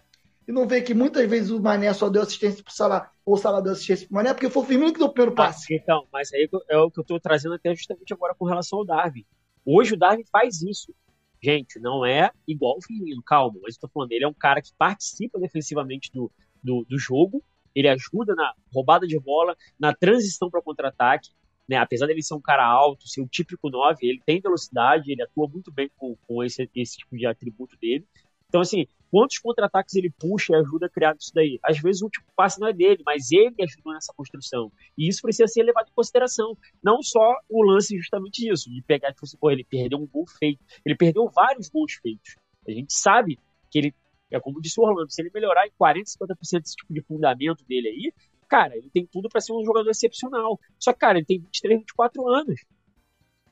E 0.47 0.51
não 0.51 0.67
vê 0.67 0.81
que 0.81 0.93
muitas 0.93 1.27
vezes 1.27 1.49
o 1.49 1.59
Mané 1.59 1.91
só 1.93 2.09
deu 2.09 2.21
assistência 2.21 2.63
para 2.63 2.71
o 2.71 2.73
Salah, 2.73 3.11
ou 3.25 3.33
o 3.33 3.37
Salah 3.37 3.59
deu 3.59 3.71
assistência 3.71 4.07
para 4.07 4.13
o 4.13 4.15
Mané, 4.15 4.33
porque 4.33 4.49
foi 4.49 4.61
o 4.61 4.65
Firmino 4.65 4.93
que 4.93 4.99
deu 4.99 5.07
o 5.07 5.13
primeiro 5.13 5.33
ah, 5.33 5.47
passe. 5.47 5.73
Ah, 5.73 5.77
então, 5.81 6.07
mas 6.13 6.31
aí 6.31 6.47
é 6.69 6.77
o 6.77 6.91
que 6.91 6.99
eu 6.99 7.01
estou 7.01 7.19
trazendo 7.19 7.55
até 7.55 7.73
justamente 7.73 8.13
agora 8.13 8.35
com 8.37 8.45
relação 8.45 8.79
ao 8.79 8.85
Darwin. 8.85 9.25
Hoje 9.65 9.95
o 9.95 9.97
Darwin 9.97 10.23
faz 10.31 10.61
isso. 10.61 10.93
Gente, 11.41 11.79
não 11.79 12.05
é 12.05 12.29
igual 12.47 12.77
o 12.77 12.81
Firmino, 12.81 13.21
calma, 13.23 13.59
mas 13.63 13.75
eu 13.75 13.81
tô 13.81 13.87
falando, 13.87 14.11
ele 14.11 14.23
é 14.23 14.27
um 14.27 14.33
cara 14.33 14.61
que 14.61 14.71
participa 14.77 15.39
defensivamente 15.39 16.11
do, 16.13 16.31
do, 16.63 16.85
do 16.87 16.97
jogo, 16.97 17.43
ele 17.75 17.87
ajuda 17.87 18.35
na 18.35 18.53
roubada 18.73 19.07
de 19.07 19.19
bola, 19.19 19.55
na 19.79 19.93
transição 19.93 20.49
para 20.49 20.61
contra-ataque. 20.61 21.29
né? 21.67 21.77
Apesar 21.77 22.07
dele 22.07 22.21
ser 22.21 22.35
um 22.35 22.41
cara 22.41 22.65
alto, 22.65 23.07
ser 23.07 23.21
o 23.21 23.27
típico 23.27 23.69
9, 23.69 24.05
ele 24.05 24.21
tem 24.25 24.41
velocidade, 24.41 25.11
ele 25.11 25.23
atua 25.23 25.47
muito 25.47 25.71
bem 25.71 25.89
com, 25.95 26.15
com 26.27 26.43
esse, 26.43 26.69
esse 26.75 26.97
tipo 26.97 27.15
de 27.17 27.25
atributo 27.25 27.77
dele. 27.77 28.05
Então, 28.53 28.61
assim, 28.61 28.85
quantos 29.09 29.39
contra-ataques 29.39 29.95
ele 29.95 30.11
puxa 30.11 30.53
e 30.53 30.55
ajuda 30.55 30.85
a 30.85 30.89
criar 30.89 31.15
isso 31.19 31.31
daí? 31.33 31.59
Às 31.63 31.79
vezes 31.79 32.03
o 32.03 32.05
último 32.05 32.25
passe 32.35 32.59
não 32.59 32.67
é 32.67 32.73
dele, 32.73 33.01
mas 33.03 33.31
ele 33.31 33.55
ajudou 33.63 33.93
nessa 33.93 34.13
construção. 34.15 34.71
E 34.95 35.07
isso 35.07 35.23
precisa 35.23 35.47
ser 35.47 35.63
levado 35.63 35.87
em 35.87 35.93
consideração. 35.95 36.55
Não 36.83 37.01
só 37.01 37.35
o 37.49 37.63
lance 37.63 37.97
justamente 37.97 38.43
disso, 38.43 38.69
de 38.69 38.83
pegar, 38.83 39.11
tipo 39.11 39.25
assim, 39.25 39.37
pô, 39.37 39.49
ele 39.49 39.63
perdeu 39.63 39.97
um 39.97 40.05
gol 40.05 40.25
feito. 40.27 40.63
Ele 40.85 40.95
perdeu 40.95 41.27
vários 41.29 41.67
gols 41.67 41.93
feitos. 41.93 42.35
A 42.67 42.71
gente 42.71 42.93
sabe 42.93 43.39
que 43.71 43.79
ele, 43.79 43.95
é 44.35 44.39
como 44.39 44.61
disse 44.61 44.79
o 44.79 44.83
Orlando, 44.83 45.11
se 45.11 45.21
ele 45.21 45.31
melhorar 45.33 45.67
em 45.67 45.71
40, 45.77 46.09
50% 46.09 46.61
desse 46.61 46.75
tipo 46.75 46.93
de 46.93 47.01
fundamento 47.01 47.63
dele 47.65 47.89
aí, 47.89 48.13
cara, 48.47 48.75
ele 48.75 48.89
tem 48.89 49.05
tudo 49.05 49.29
para 49.29 49.41
ser 49.41 49.53
um 49.53 49.63
jogador 49.63 49.89
excepcional. 49.89 50.59
Só 50.79 50.93
que, 50.93 50.99
cara, 50.99 51.17
ele 51.17 51.25
tem 51.25 51.39
23, 51.39 51.79
24 51.79 52.27
anos. 52.27 52.61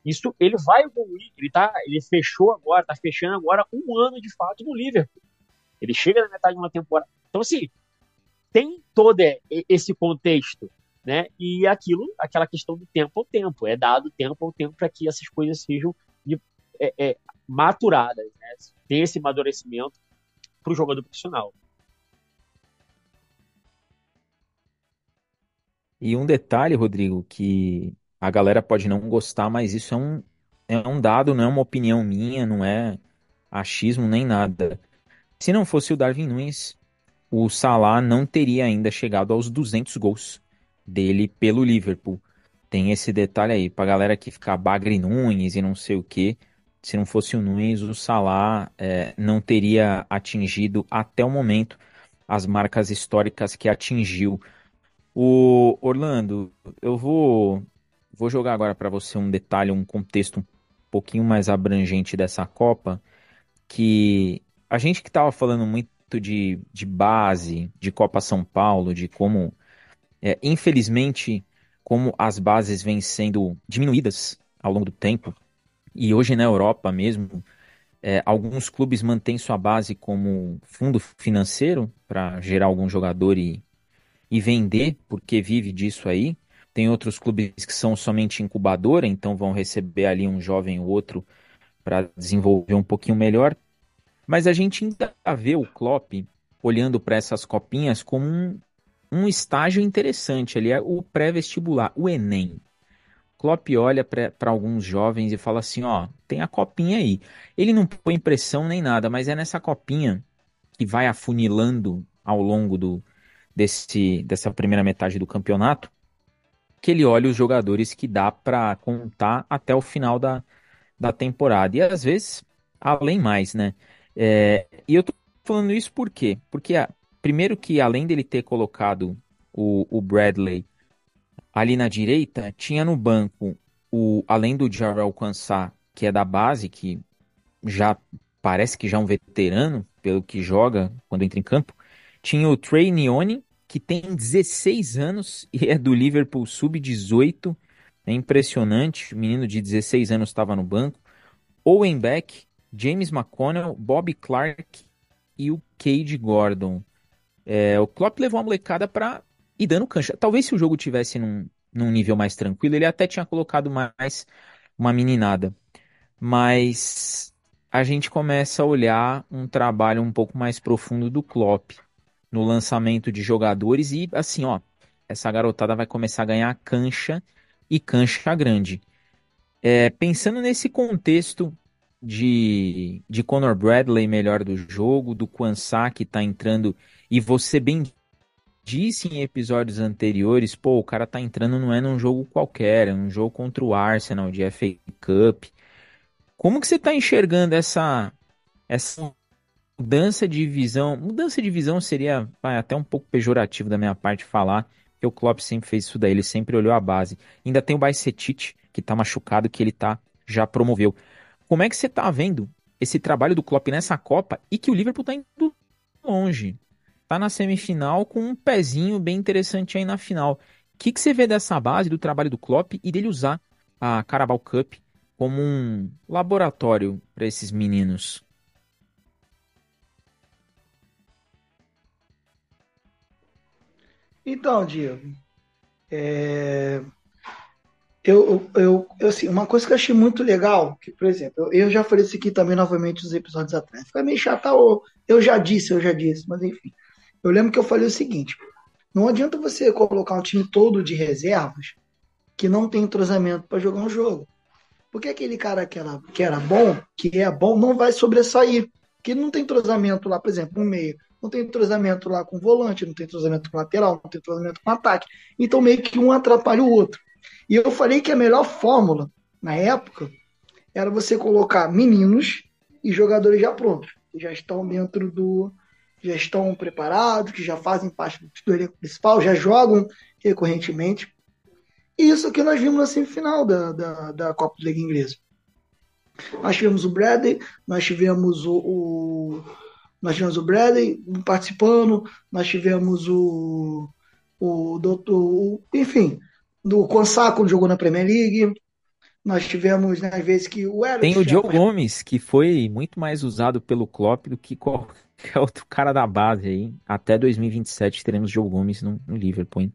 Isso 0.03 0.33
ele 0.39 0.55
vai 0.65 0.83
evoluir. 0.83 1.31
Ele 1.37 1.49
tá, 1.51 1.71
ele 1.85 2.01
fechou 2.01 2.51
agora, 2.51 2.85
tá 2.85 2.95
fechando 2.95 3.35
agora 3.35 3.65
um 3.71 3.97
ano 3.99 4.19
de 4.19 4.33
fato 4.35 4.63
no 4.63 4.75
Liverpool. 4.75 5.21
Ele 5.79 5.93
chega 5.93 6.21
na 6.21 6.29
metade 6.29 6.55
de 6.55 6.59
uma 6.59 6.69
temporada. 6.69 7.09
Então, 7.29 7.41
assim, 7.41 7.69
tem 8.51 8.83
todo 8.93 9.21
esse 9.69 9.93
contexto, 9.93 10.69
né? 11.05 11.27
E 11.39 11.65
aquilo, 11.65 12.05
aquela 12.19 12.45
questão 12.45 12.77
do 12.77 12.85
tempo 12.87 13.11
ao 13.15 13.25
tempo. 13.25 13.67
É 13.67 13.77
dado 13.77 14.11
tempo 14.11 14.45
ao 14.45 14.53
tempo 14.53 14.75
para 14.75 14.89
que 14.89 15.07
essas 15.07 15.27
coisas 15.29 15.61
sejam 15.61 15.95
de, 16.25 16.39
é, 16.79 16.93
é, 16.97 17.17
maturadas, 17.47 18.25
né? 18.39 18.47
Tem 18.87 19.01
esse 19.01 19.19
amadurecimento 19.19 19.99
para 20.63 20.73
o 20.73 20.75
jogador 20.75 21.03
profissional. 21.03 21.53
E 25.99 26.15
um 26.15 26.25
detalhe, 26.25 26.75
Rodrigo, 26.75 27.23
que 27.29 27.93
a 28.19 28.31
galera 28.31 28.61
pode 28.61 28.87
não 28.87 28.99
gostar, 29.09 29.49
mas 29.49 29.73
isso 29.73 29.93
é 29.93 29.97
um, 29.97 30.23
é 30.67 30.77
um 30.87 30.99
dado, 30.99 31.33
não 31.35 31.43
é 31.43 31.47
uma 31.47 31.61
opinião 31.61 32.03
minha, 32.03 32.45
não 32.45 32.65
é 32.65 32.97
achismo 33.51 34.07
nem 34.07 34.25
nada. 34.25 34.79
Se 35.39 35.53
não 35.53 35.65
fosse 35.65 35.93
o 35.93 35.97
Darwin 35.97 36.27
Nunes, 36.27 36.77
o 37.31 37.49
Salah 37.49 38.01
não 38.01 38.25
teria 38.25 38.65
ainda 38.65 38.91
chegado 38.91 39.33
aos 39.33 39.49
200 39.49 39.97
gols 39.97 40.41
dele 40.87 41.27
pelo 41.27 41.63
Liverpool. 41.65 42.21
Tem 42.69 42.91
esse 42.91 43.13
detalhe 43.13 43.53
aí, 43.53 43.69
pra 43.69 43.85
galera 43.85 44.17
que 44.17 44.31
ficar 44.31 44.57
Bagre 44.57 44.99
Nunes 44.99 45.55
e 45.55 45.61
não 45.61 45.75
sei 45.75 45.95
o 45.97 46.03
que. 46.03 46.37
Se 46.81 46.97
não 46.97 47.05
fosse 47.05 47.35
o 47.37 47.41
Nunes, 47.41 47.81
o 47.81 47.93
Salah 47.93 48.71
é, 48.77 49.13
não 49.17 49.39
teria 49.41 50.05
atingido 50.09 50.85
até 50.89 51.23
o 51.23 51.29
momento 51.29 51.77
as 52.27 52.45
marcas 52.45 52.89
históricas 52.89 53.55
que 53.57 53.67
atingiu. 53.69 54.39
O 55.13 55.77
Orlando, 55.81 56.53
eu 56.81 56.97
vou 56.97 57.65
vou 58.13 58.29
jogar 58.29 58.53
agora 58.53 58.75
para 58.75 58.89
você 58.89 59.17
um 59.17 59.29
detalhe, 59.31 59.71
um 59.71 59.83
contexto 59.85 60.39
um 60.39 60.45
pouquinho 60.91 61.23
mais 61.23 61.49
abrangente 61.49 62.15
dessa 62.17 62.45
Copa, 62.45 63.01
que 63.67 64.41
a 64.69 64.77
gente 64.77 65.01
que 65.03 65.09
estava 65.09 65.31
falando 65.31 65.65
muito 65.65 66.19
de, 66.21 66.59
de 66.73 66.85
base, 66.85 67.71
de 67.79 67.91
Copa 67.91 68.21
São 68.21 68.43
Paulo, 68.45 68.93
de 68.93 69.07
como, 69.07 69.53
é, 70.21 70.39
infelizmente, 70.43 71.45
como 71.83 72.13
as 72.17 72.39
bases 72.39 72.81
vêm 72.83 73.01
sendo 73.01 73.57
diminuídas 73.67 74.39
ao 74.59 74.71
longo 74.73 74.85
do 74.85 74.91
tempo, 74.91 75.35
e 75.95 76.13
hoje 76.13 76.35
na 76.35 76.43
Europa 76.43 76.91
mesmo, 76.91 77.43
é, 78.01 78.23
alguns 78.25 78.69
clubes 78.69 79.03
mantêm 79.03 79.37
sua 79.37 79.57
base 79.57 79.95
como 79.95 80.59
fundo 80.63 80.99
financeiro 80.99 81.93
para 82.07 82.41
gerar 82.41 82.67
algum 82.67 82.89
jogador 82.89 83.37
e 83.37 83.63
e 84.29 84.39
vender, 84.41 84.97
porque 85.07 85.41
vive 85.41 85.71
disso 85.71 86.09
aí. 86.09 86.37
Tem 86.73 86.89
outros 86.89 87.19
clubes 87.19 87.65
que 87.65 87.73
são 87.73 87.95
somente 87.95 88.41
incubadora, 88.43 89.05
então 89.07 89.35
vão 89.35 89.51
receber 89.51 90.05
ali 90.05 90.27
um 90.27 90.39
jovem 90.39 90.79
ou 90.79 90.87
outro 90.87 91.25
para 91.83 92.09
desenvolver 92.17 92.75
um 92.75 92.83
pouquinho 92.83 93.17
melhor. 93.17 93.55
Mas 94.27 94.47
a 94.47 94.53
gente 94.53 94.85
ainda 94.85 95.15
vê 95.37 95.55
o 95.55 95.65
Klopp 95.65 96.13
olhando 96.63 96.99
para 96.99 97.15
essas 97.15 97.45
copinhas 97.45 98.03
como 98.03 98.25
um, 98.25 98.59
um 99.11 99.27
estágio 99.27 99.81
interessante 99.81 100.57
ali, 100.57 100.71
é 100.71 100.79
o 100.81 101.01
pré-vestibular, 101.03 101.91
o 101.95 102.09
Enem. 102.09 102.61
Klopp 103.41 103.67
olha 103.75 104.03
para 104.05 104.51
alguns 104.51 104.83
jovens 104.85 105.31
e 105.33 105.37
fala 105.37 105.59
assim, 105.59 105.83
ó, 105.83 106.07
tem 106.27 106.41
a 106.41 106.47
copinha 106.47 106.97
aí. 106.99 107.19
Ele 107.57 107.73
não 107.73 107.87
põe 107.87 108.19
pressão 108.19 108.67
nem 108.67 108.81
nada, 108.83 109.09
mas 109.09 109.27
é 109.27 109.35
nessa 109.35 109.59
copinha 109.59 110.23
que 110.77 110.85
vai 110.85 111.07
afunilando 111.07 112.05
ao 112.23 112.41
longo 112.41 112.77
do, 112.77 113.03
desse, 113.55 114.23
dessa 114.23 114.51
primeira 114.53 114.83
metade 114.83 115.19
do 115.19 115.27
campeonato, 115.27 115.91
que 116.81 116.91
ele 116.91 117.05
olha 117.05 117.29
os 117.29 117.35
jogadores 117.35 117.93
que 117.93 118.07
dá 118.07 118.31
para 118.31 118.75
contar 118.77 119.45
até 119.49 119.75
o 119.75 119.81
final 119.81 120.19
da, 120.19 120.43
da 120.99 121.13
temporada. 121.13 121.77
E 121.77 121.81
às 121.81 122.03
vezes, 122.03 122.43
além 122.79 123.19
mais, 123.19 123.53
né? 123.55 123.75
É, 124.15 124.67
e 124.87 124.95
eu 124.95 125.03
tô 125.03 125.13
falando 125.43 125.71
isso 125.73 125.91
por 125.93 126.09
quê? 126.09 126.39
Porque, 126.51 126.75
primeiro 127.21 127.57
que 127.57 127.81
além 127.81 128.07
dele 128.07 128.23
ter 128.23 128.43
colocado 128.43 129.17
o, 129.53 129.87
o 129.97 130.01
Bradley 130.01 130.65
ali 131.53 131.75
na 131.77 131.87
direita, 131.87 132.51
tinha 132.57 132.85
no 132.85 132.95
banco, 132.95 133.57
o, 133.91 134.23
além 134.27 134.55
do 134.55 134.71
Jarrell 134.71 135.05
Alcançar, 135.05 135.73
que 135.93 136.05
é 136.05 136.11
da 136.11 136.23
base, 136.25 136.69
que 136.69 136.99
já 137.65 137.97
parece 138.41 138.77
que 138.77 138.87
já 138.87 138.97
é 138.97 138.99
um 138.99 139.05
veterano, 139.05 139.87
pelo 140.01 140.23
que 140.23 140.41
joga 140.41 140.91
quando 141.07 141.23
entra 141.23 141.39
em 141.39 141.43
campo, 141.43 141.75
tinha 142.21 142.47
o 142.47 142.57
Trey 142.57 142.91
Nione, 142.91 143.43
que 143.67 143.79
tem 143.79 144.01
16 144.15 144.97
anos 144.97 145.47
e 145.53 145.69
é 145.69 145.77
do 145.77 145.93
Liverpool 145.93 146.45
sub-18. 146.45 147.55
É 148.05 148.11
impressionante. 148.11 149.13
O 149.13 149.17
menino 149.17 149.47
de 149.47 149.61
16 149.61 150.11
anos 150.11 150.29
estava 150.29 150.55
no 150.55 150.63
banco. 150.63 150.99
Owen 151.63 151.99
Beck, 151.99 152.45
James 152.73 153.11
McConnell, 153.11 153.75
Bob 153.75 154.13
Clark 154.15 154.85
e 155.37 155.51
o 155.51 155.61
Cade 155.77 156.17
Gordon. 156.17 156.83
É, 157.45 157.79
o 157.79 157.87
Klopp 157.87 158.19
levou 158.19 158.39
a 158.39 158.43
molecada 158.43 158.87
para 158.87 159.23
ir 159.61 159.67
dando 159.67 159.87
cancha. 159.87 160.17
Talvez 160.17 160.45
se 160.45 160.55
o 160.55 160.57
jogo 160.57 160.75
tivesse 160.75 161.19
num, 161.19 161.47
num 161.73 161.91
nível 161.91 162.15
mais 162.15 162.35
tranquilo, 162.35 162.75
ele 162.75 162.85
até 162.85 163.07
tinha 163.07 163.25
colocado 163.25 163.69
mais 163.69 164.25
uma 164.77 164.91
meninada. 164.91 165.55
Mas 166.19 167.33
a 167.71 167.83
gente 167.83 168.09
começa 168.09 168.63
a 168.63 168.65
olhar 168.65 169.25
um 169.31 169.47
trabalho 169.47 170.01
um 170.01 170.11
pouco 170.11 170.37
mais 170.37 170.59
profundo 170.59 171.09
do 171.09 171.23
Klopp 171.23 171.71
no 172.31 172.43
lançamento 172.43 173.11
de 173.11 173.21
jogadores 173.21 173.91
e 173.91 174.09
assim, 174.13 174.45
ó, 174.45 174.59
essa 175.07 175.31
garotada 175.31 175.75
vai 175.75 175.85
começar 175.85 176.23
a 176.23 176.25
ganhar 176.25 176.59
cancha 176.63 177.23
e 177.69 177.79
cancha 177.79 178.33
grande. 178.35 178.81
É, 179.61 179.89
pensando 179.91 180.41
nesse 180.41 180.69
contexto 180.69 181.55
de, 182.01 183.03
de 183.09 183.23
Conor 183.23 183.55
Bradley 183.55 184.07
melhor 184.07 184.43
do 184.43 184.57
jogo, 184.57 185.13
do 185.13 185.27
Kwansá 185.27 185.91
que 185.91 186.05
tá 186.05 186.23
entrando, 186.23 186.75
e 187.09 187.19
você 187.19 187.59
bem 187.59 187.83
disse 188.63 189.07
em 189.07 189.21
episódios 189.21 189.79
anteriores, 189.79 190.55
pô, 190.55 190.79
o 190.79 190.83
cara 190.83 191.07
tá 191.07 191.19
entrando 191.19 191.59
não 191.59 191.73
é 191.73 191.81
num 191.81 191.97
jogo 191.99 192.25
qualquer, 192.25 192.87
é 192.89 192.93
um 192.93 193.09
jogo 193.09 193.31
contra 193.31 193.63
o 193.63 193.73
Arsenal 193.73 194.31
de 194.31 194.43
FA 194.43 194.79
Cup. 195.01 195.45
Como 196.37 196.59
que 196.61 196.67
você 196.67 196.79
tá 196.79 196.93
enxergando 196.93 197.55
essa 197.55 198.13
essa 198.69 199.13
mudança 199.79 200.27
de 200.27 200.45
visão. 200.47 200.95
Mudança 200.97 201.41
de 201.41 201.49
visão 201.49 201.81
seria 201.81 202.29
vai, 202.41 202.57
até 202.57 202.75
um 202.75 202.83
pouco 202.83 203.07
pejorativo 203.09 203.69
da 203.69 203.77
minha 203.77 203.95
parte 203.95 204.23
falar, 204.23 204.69
que 204.99 205.07
o 205.07 205.11
Klopp 205.11 205.39
sempre 205.39 205.69
fez 205.69 205.85
isso 205.85 205.99
daí, 205.99 206.11
ele 206.11 206.23
sempre 206.23 206.55
olhou 206.55 206.73
a 206.73 206.79
base. 206.79 207.17
Ainda 207.45 207.61
tem 207.61 207.75
o 207.75 207.79
Bajcetic, 207.79 208.53
que 208.71 208.81
tá 208.81 208.95
machucado, 208.95 209.49
que 209.49 209.63
ele 209.63 209.71
tá 209.71 209.99
já 210.27 210.45
promoveu. 210.47 210.95
Como 211.47 211.63
é 211.63 211.69
que 211.69 211.75
você 211.75 211.89
tá 211.89 212.09
vendo 212.11 212.49
esse 212.79 212.99
trabalho 212.99 213.35
do 213.35 213.43
Klopp 213.43 213.67
nessa 213.69 213.97
Copa 213.97 214.39
e 214.49 214.57
que 214.57 214.71
o 214.71 214.73
Liverpool 214.73 215.03
tá 215.03 215.13
indo 215.13 215.55
longe? 216.03 216.57
Tá 217.11 217.19
na 217.19 217.27
semifinal 217.29 218.05
com 218.05 218.21
um 218.21 218.33
pezinho 218.33 218.97
bem 218.97 219.17
interessante 219.17 219.77
aí 219.77 219.83
na 219.83 219.97
final. 219.97 220.39
O 220.73 220.77
que, 220.77 220.93
que 220.93 220.99
você 221.01 221.13
vê 221.13 221.27
dessa 221.27 221.59
base, 221.59 221.89
do 221.89 221.97
trabalho 221.97 222.29
do 222.29 222.37
Klopp 222.37 222.75
e 222.81 222.89
dele 222.89 223.09
usar 223.09 223.37
a 223.81 224.01
Carabao 224.01 224.39
Cup 224.39 224.75
como 225.17 225.41
um 225.41 225.91
laboratório 226.07 227.01
para 227.13 227.25
esses 227.25 227.51
meninos? 227.51 228.23
Então, 234.25 234.65
Diego, 234.65 235.13
é... 235.91 236.81
eu, 238.05 238.49
eu, 238.55 238.87
eu, 239.01 239.09
assim, 239.09 239.27
uma 239.27 239.45
coisa 239.45 239.67
que 239.67 239.73
eu 239.73 239.75
achei 239.75 239.93
muito 239.93 240.23
legal, 240.23 240.77
que, 240.77 240.91
por 240.91 241.09
exemplo, 241.09 241.33
eu, 241.51 241.63
eu 241.63 241.69
já 241.69 241.83
falei 241.83 242.05
isso 242.05 242.15
aqui 242.15 242.31
também 242.31 242.55
novamente 242.55 243.03
nos 243.03 243.13
episódios 243.13 243.53
atrás, 243.53 243.85
fica 243.85 244.01
meio 244.01 244.17
chato, 244.17 244.81
eu 245.05 245.21
já 245.21 245.37
disse, 245.37 245.73
eu 245.73 245.81
já 245.81 245.91
disse, 245.91 246.25
mas 246.25 246.41
enfim. 246.41 246.71
Eu 247.23 247.31
lembro 247.31 247.51
que 247.51 247.59
eu 247.59 247.63
falei 247.63 247.87
o 247.87 247.91
seguinte: 247.91 248.35
não 248.93 249.07
adianta 249.07 249.37
você 249.37 249.71
colocar 249.71 250.15
um 250.15 250.21
time 250.21 250.49
todo 250.49 250.83
de 250.83 250.95
reservas 250.95 251.73
que 252.35 252.49
não 252.49 252.69
tem 252.69 252.83
entrosamento 252.83 253.47
para 253.47 253.59
jogar 253.59 253.81
um 253.81 253.89
jogo. 253.89 254.27
Porque 254.91 255.09
aquele 255.09 255.37
cara 255.37 255.65
que 255.65 255.79
era, 255.79 256.01
que 256.13 256.23
era 256.23 256.39
bom, 256.39 256.77
que 256.97 257.19
é 257.19 257.31
bom, 257.31 257.57
não 257.57 257.77
vai 257.77 257.91
sobressair. 257.91 258.69
Porque 258.97 259.15
não 259.15 259.31
tem 259.31 259.43
entrosamento 259.43 260.09
lá, 260.09 260.19
por 260.19 260.29
exemplo, 260.29 260.61
um 260.61 260.65
meio 260.65 260.95
não 261.21 261.29
tem 261.29 261.41
entrosamento 261.41 262.09
lá 262.09 262.25
com 262.25 262.37
o 262.37 262.39
volante, 262.39 262.85
não 262.85 262.93
tem 262.93 263.05
entrosamento 263.05 263.51
com 263.51 263.57
lateral, 263.57 264.01
não 264.03 264.09
tem 264.09 264.19
entrosamento 264.19 264.59
com 264.63 264.71
ataque. 264.71 265.07
Então 265.37 265.61
meio 265.61 265.81
que 265.81 265.99
um 265.99 266.11
atrapalha 266.11 266.63
o 266.63 266.69
outro. 266.69 266.99
E 267.47 267.55
eu 267.55 267.69
falei 267.69 268.01
que 268.01 268.11
a 268.11 268.15
melhor 268.15 268.43
fórmula, 268.43 269.09
na 269.41 269.55
época, 269.55 270.09
era 270.73 270.89
você 270.89 271.17
colocar 271.17 271.71
meninos 271.71 272.43
e 272.83 272.91
jogadores 272.91 273.39
já 273.39 273.51
prontos, 273.51 273.93
que 274.11 274.19
já 274.19 274.31
estão 274.31 274.67
dentro 274.67 275.11
do. 275.11 275.53
Já 276.01 276.15
estão 276.15 276.53
preparados, 276.55 277.31
que 277.31 277.43
já 277.43 277.57
fazem 277.57 277.89
parte 277.89 278.19
do 278.45 278.53
elenco 278.53 278.77
principal, 278.77 279.21
já 279.21 279.33
jogam 279.33 279.87
recorrentemente. 280.19 281.13
E 281.97 282.09
isso 282.09 282.31
que 282.31 282.43
nós 282.43 282.59
vimos 282.59 282.79
na 282.79 282.87
semifinal 282.87 283.45
da, 283.45 283.71
da, 283.71 284.11
da 284.11 284.33
Copa 284.33 284.55
da 284.59 284.65
Liga 284.69 284.79
Inglesa. 284.79 285.15
Nós 286.41 286.55
tivemos 286.55 286.85
o 286.85 286.89
Bradley, 286.89 287.39
nós 287.67 287.83
tivemos 287.83 288.45
o, 288.45 288.57
o, 288.57 289.43
nós 290.01 290.15
tivemos 290.15 290.37
o 290.37 290.43
Bradley 290.43 290.99
participando, 291.25 292.03
nós 292.31 292.47
tivemos 292.47 293.07
o 293.07 293.89
o 294.41 294.79
doutor, 294.79 295.61
enfim, 295.71 296.19
do 296.65 296.87
Consá 296.87 297.31
quando 297.31 297.49
jogou 297.49 297.67
na 297.67 297.77
Premier 297.77 298.07
League. 298.07 298.53
Nós 299.23 299.47
tivemos, 299.47 300.01
né, 300.01 300.09
às 300.11 300.25
vezes, 300.25 300.47
que 300.47 300.65
o 300.65 300.83
Eric. 300.83 301.01
Tem 301.01 301.17
o 301.17 301.25
Diogo 301.25 301.51
Gomes, 301.51 302.01
que 302.01 302.17
foi 302.17 302.67
muito 302.69 302.99
mais 302.99 303.23
usado 303.23 303.61
pelo 303.61 303.85
Klopp 303.85 304.27
do 304.27 304.37
que 304.37 304.55
qualquer 304.55 304.95
outro 305.39 305.65
cara 305.69 305.93
da 305.93 306.07
base 306.07 306.47
aí. 306.47 306.73
Até 306.87 307.17
2027 307.19 308.03
teremos 308.03 308.31
Diogo 308.31 308.49
Gomes 308.49 308.81
no, 308.81 308.99
no 309.07 309.15
Liverpool. 309.15 309.63
Hein? 309.63 309.73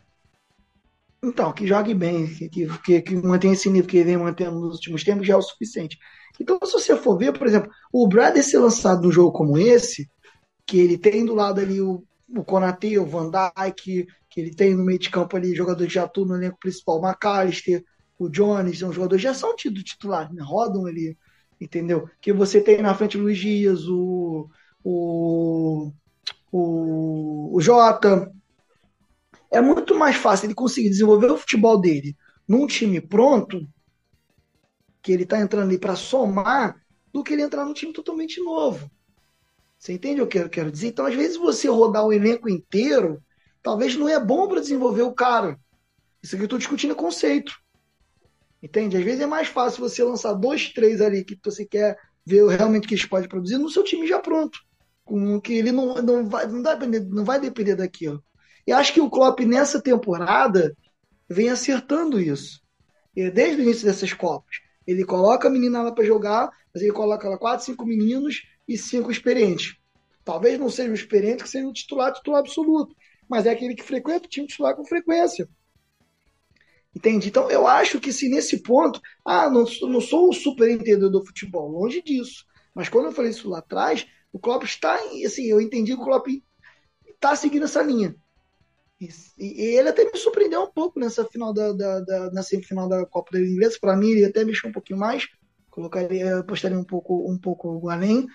Então, 1.22 1.52
que 1.52 1.66
jogue 1.66 1.94
bem, 1.94 2.26
que, 2.26 2.48
que, 2.48 3.02
que 3.02 3.16
mantenha 3.16 3.54
esse 3.54 3.70
nível 3.70 3.88
que 3.88 3.96
ele 3.96 4.06
vem 4.06 4.16
mantendo 4.16 4.60
nos 4.60 4.74
últimos 4.74 5.02
tempos 5.02 5.26
já 5.26 5.34
é 5.34 5.36
o 5.36 5.42
suficiente. 5.42 5.98
Então, 6.40 6.58
se 6.64 6.72
você 6.72 6.96
for 6.96 7.16
ver, 7.16 7.32
por 7.32 7.46
exemplo, 7.46 7.70
o 7.92 8.06
Bradley 8.06 8.42
ser 8.42 8.58
lançado 8.58 9.02
num 9.02 9.12
jogo 9.12 9.32
como 9.32 9.56
esse, 9.56 10.10
que 10.66 10.78
ele 10.78 10.98
tem 10.98 11.24
do 11.24 11.34
lado 11.34 11.60
ali 11.60 11.80
o, 11.80 12.04
o 12.28 12.44
Konate, 12.44 12.98
o 12.98 13.06
Van 13.06 13.30
Dijk, 13.30 14.06
que 14.28 14.40
ele 14.40 14.54
tem 14.54 14.74
no 14.74 14.84
meio 14.84 14.98
de 14.98 15.08
campo 15.08 15.36
ali 15.36 15.54
jogadores 15.54 15.92
de 15.92 15.98
atuam 15.98 16.28
no 16.28 16.36
elenco 16.36 16.58
principal, 16.58 17.00
o 17.00 17.08
McAllister, 17.08 17.82
o 18.18 18.28
Jones, 18.28 18.78
são 18.78 18.92
jogadores 18.92 19.22
já 19.22 19.34
são 19.34 19.54
tidos 19.54 19.82
titulares, 19.84 20.32
né? 20.32 20.42
rodam 20.42 20.86
ali, 20.86 21.16
entendeu? 21.60 22.08
Que 22.20 22.32
você 22.32 22.60
tem 22.60 22.80
na 22.80 22.94
frente 22.94 23.16
o 23.16 23.20
Luiz 23.20 23.38
Dias, 23.38 23.86
o, 23.88 24.48
o, 24.82 25.92
o, 26.50 27.56
o 27.56 27.60
Jota. 27.60 28.32
É 29.50 29.60
muito 29.60 29.94
mais 29.94 30.16
fácil 30.16 30.46
ele 30.46 30.54
conseguir 30.54 30.88
desenvolver 30.88 31.30
o 31.30 31.38
futebol 31.38 31.80
dele 31.80 32.16
num 32.48 32.66
time 32.66 33.00
pronto, 33.00 33.66
que 35.02 35.12
ele 35.12 35.24
está 35.24 35.40
entrando 35.40 35.68
ali 35.68 35.78
para 35.78 35.96
somar, 35.96 36.76
do 37.12 37.22
que 37.22 37.32
ele 37.32 37.42
entrar 37.42 37.64
num 37.64 37.72
time 37.72 37.92
totalmente 37.92 38.40
novo. 38.40 38.90
Você 39.78 39.92
entende 39.92 40.20
o 40.20 40.26
que 40.26 40.38
eu 40.38 40.48
quero 40.48 40.70
dizer? 40.70 40.88
Então, 40.88 41.06
às 41.06 41.14
vezes, 41.14 41.36
você 41.36 41.68
rodar 41.68 42.04
o 42.04 42.12
elenco 42.12 42.48
inteiro 42.48 43.22
talvez 43.62 43.96
não 43.96 44.08
é 44.08 44.22
bom 44.22 44.46
para 44.46 44.60
desenvolver 44.60 45.02
o 45.02 45.12
cara. 45.12 45.58
Isso 46.22 46.34
aqui 46.34 46.42
eu 46.42 46.46
estou 46.46 46.58
discutindo 46.58 46.92
é 46.92 46.94
conceito. 46.94 47.52
Entende? 48.66 48.96
Às 48.96 49.04
vezes 49.04 49.20
é 49.20 49.26
mais 49.26 49.46
fácil 49.46 49.80
você 49.80 50.02
lançar 50.02 50.32
dois, 50.34 50.72
três 50.72 51.00
ali 51.00 51.24
que 51.24 51.38
você 51.44 51.64
quer 51.64 51.96
ver 52.24 52.44
realmente 52.48 52.88
que 52.88 52.94
eles 52.94 53.06
podem 53.06 53.28
produzir 53.28 53.58
no 53.58 53.70
seu 53.70 53.84
time 53.84 54.08
já 54.08 54.18
pronto. 54.18 54.58
Com 55.04 55.40
que 55.40 55.54
ele 55.54 55.70
não, 55.70 55.94
não, 56.02 56.28
vai, 56.28 56.48
não, 56.48 56.60
dá, 56.60 56.76
não 56.76 57.24
vai 57.24 57.38
depender 57.38 57.76
daquilo. 57.76 58.20
E 58.66 58.72
acho 58.72 58.92
que 58.92 59.00
o 59.00 59.08
Klopp 59.08 59.38
nessa 59.40 59.80
temporada 59.80 60.76
vem 61.28 61.48
acertando 61.48 62.20
isso. 62.20 62.60
E 63.14 63.30
desde 63.30 63.60
o 63.60 63.62
início 63.62 63.86
dessas 63.86 64.12
Copas. 64.12 64.56
Ele 64.84 65.04
coloca 65.04 65.46
a 65.46 65.50
menina 65.50 65.82
lá 65.82 65.92
para 65.92 66.04
jogar, 66.04 66.50
mas 66.74 66.82
ele 66.82 66.92
coloca 66.92 67.28
lá 67.28 67.38
quatro, 67.38 67.64
cinco 67.64 67.86
meninos 67.86 68.42
e 68.66 68.76
cinco 68.76 69.12
experientes. 69.12 69.76
Talvez 70.24 70.58
não 70.58 70.68
seja 70.68 70.90
o 70.90 70.94
experiente 70.94 71.44
que 71.44 71.48
seja 71.48 71.68
o 71.68 71.72
titular, 71.72 72.12
titular 72.12 72.40
absoluto 72.40 72.96
mas 73.28 73.46
é 73.46 73.50
aquele 73.50 73.74
que 73.74 73.82
frequenta 73.82 74.26
o 74.26 74.30
time 74.30 74.46
titular 74.46 74.74
com 74.74 74.84
frequência. 74.84 75.48
Entende? 76.96 77.28
Então, 77.28 77.50
eu 77.50 77.66
acho 77.66 78.00
que 78.00 78.10
se 78.10 78.26
nesse 78.26 78.62
ponto, 78.62 79.02
ah, 79.22 79.50
não, 79.50 79.66
não 79.82 80.00
sou 80.00 80.30
o 80.30 80.32
super 80.32 80.70
entendedor 80.70 81.10
do 81.10 81.26
futebol, 81.26 81.68
longe 81.68 82.00
disso. 82.00 82.46
Mas 82.74 82.88
quando 82.88 83.04
eu 83.04 83.12
falei 83.12 83.32
isso 83.32 83.50
lá 83.50 83.58
atrás, 83.58 84.06
o 84.32 84.38
Klopp 84.38 84.62
está, 84.64 84.94
assim, 84.94 85.44
eu 85.44 85.60
entendi 85.60 85.94
que 85.94 86.00
o 86.00 86.04
Klopp 86.04 86.26
está 87.06 87.36
seguindo 87.36 87.66
essa 87.66 87.82
linha. 87.82 88.16
E, 88.98 89.10
e, 89.38 89.76
ele 89.76 89.90
até 89.90 90.10
me 90.10 90.16
surpreendeu 90.16 90.62
um 90.62 90.72
pouco 90.72 90.98
nessa 90.98 91.22
final 91.26 91.52
da, 91.52 91.70
da, 91.74 92.00
da 92.00 92.30
na 92.30 92.42
semifinal 92.42 92.88
da 92.88 93.04
Copa 93.04 93.32
da 93.32 93.40
Inglesa. 93.40 93.76
Para 93.78 93.94
mim, 93.94 94.12
ele 94.12 94.24
até 94.24 94.42
mexeu 94.42 94.70
um 94.70 94.72
pouquinho 94.72 94.98
mais, 94.98 95.26
colocaria, 95.70 96.38
apostaria 96.38 96.78
um 96.78 96.84
pouco, 96.84 97.30
um 97.30 97.38
pouco 97.38 97.90
além. 97.90 98.26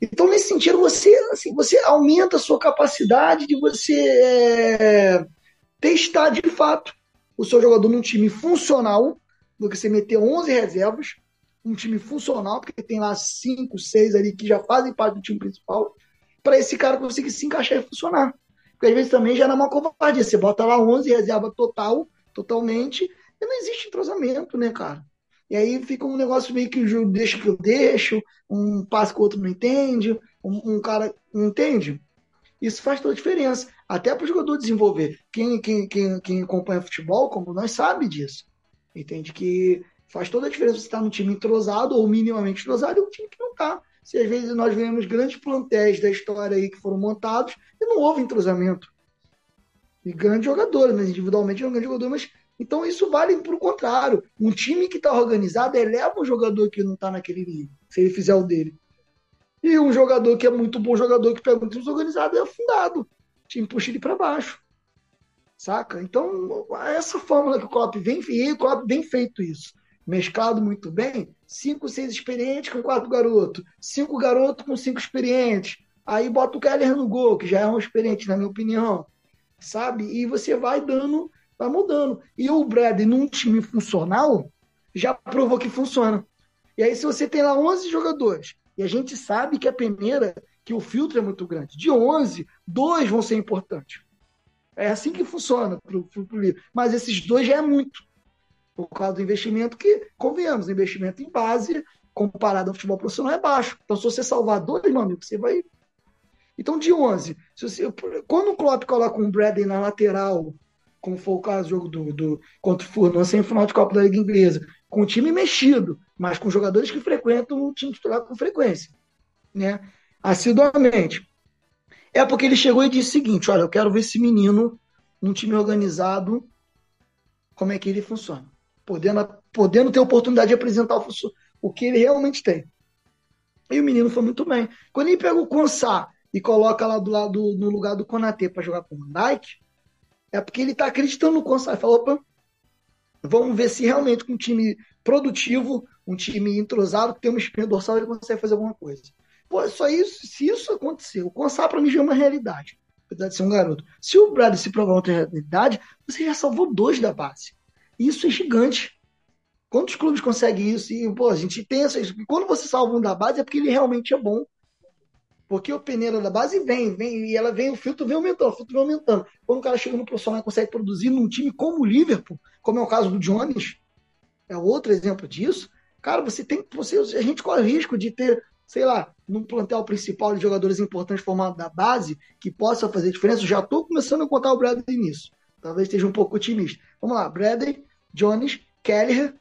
Então, 0.00 0.26
nesse 0.26 0.48
sentido, 0.48 0.78
você, 0.78 1.14
assim, 1.32 1.54
você 1.54 1.76
aumenta 1.80 2.36
a 2.36 2.40
sua 2.40 2.58
capacidade 2.58 3.46
de 3.46 3.60
você 3.60 3.92
é, 4.80 5.26
testar 5.78 6.30
de 6.30 6.48
fato 6.48 6.94
o 7.36 7.44
seu 7.44 7.60
jogador 7.60 7.88
num 7.88 8.00
time 8.00 8.28
funcional, 8.28 9.20
do 9.58 9.68
que 9.68 9.76
você 9.76 9.88
meter 9.88 10.16
11 10.18 10.52
reservas, 10.52 11.16
um 11.64 11.74
time 11.74 11.98
funcional, 11.98 12.60
porque 12.60 12.82
tem 12.82 13.00
lá 13.00 13.14
5, 13.14 13.78
6 13.78 14.14
ali 14.14 14.34
que 14.34 14.46
já 14.46 14.60
fazem 14.60 14.92
parte 14.92 15.14
do 15.14 15.22
time 15.22 15.38
principal, 15.38 15.94
para 16.42 16.58
esse 16.58 16.76
cara 16.76 16.98
conseguir 16.98 17.30
se 17.30 17.46
encaixar 17.46 17.78
e 17.78 17.82
funcionar. 17.82 18.34
Porque 18.72 18.86
às 18.86 18.94
vezes 18.94 19.10
também 19.10 19.34
já 19.34 19.46
é 19.46 19.52
uma 19.52 19.70
covardia. 19.70 20.22
Você 20.22 20.36
bota 20.36 20.64
lá 20.64 20.78
11 20.78 21.08
reserva 21.08 21.50
total, 21.56 22.08
totalmente, 22.34 23.04
e 23.04 23.46
não 23.46 23.58
existe 23.60 23.88
entrosamento, 23.88 24.58
né, 24.58 24.70
cara? 24.70 25.02
E 25.48 25.56
aí 25.56 25.82
fica 25.82 26.04
um 26.06 26.16
negócio 26.16 26.54
meio 26.54 26.68
que 26.68 26.80
o 26.80 27.08
deixa 27.08 27.38
que 27.38 27.46
eu 27.46 27.56
deixo, 27.56 28.20
um 28.48 28.84
passo 28.84 29.14
que 29.14 29.20
o 29.20 29.22
outro 29.22 29.40
não 29.40 29.48
entende, 29.48 30.18
um, 30.42 30.76
um 30.76 30.80
cara 30.80 31.14
não 31.32 31.48
entende. 31.48 32.00
Isso 32.60 32.82
faz 32.82 33.00
toda 33.00 33.12
a 33.12 33.16
diferença. 33.16 33.68
Até 33.88 34.14
para 34.14 34.24
o 34.24 34.28
jogador 34.28 34.56
desenvolver. 34.56 35.18
Quem, 35.32 35.60
quem, 35.60 35.86
quem, 35.86 36.20
quem 36.20 36.42
acompanha 36.42 36.82
futebol, 36.82 37.28
como 37.28 37.52
nós, 37.52 37.72
sabe 37.72 38.08
disso. 38.08 38.44
Entende 38.94 39.32
que 39.32 39.82
faz 40.08 40.28
toda 40.28 40.46
a 40.46 40.50
diferença 40.50 40.78
você 40.78 40.86
estar 40.86 40.98
tá 40.98 41.04
num 41.04 41.10
time 41.10 41.32
entrosado 41.32 41.94
ou 41.94 42.08
minimamente 42.08 42.62
entrosado 42.62 42.98
e 42.98 43.02
um 43.02 43.10
time 43.10 43.28
que 43.28 43.38
não 43.38 43.50
está. 43.50 43.82
Se 44.02 44.18
às 44.18 44.28
vezes 44.28 44.54
nós 44.54 44.74
vemos 44.74 45.06
grandes 45.06 45.36
plantéis 45.36 46.00
da 46.00 46.10
história 46.10 46.56
aí 46.56 46.70
que 46.70 46.76
foram 46.76 46.98
montados 46.98 47.54
e 47.80 47.86
não 47.86 47.98
houve 48.00 48.20
entrosamento. 48.20 48.92
E 50.04 50.12
grandes 50.12 50.44
jogadores, 50.44 50.94
mas 50.94 51.08
individualmente 51.08 51.62
é 51.62 51.66
um 51.66 51.70
grande 51.70 51.86
jogador, 51.86 52.10
mas 52.10 52.30
então 52.58 52.84
isso 52.84 53.10
vale 53.10 53.36
para 53.38 53.54
o 53.54 53.58
contrário. 53.58 54.22
Um 54.38 54.50
time 54.50 54.88
que 54.88 54.98
está 54.98 55.12
organizado 55.12 55.76
eleva 55.76 56.20
um 56.20 56.24
jogador 56.24 56.68
que 56.70 56.84
não 56.84 56.94
está 56.94 57.10
naquele 57.10 57.44
nível, 57.44 57.74
se 57.88 58.02
ele 58.02 58.10
fizer 58.10 58.34
o 58.34 58.44
dele. 58.44 58.74
E 59.62 59.78
um 59.78 59.92
jogador 59.92 60.36
que 60.36 60.46
é 60.46 60.50
muito 60.50 60.78
bom 60.78 60.94
jogador 60.94 61.34
que 61.34 61.42
pega 61.42 61.56
um 61.56 61.68
time 61.68 61.80
desorganizado 61.82 62.36
é 62.36 62.42
afundado. 62.42 63.08
Time 63.48 63.66
puxa 63.66 63.90
ele 63.90 63.98
para 63.98 64.16
baixo. 64.16 64.60
Saca? 65.56 66.02
Então, 66.02 66.66
essa 66.96 67.18
fórmula 67.18 67.58
que 67.58 67.64
o 67.64 67.68
Klopp 67.68 67.96
vem, 67.96 68.20
e 68.28 68.52
o 68.52 68.58
Klopp 68.58 68.86
vem 68.86 69.02
feito 69.02 69.42
isso. 69.42 69.72
Mesclado 70.06 70.60
muito 70.60 70.90
bem, 70.90 71.34
cinco, 71.46 71.88
seis 71.88 72.12
experientes 72.12 72.70
com 72.70 72.82
quatro 72.82 73.08
garotos, 73.08 73.64
cinco 73.80 74.18
garotos 74.18 74.66
com 74.66 74.76
cinco 74.76 74.98
experientes. 74.98 75.78
Aí 76.04 76.28
bota 76.28 76.58
o 76.58 76.60
Keller 76.60 76.94
no 76.94 77.08
gol, 77.08 77.38
que 77.38 77.46
já 77.46 77.60
é 77.60 77.66
um 77.66 77.78
experiente, 77.78 78.28
na 78.28 78.36
minha 78.36 78.48
opinião. 78.48 79.06
Sabe? 79.58 80.04
E 80.04 80.26
você 80.26 80.54
vai 80.54 80.84
dando 80.84 81.30
vai 81.58 81.68
mudando. 81.68 82.20
E 82.36 82.50
o 82.50 82.64
Bradley, 82.64 83.06
num 83.06 83.26
time 83.26 83.62
funcional, 83.62 84.50
já 84.94 85.14
provou 85.14 85.58
que 85.58 85.68
funciona. 85.68 86.26
E 86.76 86.82
aí, 86.82 86.94
se 86.94 87.06
você 87.06 87.28
tem 87.28 87.42
lá 87.42 87.56
11 87.58 87.90
jogadores, 87.90 88.54
e 88.76 88.82
a 88.82 88.86
gente 88.86 89.16
sabe 89.16 89.58
que 89.58 89.68
a 89.68 89.72
peneira, 89.72 90.34
que 90.64 90.72
o 90.72 90.80
filtro 90.80 91.18
é 91.18 91.22
muito 91.22 91.46
grande, 91.46 91.76
de 91.76 91.90
11, 91.90 92.46
dois 92.66 93.08
vão 93.08 93.20
ser 93.20 93.36
importantes. 93.36 94.02
É 94.76 94.88
assim 94.88 95.12
que 95.12 95.24
funciona 95.24 95.78
para 95.80 95.96
o 95.96 96.08
livro. 96.32 96.60
Mas 96.72 96.94
esses 96.94 97.20
dois 97.26 97.46
já 97.46 97.56
é 97.56 97.62
muito. 97.62 98.02
Por 98.74 98.88
causa 98.88 99.14
do 99.14 99.22
investimento 99.22 99.76
que, 99.76 100.08
convenhamos, 100.18 100.68
investimento 100.68 101.22
em 101.22 101.30
base, 101.30 101.84
comparado 102.12 102.70
ao 102.70 102.74
futebol 102.74 102.98
profissional, 102.98 103.32
é 103.32 103.40
baixo. 103.40 103.78
Então, 103.84 103.96
se 103.96 104.02
você 104.02 104.22
salvar 104.22 104.60
dois, 104.60 104.82
meu 104.90 105.02
amigo, 105.02 105.24
você 105.24 105.38
vai. 105.38 105.62
Então, 106.58 106.78
de 106.78 106.92
11, 106.92 107.36
se 107.54 107.68
você... 107.68 107.92
quando 108.26 108.52
o 108.52 108.56
Klopp 108.56 108.84
coloca 108.84 109.20
um 109.20 109.30
Bradley 109.30 109.66
na 109.66 109.80
lateral 109.80 110.54
como 111.04 111.18
foi 111.18 111.34
o 111.34 111.40
caso 111.40 111.64
do 111.64 111.68
jogo 111.68 111.88
do, 111.88 112.12
do, 112.14 112.40
contra 112.62 112.88
o 112.88 112.90
Furlan, 112.90 113.24
final 113.26 113.66
de 113.66 113.74
Copa 113.74 113.94
da 113.94 114.02
Liga 114.02 114.16
Inglesa, 114.16 114.66
com 114.88 115.02
o 115.02 115.06
time 115.06 115.30
mexido, 115.30 115.98
mas 116.16 116.38
com 116.38 116.48
jogadores 116.48 116.90
que 116.90 116.98
frequentam 116.98 117.62
o 117.62 117.74
time 117.74 117.92
titular 117.92 118.22
com 118.22 118.34
frequência, 118.34 118.90
né? 119.54 119.80
Assiduamente. 120.24 121.28
É 122.10 122.24
porque 122.24 122.46
ele 122.46 122.56
chegou 122.56 122.82
e 122.82 122.88
disse 122.88 123.10
o 123.10 123.12
seguinte: 123.12 123.50
olha, 123.50 123.60
eu 123.60 123.68
quero 123.68 123.92
ver 123.92 124.00
esse 124.00 124.18
menino 124.18 124.80
num 125.20 125.34
time 125.34 125.54
organizado, 125.54 126.48
como 127.54 127.72
é 127.72 127.78
que 127.78 127.90
ele 127.90 128.00
funciona. 128.00 128.50
Podendo, 128.86 129.28
podendo 129.52 129.92
ter 129.92 130.00
oportunidade 130.00 130.48
de 130.48 130.54
apresentar 130.54 130.96
o, 130.96 131.06
o 131.60 131.72
que 131.72 131.84
ele 131.84 131.98
realmente 131.98 132.42
tem. 132.42 132.64
E 133.70 133.78
o 133.78 133.84
menino 133.84 134.08
foi 134.08 134.22
muito 134.22 134.44
bem. 134.44 134.68
Quando 134.92 135.08
ele 135.08 135.16
pega 135.16 135.38
o 135.38 135.46
Consá 135.46 136.08
e 136.32 136.40
coloca 136.40 136.86
lá 136.86 136.98
do 136.98 137.10
lado 137.10 137.56
no 137.56 137.68
lugar 137.70 137.94
do 137.94 138.04
Konatê 138.04 138.48
para 138.48 138.62
jogar 138.62 138.82
com 138.82 138.96
o 138.96 139.06
Dyke, 139.06 139.58
é 140.32 140.40
porque 140.40 140.60
ele 140.60 140.72
está 140.72 140.86
acreditando 140.86 141.34
no 141.34 141.42
Consai. 141.42 141.76
Falou, 141.76 141.96
opa, 141.96 142.18
vamos 143.22 143.56
ver 143.56 143.68
se 143.68 143.84
realmente 143.84 144.24
com 144.24 144.34
um 144.34 144.38
time 144.38 144.76
produtivo, 145.02 145.86
um 146.06 146.14
time 146.14 146.58
entrosado, 146.58 147.14
que 147.14 147.20
tem 147.20 147.30
uma 147.30 147.38
espinha 147.38 147.66
dorsal, 147.66 147.96
ele 147.96 148.06
consegue 148.06 148.40
fazer 148.40 148.54
alguma 148.54 148.74
coisa. 148.74 149.02
Pô, 149.54 149.68
só 149.68 149.86
isso, 149.86 150.26
se 150.26 150.46
isso 150.46 150.72
acontecer, 150.72 151.22
o 151.22 151.30
para 151.30 151.80
mim 151.80 151.88
já 151.88 152.00
é 152.00 152.02
uma 152.02 152.12
realidade, 152.12 152.76
apesar 153.06 153.28
de 153.28 153.36
ser 153.36 153.44
um 153.44 153.48
garoto. 153.48 153.84
Se 154.00 154.18
o 154.18 154.32
Bradley 154.32 154.58
se 154.58 154.68
provar 154.68 154.94
outra 154.94 155.12
realidade, 155.12 155.78
você 156.04 156.24
já 156.24 156.34
salvou 156.34 156.74
dois 156.74 156.98
da 156.98 157.12
base. 157.12 157.54
Isso 157.96 158.26
é 158.26 158.30
gigante. 158.30 159.00
Quantos 159.70 159.94
clubes 159.94 160.20
conseguem 160.20 160.74
isso? 160.74 160.92
E, 160.92 161.14
pô, 161.14 161.28
a 161.30 161.36
gente 161.36 161.64
tem 161.64 161.84
essa. 161.84 162.00
Quando 162.26 162.48
você 162.48 162.66
salva 162.66 162.96
um 162.96 163.00
da 163.00 163.14
base 163.14 163.38
é 163.38 163.44
porque 163.44 163.58
ele 163.58 163.70
realmente 163.70 164.12
é 164.12 164.20
bom. 164.20 164.44
Porque 165.46 165.72
o 165.72 165.78
peneira 165.78 166.20
da 166.20 166.30
base 166.30 166.58
vem, 166.64 166.96
vem, 166.96 167.30
e 167.30 167.36
ela 167.36 167.52
vem, 167.52 167.70
o 167.70 167.76
filtro 167.76 168.04
vem 168.04 168.16
aumentando, 168.16 168.50
o 168.50 168.56
filtro 168.56 168.74
vem 168.74 168.82
aumentando. 168.82 169.24
Quando 169.46 169.60
o 169.60 169.62
cara 169.62 169.78
chega 169.78 169.96
no 169.96 170.04
profissional 170.04 170.40
e 170.40 170.44
consegue 170.44 170.68
produzir 170.68 171.10
num 171.10 171.28
time 171.28 171.52
como 171.52 171.82
o 171.82 171.86
Liverpool, 171.86 172.40
como 172.60 172.80
é 172.80 172.82
o 172.82 172.88
caso 172.88 173.08
do 173.08 173.20
Jones, 173.20 173.76
é 174.48 174.56
outro 174.56 174.90
exemplo 174.90 175.28
disso, 175.28 175.70
cara, 176.02 176.22
você 176.22 176.44
tem. 176.44 176.66
Você, 176.74 176.98
a 176.98 177.22
gente 177.22 177.40
corre 177.40 177.60
o 177.60 177.64
risco 177.64 177.96
de 177.96 178.10
ter, 178.10 178.42
sei 178.74 178.84
lá, 178.84 179.14
num 179.28 179.44
plantel 179.44 179.84
principal 179.84 180.34
de 180.34 180.42
jogadores 180.42 180.80
importantes 180.80 181.24
formados 181.24 181.56
da 181.56 181.68
base, 181.68 182.18
que 182.40 182.50
possa 182.50 182.88
fazer 182.88 183.12
diferença. 183.12 183.46
Já 183.46 183.60
estou 183.60 183.86
começando 183.86 184.24
a 184.24 184.28
contar 184.28 184.52
o 184.52 184.58
Bradley 184.58 184.98
nisso. 184.98 185.30
Talvez 185.60 185.86
esteja 185.86 186.08
um 186.08 186.12
pouco 186.12 186.34
otimista. 186.34 186.82
Vamos 187.00 187.16
lá, 187.16 187.28
Bradley, 187.28 187.84
Jones, 188.12 188.58
Kelleher, 188.82 189.32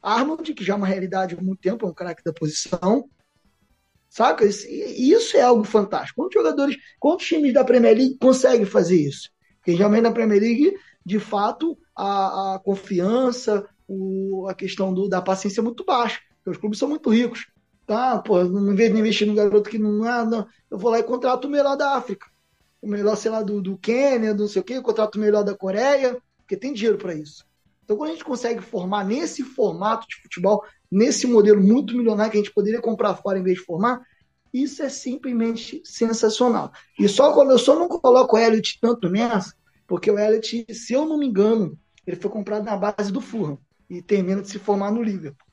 Arnold, 0.00 0.54
que 0.54 0.62
já 0.62 0.74
é 0.74 0.76
uma 0.76 0.86
realidade 0.86 1.34
há 1.34 1.42
muito 1.42 1.60
tempo, 1.60 1.84
é 1.84 1.88
um 1.88 1.92
craque 1.92 2.22
da 2.22 2.32
posição. 2.32 3.10
Saca? 4.08 4.44
Isso 4.46 5.36
é 5.36 5.40
algo 5.40 5.64
fantástico. 5.64 6.22
Quantos 6.22 6.34
jogadores, 6.34 6.76
quantos 7.00 7.26
times 7.26 7.52
da 7.52 7.64
Premier 7.64 7.96
League 7.96 8.18
conseguem 8.18 8.64
fazer 8.64 9.00
isso? 9.00 9.30
Porque 9.56 9.72
geralmente 9.72 10.02
na 10.02 10.12
Premier 10.12 10.40
League, 10.40 10.76
de 11.04 11.18
fato, 11.18 11.76
a, 11.96 12.54
a 12.54 12.58
confiança, 12.60 13.68
o, 13.88 14.46
a 14.48 14.54
questão 14.54 14.94
do, 14.94 15.08
da 15.08 15.20
paciência 15.20 15.60
é 15.60 15.64
muito 15.64 15.84
baixa. 15.84 16.20
Porque 16.36 16.50
os 16.50 16.56
clubes 16.56 16.78
são 16.78 16.88
muito 16.88 17.10
ricos. 17.10 17.52
Tá, 17.86 18.18
pô, 18.18 18.40
em 18.40 18.74
vez 18.74 18.92
de 18.92 18.98
investir 18.98 19.26
no 19.26 19.34
garoto 19.34 19.68
que 19.68 19.78
não 19.78 20.06
é, 20.06 20.24
não, 20.24 20.46
eu 20.70 20.78
vou 20.78 20.90
lá 20.90 20.98
e 20.98 21.02
contrato 21.02 21.46
o 21.46 21.50
melhor 21.50 21.76
da 21.76 21.96
África. 21.96 22.26
O 22.80 22.88
melhor, 22.88 23.16
sei 23.16 23.30
lá, 23.30 23.42
do, 23.42 23.60
do 23.60 23.76
Quênia, 23.76 24.34
do 24.34 24.44
não 24.44 24.48
sei 24.48 24.62
o 24.62 24.64
quê, 24.64 24.80
contrato 24.80 25.16
o 25.16 25.20
melhor 25.20 25.44
da 25.44 25.54
Coreia, 25.54 26.18
porque 26.38 26.56
tem 26.56 26.72
dinheiro 26.72 26.98
para 26.98 27.14
isso. 27.14 27.44
Então, 27.84 27.96
quando 27.96 28.10
a 28.10 28.12
gente 28.12 28.24
consegue 28.24 28.62
formar 28.62 29.04
nesse 29.04 29.42
formato 29.42 30.06
de 30.08 30.16
futebol, 30.22 30.62
nesse 30.90 31.26
modelo 31.26 31.62
muito 31.62 31.94
milionário 31.96 32.32
que 32.32 32.38
a 32.38 32.40
gente 32.40 32.54
poderia 32.54 32.80
comprar 32.80 33.14
fora 33.16 33.38
em 33.38 33.42
vez 33.42 33.58
de 33.58 33.64
formar, 33.64 34.00
isso 34.52 34.82
é 34.82 34.88
simplesmente 34.88 35.82
sensacional. 35.84 36.72
E 36.98 37.08
só 37.08 37.34
quando 37.34 37.50
eu 37.50 37.58
só 37.58 37.78
não 37.78 37.88
coloco 37.88 38.36
o 38.36 38.38
Elliot 38.38 38.78
tanto 38.80 39.10
nessa, 39.10 39.52
porque 39.86 40.10
o 40.10 40.18
Elliot, 40.18 40.66
se 40.72 40.92
eu 40.92 41.04
não 41.04 41.18
me 41.18 41.26
engano, 41.26 41.78
ele 42.06 42.16
foi 42.16 42.30
comprado 42.30 42.64
na 42.64 42.76
base 42.76 43.12
do 43.12 43.20
Fulham 43.20 43.58
e 43.90 44.00
termina 44.00 44.40
de 44.40 44.48
se 44.48 44.58
formar 44.58 44.90
no 44.90 45.02
Liverpool. 45.02 45.46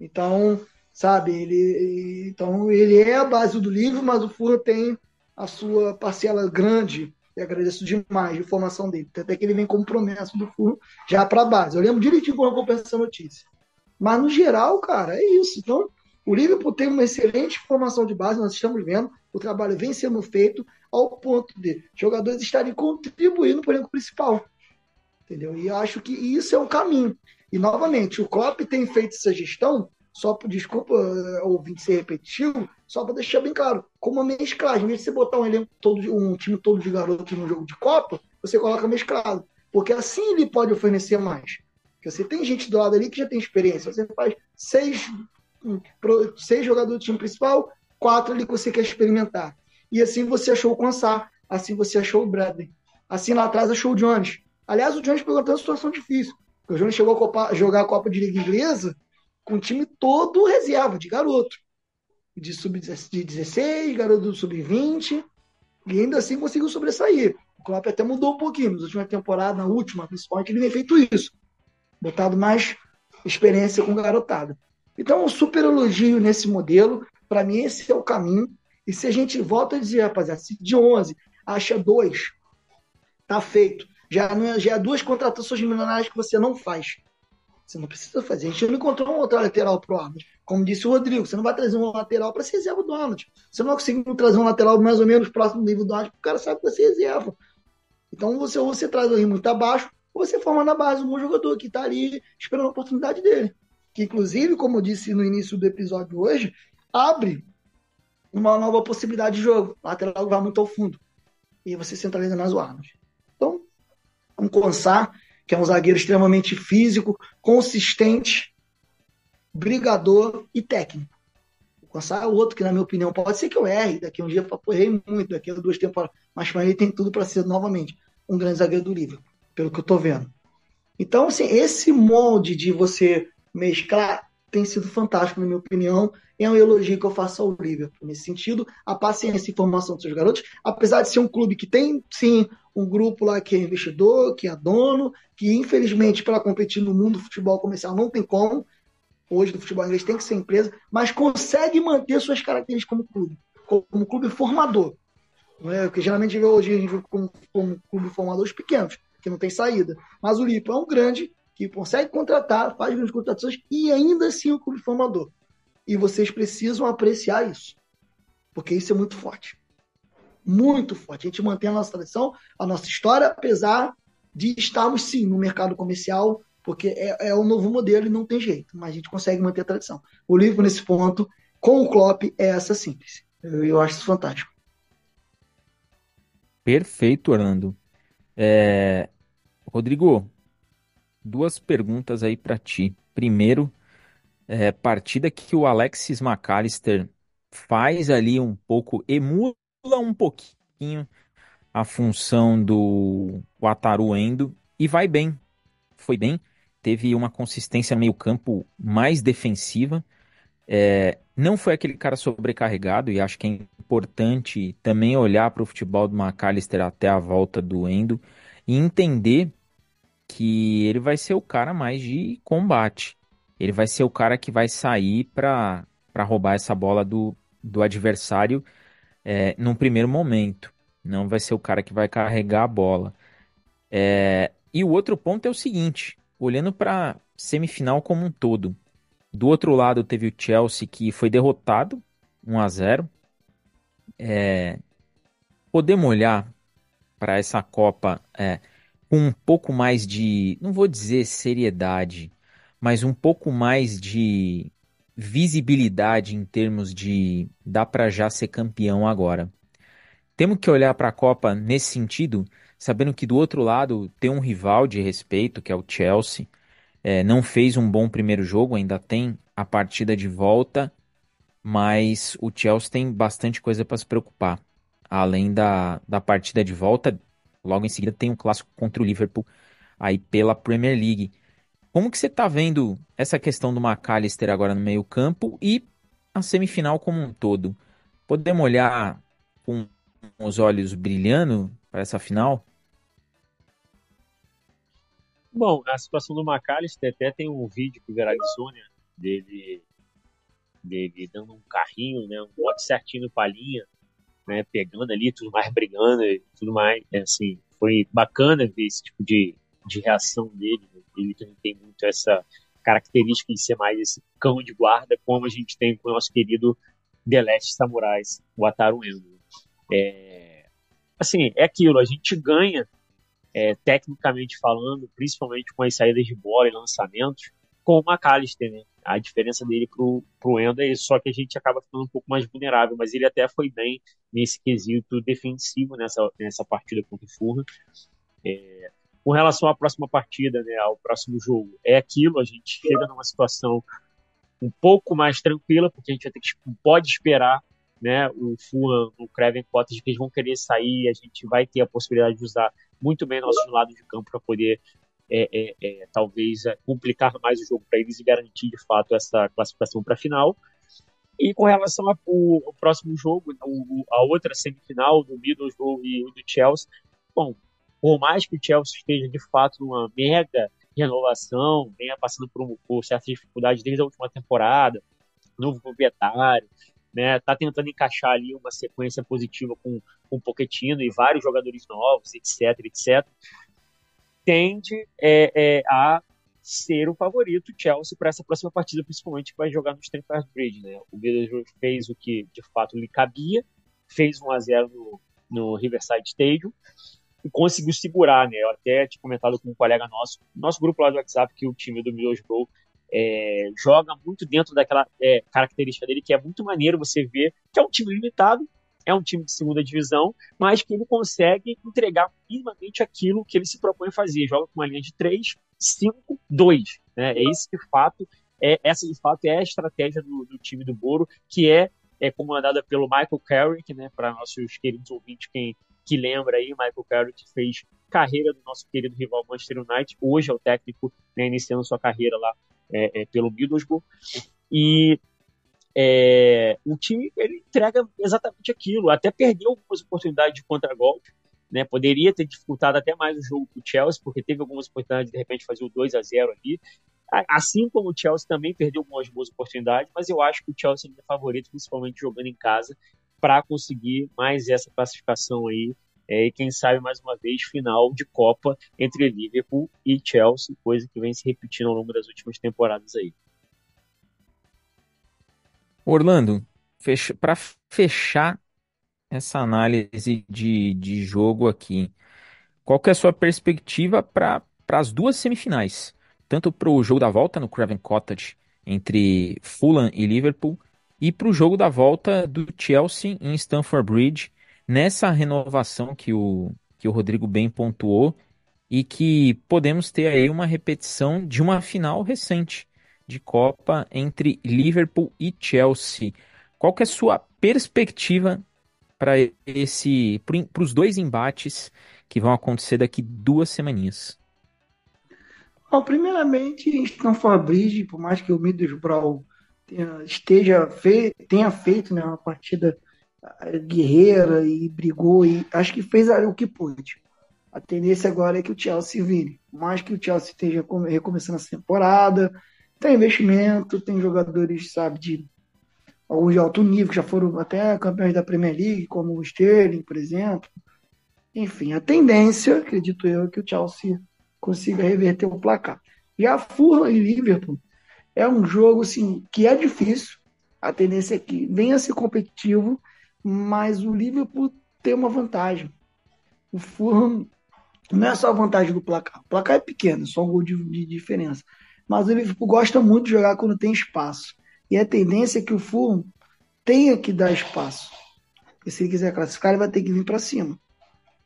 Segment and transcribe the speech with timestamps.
[0.00, 0.60] Então,
[0.96, 4.98] sabe, ele então ele é a base do Liverpool, mas o Fulham tem
[5.36, 9.06] a sua parcela grande e agradeço demais de formação dele.
[9.14, 11.76] Até que ele vem como promessa do Furo já para a base.
[11.76, 13.46] Eu lembro direitinho quando eu comprei essa notícia.
[14.00, 15.58] Mas no geral, cara, é isso.
[15.58, 15.90] Então,
[16.24, 20.22] o Liverpool tem uma excelente formação de base, nós estamos vendo, o trabalho vem sendo
[20.22, 24.42] feito ao ponto de jogadores estarem contribuindo para o elenco principal.
[25.24, 25.54] Entendeu?
[25.58, 27.14] E acho que isso é o caminho.
[27.52, 33.04] E novamente, o Klopp tem feito essa gestão só desculpa eh, ouvinte ser repetitivo, só
[33.04, 36.00] para deixar bem claro, como uma mesclagem, em vez de você botar um elenco todo,
[36.14, 40.46] um time todo de garoto no jogo de Copa, você coloca mesclado, porque assim ele
[40.46, 41.58] pode oferecer mais.
[41.96, 45.06] Porque você tem gente do lado ali que já tem experiência, você faz seis,
[45.62, 45.78] hum,
[46.38, 49.54] seis jogadores do time principal, quatro ali que você quer experimentar.
[49.92, 52.70] E assim você achou o Kansar, assim você achou o Bradley,
[53.06, 54.38] assim lá atrás achou o Jones.
[54.66, 57.86] Aliás, o Jones pegou uma situação difícil, porque o Jones chegou a Copa, jogar a
[57.86, 58.96] Copa de Liga Inglesa
[59.46, 61.56] com o time todo reserva, de garoto.
[62.36, 65.24] De sub-16, garoto do sub-20,
[65.86, 67.34] e ainda assim conseguiu sobressair.
[67.58, 68.72] O Klopp até mudou um pouquinho.
[68.72, 71.30] Nas últimas temporadas, na última, principalmente, ele tem feito isso.
[71.98, 72.76] Botado mais
[73.24, 74.58] experiência com garotada.
[74.98, 77.06] Então, um super elogio nesse modelo.
[77.28, 78.48] Para mim, esse é o caminho.
[78.86, 81.16] E se a gente volta a dizer, rapaziada, se de 11
[81.46, 82.32] acha dois,
[83.26, 83.86] tá feito.
[84.10, 86.96] Já, não é, já é duas contratações milionárias que você não faz.
[87.66, 88.46] Você não precisa fazer.
[88.46, 90.24] A gente não encontrou um outro lateral pro Arnold.
[90.44, 93.26] Como disse o Rodrigo, você não vai trazer um lateral para ser reserva do Arnold.
[93.50, 96.12] Você não vai conseguir trazer um lateral mais ou menos próximo do nível do Arnold,
[96.12, 97.36] porque o cara sabe que vai ser reserva.
[98.12, 101.18] Então você, ou você traz o muito abaixo, ou você forma na base um bom
[101.18, 103.52] jogador que está ali esperando a oportunidade dele.
[103.92, 106.54] Que, inclusive, como eu disse no início do episódio hoje,
[106.92, 107.44] abre
[108.32, 109.76] uma nova possibilidade de jogo.
[109.82, 111.00] O lateral vai muito ao fundo.
[111.64, 112.88] E você centraliza mais o Arnold.
[113.34, 113.62] Então,
[114.38, 115.12] um Consar
[115.46, 118.52] que é um zagueiro extremamente físico, consistente,
[119.54, 121.08] brigador e técnico.
[121.80, 124.26] O Cossar é outro que, na minha opinião, pode ser que eu erre, daqui um
[124.26, 127.46] dia eu errei muito, daqui a duas temporadas, mas para ele tem tudo para ser
[127.46, 127.96] novamente
[128.28, 129.24] um grande zagueiro do Liverpool,
[129.54, 130.30] pelo que eu estou vendo.
[130.98, 136.56] Então, assim, esse molde de você mesclar tem sido fantástico, na minha opinião, é um
[136.56, 138.06] elogio que eu faço ao Liverpool.
[138.06, 141.66] Nesse sentido, a paciência e formação dos seus garotos, apesar de ser um clube que
[141.66, 146.82] tem, sim, um grupo lá que é investidor, que é dono, que infelizmente para competir
[146.82, 148.66] no mundo do futebol comercial não tem como.
[149.30, 153.38] Hoje do futebol inglês tem que ser empresa, mas consegue manter suas características como clube,
[153.66, 154.94] como clube formador.
[155.60, 155.84] Não é?
[155.84, 159.50] Porque geralmente hoje a gente vê como, como clube formador os pequenos, que não tem
[159.50, 159.96] saída.
[160.22, 164.50] Mas o Lipo é um grande que consegue contratar, faz grandes contratações e ainda assim
[164.50, 165.32] é um clube formador.
[165.84, 167.74] E vocês precisam apreciar isso,
[168.54, 169.58] porque isso é muito forte
[170.46, 171.26] muito forte.
[171.26, 173.92] A gente mantém a nossa tradição, a nossa história, apesar
[174.32, 178.38] de estarmos, sim, no mercado comercial, porque é, é o novo modelo e não tem
[178.40, 180.00] jeito, mas a gente consegue manter a tradição.
[180.28, 181.28] O livro, nesse ponto,
[181.58, 183.24] com o Klopp, é essa síntese.
[183.42, 184.52] Eu, eu acho isso fantástico.
[186.62, 187.76] Perfeito, Orlando.
[188.36, 189.08] É...
[189.72, 190.30] Rodrigo,
[191.26, 192.96] duas perguntas aí para ti.
[193.14, 193.72] Primeiro,
[194.48, 197.08] é, partida que o Alexis McAllister
[197.50, 199.54] faz ali um pouco, emula
[200.00, 201.08] um pouquinho
[201.72, 205.38] a função do Wataru Endo e vai bem.
[205.96, 206.40] Foi bem.
[206.82, 210.04] Teve uma consistência meio campo mais defensiva.
[210.68, 213.50] É, não foi aquele cara sobrecarregado e acho que é
[213.80, 218.20] importante também olhar para o futebol do McAllister até a volta do Endo
[218.66, 219.52] e entender
[220.28, 223.16] que ele vai ser o cara mais de combate.
[223.58, 225.86] Ele vai ser o cara que vai sair para
[226.18, 228.64] roubar essa bola do, do adversário
[229.24, 230.72] é, num primeiro momento.
[231.04, 233.14] Não vai ser o cara que vai carregar a bola.
[233.90, 238.76] É, e o outro ponto é o seguinte: olhando para semifinal como um todo,
[239.32, 242.02] do outro lado teve o Chelsea que foi derrotado
[242.46, 243.10] 1 a 0.
[244.18, 244.78] É,
[245.70, 246.52] podemos olhar
[247.18, 248.60] para essa Copa é,
[249.08, 252.30] com um pouco mais de, não vou dizer seriedade,
[252.80, 254.70] mas um pouco mais de
[255.16, 259.50] visibilidade em termos de dá para já ser campeão agora.
[260.36, 262.44] Temos que olhar para a Copa nesse sentido,
[262.78, 266.46] sabendo que do outro lado tem um rival de respeito, que é o Chelsea.
[267.02, 270.92] É, não fez um bom primeiro jogo, ainda tem a partida de volta,
[271.62, 274.60] mas o Chelsea tem bastante coisa para se preocupar.
[275.10, 277.18] Além da, da partida de volta,
[277.66, 279.46] logo em seguida tem um clássico contra o Liverpool
[279.98, 281.32] aí pela Premier League.
[281.92, 285.86] Como que você está vendo essa questão do McAllister agora no meio campo e
[286.34, 287.76] a semifinal como um todo?
[288.26, 289.22] Podemos olhar
[289.62, 289.88] com
[290.38, 292.64] os olhos brilhando para essa final?
[295.50, 298.82] Bom, a situação do McAllister até tem um vídeo que viralizou, né?
[299.16, 299.82] Dele,
[300.84, 302.42] dele dando um carrinho, né?
[302.42, 303.86] Um bote certinho no palhinha,
[304.46, 304.64] né?
[304.70, 307.02] Pegando ali, tudo mais brigando e tudo mais.
[307.12, 309.54] É, assim, foi bacana ver esse tipo de,
[309.86, 310.82] de reação dele.
[310.94, 311.00] Né?
[311.16, 312.44] Ele também tem muito essa
[312.82, 316.32] característica de ser mais esse cão de guarda, como a gente tem com o nosso
[316.32, 316.78] querido
[317.28, 319.36] The Last Samurais, o Ataru Endo.
[319.92, 320.66] É,
[321.18, 322.88] assim, é aquilo, a gente ganha,
[323.52, 327.50] é, tecnicamente falando, principalmente com as saídas de bola e lançamentos,
[327.82, 328.82] com o McAllister, né?
[329.06, 332.08] A diferença dele pro, pro Endo é isso, só que a gente acaba ficando um
[332.08, 334.00] pouco mais vulnerável, mas ele até foi bem
[334.32, 337.64] nesse quesito defensivo nessa, nessa partida contra o Fulham.
[338.44, 338.90] É,
[339.24, 343.24] com relação à próxima partida, né, ao próximo jogo, é aquilo, a gente chega numa
[343.24, 343.82] situação
[344.60, 346.50] um pouco mais tranquila, porque a gente vai ter que,
[346.82, 347.62] pode esperar
[348.00, 351.80] né, o Fulham, o Craven Cottage, que eles vão querer sair, a gente vai ter
[351.80, 354.80] a possibilidade de usar muito bem nossos lados de campo para poder
[355.30, 359.14] é, é, é, talvez é, complicar mais o jogo para eles e garantir de fato
[359.14, 360.56] essa classificação para a final.
[361.38, 366.88] E com relação ao, próximo jogo, o, a outra semifinal do Middlesbrough e do Chelsea,
[367.34, 367.54] bom,
[368.00, 373.04] por mais que o Chelsea esteja de fato numa mega renovação, venha passando por, por
[373.04, 375.02] certas dificuldades desde a última temporada,
[375.58, 376.68] novo proprietário,
[377.12, 381.86] né, tá tentando encaixar ali uma sequência positiva com, com o Pochettino e vários jogadores
[381.88, 383.26] novos, etc, etc,
[384.46, 386.22] tende é, é, a
[386.62, 390.80] ser o favorito Chelsea para essa próxima partida, principalmente que vai jogar no Stamford Bridge,
[390.80, 390.98] né?
[391.10, 393.64] O Middlesbrough fez o que de fato lhe cabia,
[394.08, 395.20] fez 1 a 0 no,
[395.50, 396.72] no Riverside Stadium,
[397.44, 398.56] e conseguiu segurar, né?
[398.56, 401.74] Eu até tinha comentado com um colega nosso, nosso grupo lá do WhatsApp, que o
[401.74, 402.68] time do Middlesbrough
[403.12, 407.80] é, joga muito dentro daquela é, característica dele, que é muito maneiro você ver que
[407.80, 408.68] é um time limitado,
[409.06, 413.64] é um time de segunda divisão, mas que ele consegue entregar minimamente aquilo que ele
[413.64, 414.46] se propõe a fazer.
[414.46, 416.82] Joga com uma linha de 3, 5, 2.
[417.16, 417.32] Né?
[417.32, 418.28] É isso de fato,
[418.60, 421.90] é, essa de fato é a estratégia do, do time do Boro, que é,
[422.20, 424.10] é comandada pelo Michael Carrick, né?
[424.14, 425.76] para nossos queridos ouvintes, quem
[426.06, 430.54] que lembra aí, Michael Carrick fez carreira do nosso querido rival Manchester United, hoje é
[430.54, 432.54] o técnico, né, iniciando sua carreira lá
[432.92, 434.02] é, é, pelo Middlesbrough,
[434.70, 435.18] e
[435.98, 441.32] é, o time ele entrega exatamente aquilo, até perdeu algumas oportunidades de contra-golpe,
[441.70, 445.30] né, poderia ter dificultado até mais o jogo para o Chelsea, porque teve algumas oportunidades
[445.30, 446.78] de, de repente fazer o 2 a 0 ali,
[447.48, 451.10] assim como o Chelsea também perdeu algumas boas oportunidades, mas eu acho que o Chelsea
[451.16, 452.96] é favorito, principalmente jogando em casa,
[453.40, 455.94] para conseguir mais essa classificação aí.
[456.28, 461.08] É, e quem sabe mais uma vez final de Copa entre Liverpool e Chelsea, coisa
[461.12, 463.32] que vem se repetindo ao longo das últimas temporadas aí.
[466.06, 466.66] Orlando,
[467.40, 467.56] para
[467.90, 468.60] fechar
[469.30, 472.12] essa análise de, de jogo aqui,
[472.84, 476.14] qual que é a sua perspectiva para as duas semifinais?
[476.48, 480.78] Tanto para o jogo da volta no Craven Cottage entre Fulham e Liverpool,
[481.20, 484.52] e para o jogo da volta do Chelsea em Stamford Bridge,
[484.88, 488.36] nessa renovação que o, que o Rodrigo bem pontuou,
[488.90, 492.88] e que podemos ter aí uma repetição de uma final recente
[493.26, 496.32] de Copa entre Liverpool e Chelsea.
[496.78, 498.62] Qual que é a sua perspectiva
[499.18, 501.90] para esse para os dois embates
[502.28, 504.38] que vão acontecer daqui duas semaninhas?
[505.90, 509.44] Bom, primeiramente, Stamford Bridge, por mais que o Middlesbrough
[510.24, 512.98] esteja fe, tenha feito né, uma partida
[513.86, 517.22] guerreira e brigou e acho que fez o que pôde.
[517.72, 519.60] A tendência agora é que o Chelsea vire.
[519.72, 522.50] Mais que o Chelsea esteja recomeçando essa temporada,
[522.98, 525.46] tem investimento, tem jogadores, sabe, de
[526.28, 530.02] alguns de alto nível, que já foram até campeões da Premier League, como o Sterling,
[530.02, 530.68] por exemplo.
[531.54, 534.20] Enfim, a tendência, acredito eu, é que o Chelsea
[534.60, 536.00] consiga reverter o placar.
[536.38, 537.78] Já Fulham e Liverpool
[538.34, 540.36] é um jogo assim, que é difícil.
[540.80, 543.00] A tendência é que venha a ser competitivo,
[543.42, 544.72] mas o Liverpool
[545.02, 545.90] tem uma vantagem.
[546.70, 547.48] O Fulham
[548.12, 549.40] não é só a vantagem do placar.
[549.40, 551.62] O placar é pequeno, só um gol de, de diferença.
[552.08, 554.54] Mas o Liverpool gosta muito de jogar quando tem espaço.
[554.90, 556.24] E a tendência é que o Fulham
[556.84, 558.10] tenha que dar espaço.
[558.84, 560.78] E se ele quiser classificar, ele vai ter que vir para cima.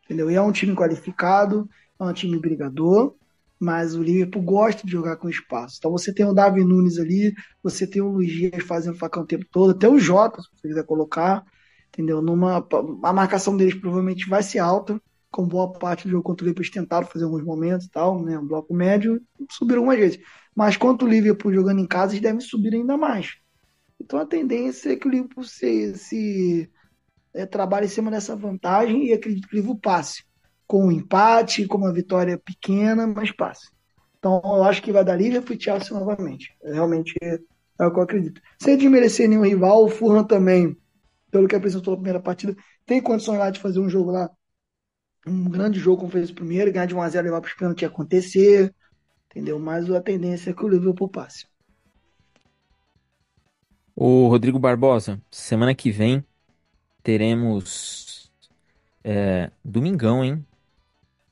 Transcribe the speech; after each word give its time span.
Entendeu? 0.05 0.31
E 0.31 0.35
é 0.35 0.43
um 0.43 0.53
time 0.53 0.75
qualificado, 0.75 1.69
é 1.99 2.05
um 2.05 2.13
time 2.13 2.39
brigador, 2.39 3.15
mas 3.59 3.95
o 3.95 4.03
Liverpool 4.03 4.43
gosta 4.43 4.87
de 4.87 4.93
jogar 4.93 5.17
com 5.17 5.29
espaço. 5.29 5.77
Então 5.79 5.91
você 5.91 6.13
tem 6.13 6.27
o 6.27 6.33
Davi 6.33 6.65
Nunes 6.65 6.99
ali, 6.99 7.35
você 7.63 7.87
tem 7.87 8.03
o 8.03 8.09
Luiz 8.09 8.33
Dias 8.33 8.65
fazendo 8.65 8.97
facão 8.97 9.23
o 9.23 9.27
tempo 9.27 9.45
todo, 9.51 9.71
até 9.71 9.89
o 9.89 9.99
Jota, 9.99 10.41
se 10.41 10.49
você 10.55 10.69
quiser 10.69 10.85
colocar, 10.85 11.45
entendeu? 11.89 12.23
Numa, 12.23 12.67
a 13.03 13.13
marcação 13.13 13.57
deles 13.57 13.75
provavelmente 13.75 14.29
vai 14.29 14.43
ser 14.43 14.59
alta, 14.59 15.01
com 15.31 15.47
boa 15.47 15.73
parte 15.73 16.05
do 16.05 16.11
jogo 16.11 16.25
contra 16.25 16.45
o 16.45 16.49
Liverpool 16.49 16.73
tentaram 16.73 17.07
fazer 17.07 17.25
alguns 17.25 17.45
momentos 17.45 17.87
e 17.87 17.91
tal, 17.91 18.23
né? 18.23 18.39
Um 18.39 18.47
bloco 18.47 18.75
médio, 18.75 19.21
subiram 19.51 19.81
algumas 19.81 19.99
vezes. 19.99 20.21
Mas 20.55 20.77
quanto 20.77 21.05
o 21.05 21.09
Liverpool 21.09 21.55
jogando 21.55 21.81
em 21.81 21.87
casa, 21.87 22.13
eles 22.13 22.23
devem 22.23 22.41
subir 22.41 22.75
ainda 22.75 22.97
mais. 22.97 23.37
Então 24.01 24.19
a 24.19 24.27
tendência 24.27 24.93
é 24.93 24.97
que 24.97 25.07
o 25.07 25.11
Liverpool 25.11 25.45
se, 25.45 25.95
se 25.97 26.71
é, 27.33 27.47
trabalhe 27.47 27.87
em 27.87 27.91
cima 27.91 28.11
dessa 28.11 28.35
vantagem 28.35 29.07
e 29.07 29.13
acredito 29.13 29.49
que 29.49 29.55
o 29.55 29.57
Liverpool 29.57 29.81
passe. 29.81 30.25
Com 30.67 30.87
um 30.87 30.93
empate, 30.93 31.67
com 31.67 31.79
uma 31.79 31.93
vitória 31.93 32.39
pequena, 32.39 33.07
mas 33.07 33.31
passe. 33.33 33.71
Então 34.19 34.41
eu 34.45 34.65
acho 34.65 34.83
que 34.83 34.93
vai 34.93 35.05
dar 35.05 35.17
Liverpool 35.17 35.57
e 35.57 35.61
Chelsea 35.61 35.97
novamente. 35.97 36.55
Realmente 36.63 37.15
é, 37.23 37.39
é 37.81 37.87
o 37.87 37.93
que 37.93 37.99
eu 37.99 38.03
acredito. 38.03 38.41
Sem 38.61 38.77
desmerecer 38.77 39.29
nenhum 39.29 39.45
rival, 39.45 39.85
o 39.85 39.89
Fulham 39.89 40.25
também, 40.25 40.77
pelo 41.31 41.49
que 41.49 41.57
apresentou 41.57 41.93
na 41.93 41.97
primeira 41.99 42.21
partida, 42.21 42.57
tem 42.87 43.01
condições 43.01 43.39
lá 43.39 43.51
de 43.51 43.61
fazer 43.61 43.81
um 43.81 43.89
jogo 43.89 44.11
lá 44.11 44.31
um 45.27 45.49
grande 45.49 45.79
jogo 45.79 45.99
como 46.01 46.13
fez 46.13 46.31
o 46.31 46.35
primeiro, 46.35 46.73
ganhar 46.73 46.87
de 46.87 46.95
1x0 46.95 47.21
e 47.21 47.23
levar 47.23 47.41
para 47.41 47.49
os 47.49 47.55
pênaltis 47.55 47.87
acontecer, 47.87 48.75
entendeu? 49.31 49.59
Mas 49.59 49.91
a 49.91 50.01
tendência 50.01 50.51
é 50.51 50.55
que 50.55 50.65
o 50.65 50.69
Liverpool 50.69 51.09
passe. 51.09 51.47
O 53.95 54.29
Rodrigo 54.29 54.59
Barbosa, 54.59 55.21
semana 55.31 55.75
que 55.75 55.91
vem 55.91 56.25
teremos 57.03 58.33
é, 59.05 59.51
domingão, 59.65 60.25
hein? 60.25 60.45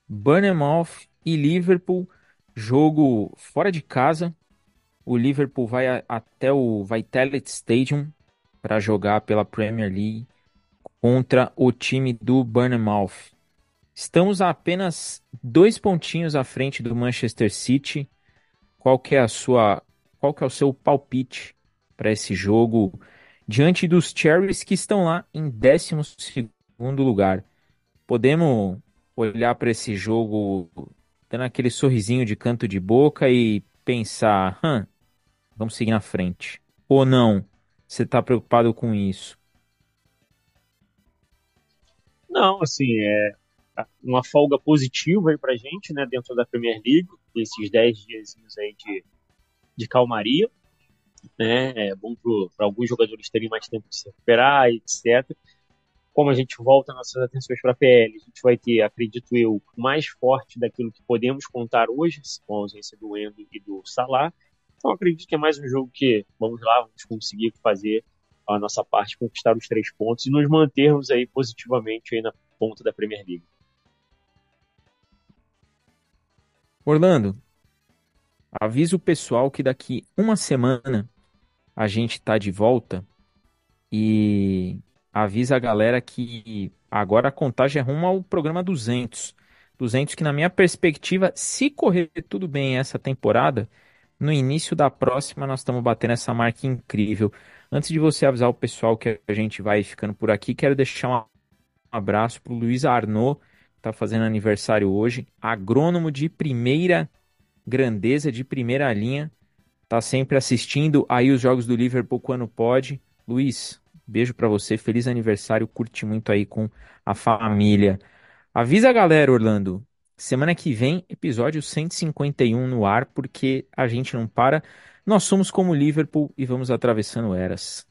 Bournemouth 0.09 1.09
e 1.25 1.37
Liverpool, 1.37 2.09
jogo 2.55 3.33
fora 3.37 3.71
de 3.71 3.83
casa. 3.83 4.35
O 5.05 5.17
Liverpool 5.17 5.67
vai 5.67 6.05
até 6.09 6.53
o 6.53 6.85
Vitality 6.85 7.51
Stadium 7.51 8.09
para 8.61 8.81
jogar 8.81 9.23
pela 9.23 9.45
Premier 9.45 9.91
League 9.91 10.27
contra 11.01 11.53
o 11.57 11.73
time 11.73 12.13
do 12.13 12.45
Bournemouth. 12.45 13.38
Estamos 14.01 14.41
a 14.41 14.51
apenas 14.51 15.21
dois 15.43 15.77
pontinhos 15.77 16.37
à 16.37 16.45
frente 16.45 16.85
do 16.85 16.95
Manchester 16.95 17.53
City. 17.53 18.09
Qual 18.79 18.97
que 18.97 19.17
é 19.17 19.19
a 19.19 19.27
sua, 19.27 19.83
qual 20.21 20.33
que 20.33 20.45
é 20.45 20.47
o 20.47 20.51
seu 20.51 20.73
palpite 20.73 21.57
para 21.97 22.13
esse 22.13 22.33
jogo 22.33 22.97
diante 23.47 23.89
dos 23.89 24.15
Cherries 24.17 24.63
que 24.63 24.73
estão 24.73 25.07
lá 25.07 25.27
em 25.35 25.51
12 25.51 26.15
segundo 26.17 27.03
lugar? 27.03 27.45
Podemos 28.07 28.79
olhar 29.17 29.57
para 29.57 29.73
esse 29.73 29.97
jogo 29.97 30.71
dando 31.29 31.43
aquele 31.43 31.69
sorrisinho 31.69 32.25
de 32.25 32.37
canto 32.37 32.69
de 32.69 32.79
boca 32.79 33.29
e 33.29 33.65
pensar, 33.85 34.61
hum, 34.65 34.87
vamos 35.57 35.75
seguir 35.75 35.91
na 35.91 36.01
frente. 36.01 36.63
Ou 36.89 37.05
não? 37.05 37.45
Você 37.85 38.05
está 38.05 38.23
preocupado 38.23 38.73
com 38.73 38.95
isso? 38.95 39.37
Não, 42.31 42.63
assim, 42.63 42.97
é, 43.01 43.35
uma 44.03 44.25
folga 44.25 44.59
positiva 44.59 45.31
aí 45.31 45.39
pra 45.39 45.57
gente, 45.57 45.93
né, 45.93 46.07
dentro 46.07 46.35
da 46.35 46.47
Premier 46.47 46.81
League, 46.85 47.09
esses 47.37 47.71
10 47.71 47.99
dias 48.07 48.37
aí 48.59 48.75
de, 48.79 49.05
de 49.77 49.89
calmaria, 49.89 50.51
né, 51.39 51.89
é 51.89 51.95
bom 51.95 52.15
para 52.57 52.67
alguns 52.67 52.89
jogadores 52.89 53.29
terem 53.29 53.49
mais 53.49 53.67
tempo 53.69 53.89
de 53.89 53.97
se 53.97 54.09
recuperar, 54.09 54.69
etc. 54.69 55.37
Como 56.13 56.31
a 56.31 56.35
gente 56.35 56.57
volta 56.59 56.93
nossas 56.93 57.23
atenções 57.23 57.61
para 57.61 57.73
a 57.73 57.77
PL, 57.77 58.17
a 58.17 58.19
gente 58.19 58.43
vai 58.43 58.57
ter, 58.57 58.81
acredito 58.83 59.37
eu, 59.37 59.63
mais 59.77 60.07
forte 60.07 60.59
daquilo 60.59 60.91
que 60.91 61.03
podemos 61.03 61.47
contar 61.47 61.89
hoje, 61.89 62.21
com 62.47 62.57
a 62.57 62.59
ausência 62.59 62.99
do 62.99 63.17
Endo 63.17 63.47
e 63.53 63.61
do 63.61 63.83
Salah. 63.85 64.33
Então 64.77 64.91
acredito 64.91 65.29
que 65.29 65.35
é 65.35 65.39
mais 65.39 65.59
um 65.59 65.69
jogo 65.69 65.91
que, 65.93 66.25
vamos 66.39 66.61
lá, 66.61 66.81
vamos 66.83 67.05
conseguir 67.05 67.53
fazer 67.63 68.05
a 68.49 68.59
nossa 68.59 68.83
parte, 68.85 69.19
conquistar 69.19 69.57
os 69.57 69.69
três 69.69 69.93
pontos 69.93 70.27
e 70.27 70.31
nos 70.31 70.49
mantermos 70.49 71.11
aí 71.11 71.27
positivamente 71.27 72.15
aí 72.15 72.23
na 72.23 72.33
ponta 72.59 72.83
da 72.83 72.93
Premier 72.93 73.25
League. 73.27 73.45
Orlando, 76.91 77.37
avisa 78.51 78.97
o 78.97 78.99
pessoal 78.99 79.51
que 79.51 79.63
daqui 79.63 80.07
uma 80.17 80.37
semana 80.37 81.07
a 81.77 81.87
gente 81.87 82.19
tá 82.19 82.39
de 82.39 82.51
volta 82.51 83.07
e 83.93 84.79
avisa 85.13 85.55
a 85.55 85.59
galera 85.59 86.01
que 86.01 86.73
agora 86.91 87.29
a 87.29 87.33
contagem 87.33 87.79
é 87.81 87.83
rumo 87.83 88.07
ao 88.07 88.23
programa 88.23 88.63
200. 88.63 89.37
200 89.77 90.15
que 90.15 90.25
na 90.25 90.33
minha 90.33 90.49
perspectiva, 90.49 91.31
se 91.35 91.69
correr 91.69 92.11
tudo 92.27 92.49
bem 92.49 92.79
essa 92.79 92.99
temporada, 92.99 93.69
no 94.19 94.33
início 94.33 94.75
da 94.75 94.89
próxima 94.89 95.47
nós 95.47 95.61
estamos 95.61 95.83
batendo 95.83 96.13
essa 96.13 96.33
marca 96.33 96.67
incrível. 96.67 97.31
Antes 97.71 97.91
de 97.91 97.99
você 97.99 98.25
avisar 98.25 98.49
o 98.49 98.55
pessoal 98.55 98.97
que 98.97 99.21
a 99.29 99.33
gente 99.35 99.61
vai 99.61 99.83
ficando 99.83 100.15
por 100.15 100.31
aqui, 100.31 100.55
quero 100.55 100.75
deixar 100.75 101.11
um 101.11 101.25
abraço 101.93 102.41
pro 102.41 102.55
Luiz 102.55 102.87
Arnaud, 102.87 103.39
está 103.79 103.93
fazendo 103.93 104.25
aniversário 104.25 104.91
hoje, 104.91 105.27
agrônomo 105.41 106.11
de 106.11 106.29
primeira 106.29 107.09
grandeza, 107.67 108.31
de 108.31 108.45
primeira 108.45 108.93
linha, 108.93 109.31
está 109.85 110.01
sempre 110.01 110.37
assistindo 110.37 111.07
aí 111.09 111.31
os 111.31 111.41
jogos 111.41 111.67
do 111.67 111.75
Liverpool 111.75 112.21
quando 112.21 112.47
pode. 112.47 113.01
Luiz, 113.27 113.81
beijo 114.07 114.35
para 114.35 114.49
você, 114.49 114.77
feliz 114.77 115.07
aniversário, 115.07 115.67
curte 115.67 116.05
muito 116.05 116.31
aí 116.33 116.45
com 116.45 116.69
a 117.07 117.15
família. 117.15 117.99
Avisa 118.53 118.91
a 118.91 118.93
galera, 118.93 119.33
Orlando, 119.33 119.87
semana 120.17 120.55
que 120.55 120.73
vem, 120.73 121.05
episódio 121.09 121.63
151 121.63 122.67
no 122.67 122.85
ar, 122.85 123.07
porque 123.07 123.67
a 123.77 123.87
gente 123.87 124.15
não 124.15 124.27
para. 124.27 124.63
Nós 125.07 125.23
somos 125.25 125.51
como 125.51 125.75
Liverpool 125.75 126.33
e 126.37 126.45
vamos 126.45 126.71
atravessando 126.71 127.35
eras. 127.35 127.87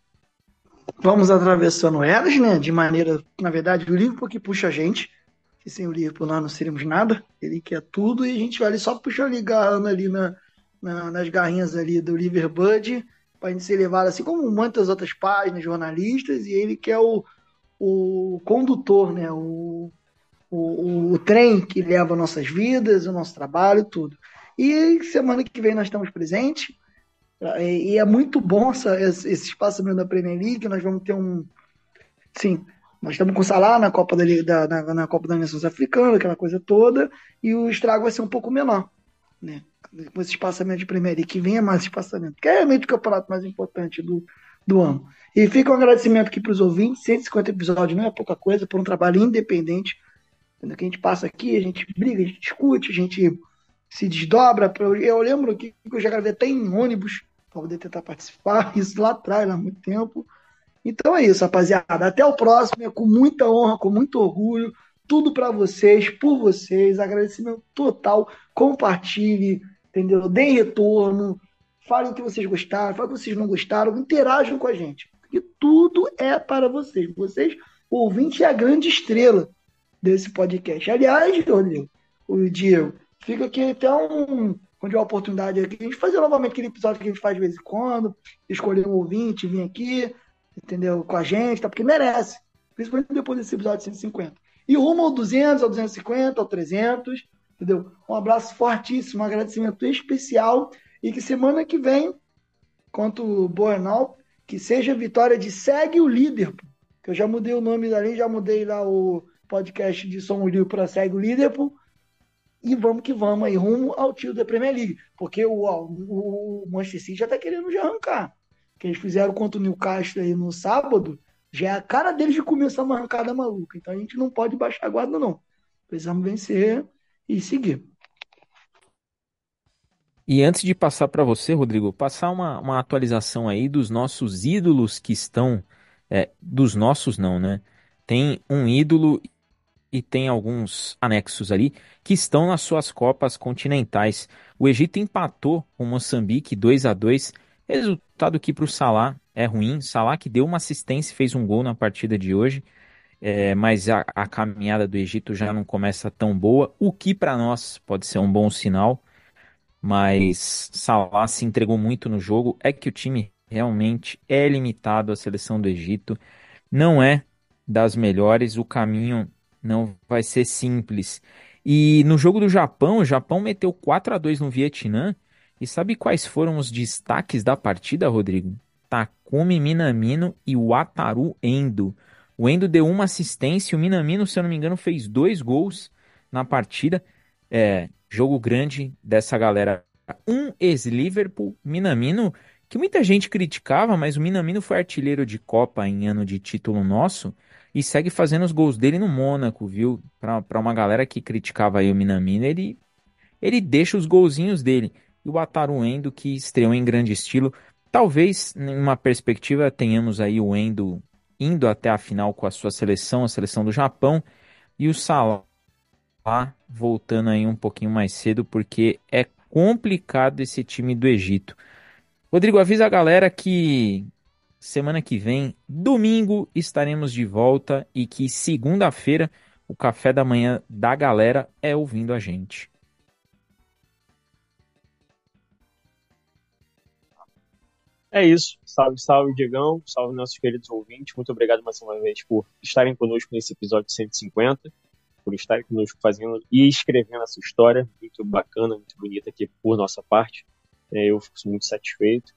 Vamos 1.00 1.32
atravessando 1.32 2.04
eras, 2.04 2.38
né? 2.38 2.60
De 2.60 2.72
maneira, 2.72 3.24
na 3.42 3.50
verdade, 3.50 3.92
o 3.92 3.96
Liverpool 3.96 4.28
que 4.28 4.40
puxa 4.40 4.68
a 4.68 4.72
gente 4.72 5.10
que 5.68 5.72
sem 5.72 5.86
o 5.86 5.92
Liverpool 5.92 6.26
nós 6.26 6.42
não 6.42 6.48
seríamos 6.48 6.86
nada. 6.86 7.22
Ele 7.42 7.60
quer 7.60 7.82
tudo 7.82 8.26
e 8.26 8.32
a 8.32 8.40
gente 8.40 8.58
vai 8.58 8.70
ali 8.70 8.80
só 8.80 9.02
ali, 9.22 9.42
garrando 9.42 9.90
ali 9.90 10.08
na, 10.08 10.34
na, 10.82 11.12
nas 11.12 11.28
garrinhas 11.28 11.76
ali 11.76 12.00
do 12.00 12.16
Liverbud 12.16 13.06
para 13.38 13.50
a 13.50 13.52
gente 13.52 13.66
ser 13.66 13.76
levado 13.76 14.08
assim 14.08 14.24
como 14.24 14.50
muitas 14.50 14.88
outras 14.88 15.12
páginas, 15.12 15.62
jornalistas, 15.62 16.46
e 16.46 16.54
ele 16.54 16.78
quer 16.78 17.00
o, 17.00 17.22
o 17.78 18.42
condutor, 18.46 19.12
né? 19.12 19.30
O, 19.30 19.92
o, 20.50 21.12
o, 21.12 21.20
trem 21.20 21.60
que 21.60 21.82
leva 21.82 22.16
nossas 22.16 22.48
vidas, 22.48 23.06
o 23.06 23.12
nosso 23.12 23.36
trabalho, 23.36 23.84
tudo. 23.84 24.18
E 24.58 25.04
semana 25.04 25.44
que 25.44 25.62
vem 25.62 25.76
nós 25.76 25.88
estamos 25.88 26.10
presentes. 26.10 26.74
E 27.60 27.98
é 27.98 28.06
muito 28.06 28.40
bom 28.40 28.72
essa, 28.72 28.98
esse 29.02 29.34
espaço 29.34 29.84
da 29.84 30.06
Premier 30.06 30.40
League. 30.40 30.70
Nós 30.70 30.82
vamos 30.82 31.04
ter 31.04 31.14
um. 31.14 31.46
Sim, 32.38 32.66
nós 33.02 33.14
estamos 33.14 33.34
com 33.34 33.42
o 33.42 33.44
Salah 33.44 33.80
na 33.80 33.92
Copa 33.92 34.16
da, 34.16 34.66
da, 34.66 34.94
na, 34.94 35.08
Copa 35.08 35.28
das 35.28 35.40
Nações 35.40 35.66
Africanas, 35.66 36.16
aquela 36.16 36.36
coisa 36.36 36.60
toda, 36.60 37.10
e 37.42 37.54
o 37.54 37.70
estrago 37.70 38.04
vai 38.04 38.12
ser 38.12 38.22
um 38.22 38.28
pouco 38.28 38.50
menor. 38.50 38.90
Né? 39.42 39.62
Com 40.14 40.22
esse 40.22 40.32
espaçamento 40.32 40.80
de 40.80 40.86
primeira 40.86 41.22
e 41.22 41.26
que 41.26 41.40
venha 41.40 41.62
mais 41.62 41.84
espaçamento, 41.84 42.36
que 42.42 42.48
é 42.48 42.54
realmente 42.54 42.86
o 42.86 42.88
campeonato 42.88 43.30
mais 43.30 43.44
importante 43.46 44.02
do, 44.02 44.26
do 44.66 44.82
ano. 44.82 45.06
E 45.36 45.48
fica 45.48 45.72
um 45.72 45.76
agradecimento 45.76 46.28
aqui 46.28 46.42
para 46.42 46.52
os 46.52 46.60
ouvintes, 46.60 47.04
150 47.04 47.52
episódios 47.52 47.98
não 47.98 48.08
é 48.08 48.12
pouca 48.12 48.36
coisa, 48.36 48.66
por 48.66 48.80
um 48.80 48.84
trabalho 48.84 49.22
independente, 49.22 49.96
que 50.76 50.84
a 50.84 50.88
gente 50.88 50.98
passa 50.98 51.28
aqui, 51.28 51.56
a 51.56 51.62
gente 51.62 51.86
briga, 51.98 52.24
a 52.24 52.26
gente 52.26 52.40
discute, 52.40 52.92
a 52.92 52.94
gente 52.94 53.40
se 53.90 54.08
desdobra. 54.08 54.74
Eu 55.00 55.20
lembro 55.22 55.56
que 55.56 55.76
eu 55.92 56.00
já 56.00 56.10
gravei 56.10 56.32
até 56.32 56.48
em 56.48 56.74
ônibus 56.74 57.24
para 57.50 57.62
poder 57.62 57.78
tentar 57.78 58.02
participar, 58.02 58.74
isso 58.78 59.00
lá 59.02 59.12
atrás, 59.12 59.50
há 59.50 59.56
muito 59.56 59.80
tempo. 59.82 60.26
Então 60.88 61.18
é 61.18 61.26
isso, 61.26 61.44
rapaziada. 61.44 62.08
Até 62.08 62.26
o 62.26 62.34
próximo. 62.34 62.84
É 62.84 62.90
com 62.90 63.06
muita 63.06 63.50
honra, 63.50 63.78
com 63.78 63.90
muito 63.90 64.22
orgulho, 64.22 64.72
tudo 65.06 65.34
para 65.34 65.52
vocês, 65.52 66.10
por 66.10 66.40
vocês. 66.40 66.98
Agradecimento 66.98 67.62
total. 67.74 68.30
Compartilhe, 68.54 69.62
entendeu? 69.90 70.30
Deem 70.30 70.54
retorno. 70.54 71.38
Falem 71.86 72.12
o 72.12 72.14
que 72.14 72.22
vocês 72.22 72.46
gostaram, 72.46 72.96
falem 72.96 73.12
o 73.12 73.14
que 73.14 73.20
vocês 73.20 73.38
não 73.38 73.48
gostaram. 73.48 73.98
Interajam 73.98 74.58
com 74.58 74.68
a 74.68 74.74
gente. 74.74 75.10
Porque 75.22 75.42
tudo 75.60 76.10
é 76.18 76.40
para 76.40 76.70
vocês. 76.70 77.14
Vocês, 77.16 77.56
o 77.90 77.98
ouvinte, 77.98 78.44
é 78.44 78.48
a 78.48 78.54
grande 78.54 78.88
estrela 78.88 79.50
desse 80.02 80.30
podcast. 80.30 80.90
Aliás, 80.90 81.46
Rodrigo, 81.46 81.90
o 82.28 82.50
Diego, 82.50 82.94
fica 83.24 83.46
aqui 83.46 83.62
um. 83.62 84.58
Quando 84.80 84.92
tiver 84.92 85.02
oportunidade 85.02 85.60
aqui, 85.60 85.78
a 85.80 85.84
gente 85.84 85.96
fazer 85.96 86.20
novamente 86.20 86.52
aquele 86.52 86.68
episódio 86.68 87.02
que 87.02 87.10
a 87.10 87.12
gente 87.12 87.22
faz 87.22 87.34
de 87.34 87.40
vez 87.40 87.56
em 87.56 87.64
quando, 87.64 88.16
escolher 88.48 88.88
um 88.88 88.92
ouvinte, 88.92 89.48
vir 89.48 89.64
aqui, 89.64 90.14
entendeu? 90.58 91.04
Com 91.04 91.18
a 91.18 91.24
gente, 91.24 91.62
tá? 91.62 91.70
Porque 91.70 91.84
merece. 91.84 92.40
Principalmente 92.76 93.14
depois 93.14 93.38
desse 93.38 93.56
episódio 93.56 93.86
150. 93.86 94.34
E 94.68 94.76
rumo 94.76 95.04
ao 95.04 95.12
200, 95.12 95.64
ao 95.64 95.70
250, 95.70 96.42
ao 96.42 96.48
300, 96.48 97.28
entendeu? 97.56 97.92
Um 98.10 98.16
abraço 98.16 98.56
fortíssimo, 98.56 99.24
um 99.24 99.26
agradecimento 99.26 99.86
especial 99.86 100.70
e 101.02 101.12
que 101.12 101.22
semana 101.22 101.64
que 101.64 101.78
vem, 101.78 102.14
quanto 102.92 103.24
o 103.24 103.48
Bornal, 103.48 104.18
que 104.46 104.60
seja 104.60 104.94
vitória 104.94 105.38
de 105.38 105.52
Segue 105.52 106.02
o 106.02 106.08
Líder, 106.08 106.54
eu 107.08 107.14
já 107.14 107.26
mudei 107.26 107.54
o 107.54 107.62
nome 107.62 107.90
dali, 107.90 108.18
já 108.18 108.28
mudei 108.28 108.66
lá 108.66 108.86
o 108.86 109.26
podcast 109.48 110.06
de 110.10 110.20
Som 110.20 110.46
Livre 110.46 110.68
para 110.68 110.88
Segue 110.88 111.16
o 111.16 111.20
Líder, 111.20 111.54
e 112.62 112.76
vamos 112.76 113.02
que 113.02 113.14
vamos 113.14 113.48
aí, 113.48 113.56
rumo 113.56 113.94
ao 113.94 114.14
tio 114.14 114.34
da 114.34 114.44
Premier 114.44 114.76
League, 114.76 114.98
porque 115.18 115.46
o, 115.46 115.64
o, 115.64 116.64
o 116.66 116.70
Manchester 116.70 117.02
City 117.02 117.20
já 117.20 117.26
está 117.26 117.38
querendo 117.38 117.72
já 117.72 117.82
arrancar. 117.82 118.37
Que 118.78 118.88
eles 118.88 119.00
fizeram 119.00 119.34
contra 119.34 119.60
o 119.60 119.64
Newcastle 119.64 120.22
aí 120.22 120.36
no 120.36 120.52
sábado, 120.52 121.20
já 121.52 121.70
é 121.70 121.72
a 121.72 121.82
cara 121.82 122.12
deles 122.12 122.36
de 122.36 122.44
começar 122.44 122.84
uma 122.84 122.98
arrancada 122.98 123.34
maluca. 123.34 123.78
Então 123.78 123.94
a 123.94 123.98
gente 123.98 124.18
não 124.18 124.30
pode 124.30 124.56
baixar 124.56 124.86
a 124.86 124.90
guarda, 124.90 125.18
não. 125.18 125.40
Precisamos 125.88 126.24
vencer 126.24 126.86
e 127.28 127.42
seguir. 127.42 127.84
E 130.28 130.44
antes 130.44 130.62
de 130.62 130.76
passar 130.76 131.08
para 131.08 131.24
você, 131.24 131.54
Rodrigo, 131.54 131.94
passar 131.94 132.30
uma, 132.32 132.60
uma 132.60 132.80
atualização 132.80 133.48
aí 133.48 133.70
dos 133.70 133.90
nossos 133.90 134.44
ídolos 134.44 135.00
que 135.00 135.14
estão. 135.14 135.64
É, 136.10 136.30
dos 136.42 136.74
nossos, 136.76 137.18
não, 137.18 137.38
né? 137.40 137.62
Tem 138.06 138.40
um 138.50 138.68
ídolo 138.68 139.22
e 139.92 140.02
tem 140.02 140.28
alguns 140.28 140.98
anexos 141.02 141.52
ali 141.52 141.74
que 142.04 142.14
estão 142.14 142.48
nas 142.48 142.62
suas 142.62 142.92
copas 142.92 143.36
continentais. 143.36 144.28
O 144.60 144.68
Egito 144.68 145.00
empatou 145.00 145.66
com 145.78 145.86
Moçambique 145.86 146.56
2 146.56 146.86
a 146.86 146.94
2 146.94 147.34
resultado 147.68 148.40
que 148.40 148.54
para 148.54 148.66
o 148.66 148.68
Salah 148.68 149.20
é 149.36 149.46
ruim. 149.46 149.82
Salah 149.82 150.18
que 150.18 150.30
deu 150.30 150.46
uma 150.46 150.58
assistência 150.58 151.14
e 151.14 151.16
fez 151.16 151.36
um 151.36 151.46
gol 151.46 151.64
na 151.64 151.76
partida 151.76 152.18
de 152.18 152.34
hoje, 152.34 152.64
é, 153.22 153.56
mas 153.56 153.90
a, 153.90 154.06
a, 154.16 154.28
caminhada 154.28 154.88
do 154.88 154.98
Egito 154.98 155.34
já 155.36 155.52
não 155.54 155.64
começa 155.64 156.12
tão 156.12 156.38
boa, 156.38 156.74
o 156.80 156.92
que 156.94 157.14
para 157.16 157.38
nós 157.38 157.78
pode 157.80 158.06
ser 158.08 158.20
um 158.20 158.32
bom 158.32 158.50
sinal. 158.50 159.04
Mas 159.82 160.70
Salah 160.74 161.28
se 161.28 161.46
entregou 161.46 161.78
muito 161.78 162.10
no 162.10 162.20
jogo. 162.20 162.58
É 162.62 162.74
que 162.74 162.90
o 162.90 162.92
time 162.92 163.32
realmente 163.50 164.20
é 164.28 164.48
limitado. 164.48 165.12
A 165.12 165.16
seleção 165.16 165.62
do 165.62 165.68
Egito 165.70 166.18
não 166.72 167.02
é 167.02 167.24
das 167.68 167.96
melhores. 167.96 168.58
O 168.58 168.66
caminho 168.66 169.32
não 169.62 169.96
vai 170.08 170.24
ser 170.24 170.46
simples. 170.46 171.22
E 171.66 172.04
no 172.06 172.18
jogo 172.18 172.40
do 172.40 172.50
Japão, 172.50 173.00
o 173.00 173.06
Japão 173.06 173.40
meteu 173.42 173.74
4 173.74 174.16
a 174.16 174.18
2 174.18 174.40
no 174.40 174.50
Vietnã. 174.50 175.16
E 175.60 175.66
sabe 175.68 175.96
quais 175.96 176.26
foram 176.26 176.58
os 176.58 176.72
destaques 176.72 177.44
da 177.44 177.58
partida, 177.58 178.08
Rodrigo? 178.08 178.56
Takumi 178.90 179.60
Minamino 179.60 180.36
e 180.46 180.56
o 180.56 180.74
Ataru 180.74 181.36
Endo. 181.42 181.96
O 182.38 182.48
Endo 182.48 182.68
deu 182.68 182.88
uma 182.88 183.06
assistência, 183.06 183.76
o 183.76 183.80
Minamino, 183.80 184.28
se 184.28 184.38
eu 184.38 184.44
não 184.44 184.50
me 184.50 184.56
engano, 184.56 184.78
fez 184.78 185.08
dois 185.08 185.42
gols 185.42 185.92
na 186.32 186.46
partida. 186.46 187.04
É, 187.50 187.90
jogo 188.10 188.40
grande 188.40 188.94
dessa 189.04 189.38
galera. 189.38 189.84
Um 190.28 190.54
ex-Liverpool, 190.60 191.58
Minamino, 191.64 192.34
que 192.70 192.78
muita 192.78 193.04
gente 193.04 193.30
criticava, 193.30 193.98
mas 193.98 194.16
o 194.16 194.22
Minamino 194.22 194.62
foi 194.62 194.78
artilheiro 194.78 195.26
de 195.26 195.40
Copa 195.40 195.88
em 195.88 196.08
ano 196.08 196.26
de 196.26 196.40
título 196.40 196.84
nosso 196.84 197.36
e 197.74 197.84
segue 197.84 198.10
fazendo 198.10 198.46
os 198.46 198.52
gols 198.52 198.78
dele 198.78 199.00
no 199.00 199.08
Mônaco, 199.08 199.68
viu? 199.68 200.02
Para 200.20 200.60
uma 200.60 200.74
galera 200.74 201.06
que 201.06 201.22
criticava 201.22 201.80
aí 201.80 201.92
o 201.92 201.96
Minamino, 201.96 202.46
ele, 202.46 202.80
ele 203.42 203.62
deixa 203.62 203.98
os 203.98 204.06
golzinhos 204.06 204.64
dele. 204.64 204.94
E 205.28 205.30
o 205.30 205.38
Ataru 205.38 205.84
Endo, 205.84 206.10
que 206.10 206.34
estreou 206.34 206.74
em 206.74 206.86
grande 206.86 207.12
estilo. 207.12 207.54
Talvez, 207.92 208.56
em 208.56 208.78
uma 208.78 208.96
perspectiva, 208.96 209.70
tenhamos 209.70 210.22
aí 210.22 210.40
o 210.40 210.56
Endo 210.56 211.04
indo 211.38 211.68
até 211.68 211.90
a 211.90 211.98
final 211.98 212.34
com 212.34 212.48
a 212.48 212.52
sua 212.52 212.72
seleção, 212.72 213.26
a 213.26 213.28
seleção 213.28 213.66
do 213.66 213.72
Japão, 213.72 214.24
e 214.80 214.88
o 214.88 214.94
Salah 214.94 215.44
voltando 216.68 217.30
aí 217.30 217.46
um 217.46 217.56
pouquinho 217.56 217.92
mais 217.92 218.14
cedo, 218.14 218.46
porque 218.46 219.02
é 219.12 219.26
complicado 219.50 220.40
esse 220.40 220.64
time 220.64 220.96
do 220.96 221.08
Egito. 221.08 221.56
Rodrigo, 222.32 222.58
avisa 222.58 222.86
a 222.86 222.90
galera 222.90 223.30
que 223.30 224.06
semana 224.60 225.02
que 225.02 225.18
vem, 225.18 225.54
domingo, 225.68 226.50
estaremos 226.56 227.12
de 227.12 227.26
volta 227.26 227.86
e 227.94 228.08
que 228.08 228.30
segunda-feira 228.30 229.30
o 229.68 229.76
café 229.76 230.14
da 230.14 230.24
manhã 230.24 230.62
da 230.70 230.96
galera 230.96 231.50
é 231.62 231.76
ouvindo 231.76 232.14
a 232.14 232.20
gente. 232.20 232.70
É 238.12 238.26
isso. 238.26 238.58
Salve, 238.66 239.00
salve, 239.00 239.34
Diegão. 239.34 239.82
Salve, 239.86 240.16
nossos 240.16 240.38
queridos 240.38 240.70
ouvintes. 240.70 241.14
Muito 241.16 241.32
obrigado 241.32 241.62
mais 241.64 241.82
uma 241.82 242.00
vez 242.00 242.24
por 242.24 242.46
estarem 242.62 242.96
conosco 242.96 243.30
nesse 243.34 243.54
episódio 243.54 243.92
150, 243.92 244.72
por 245.24 245.34
estarem 245.34 245.64
conosco 245.66 246.00
fazendo 246.02 246.42
e 246.52 246.68
escrevendo 246.68 247.22
essa 247.24 247.40
história 247.40 247.88
muito 248.02 248.24
bacana, 248.24 248.76
muito 248.76 248.96
bonita 248.98 249.30
aqui 249.30 249.50
por 249.62 249.76
nossa 249.76 250.02
parte. 250.02 250.46
É, 250.92 251.12
eu 251.12 251.20
fico 251.20 251.36
muito 251.46 251.66
satisfeito. 251.66 252.34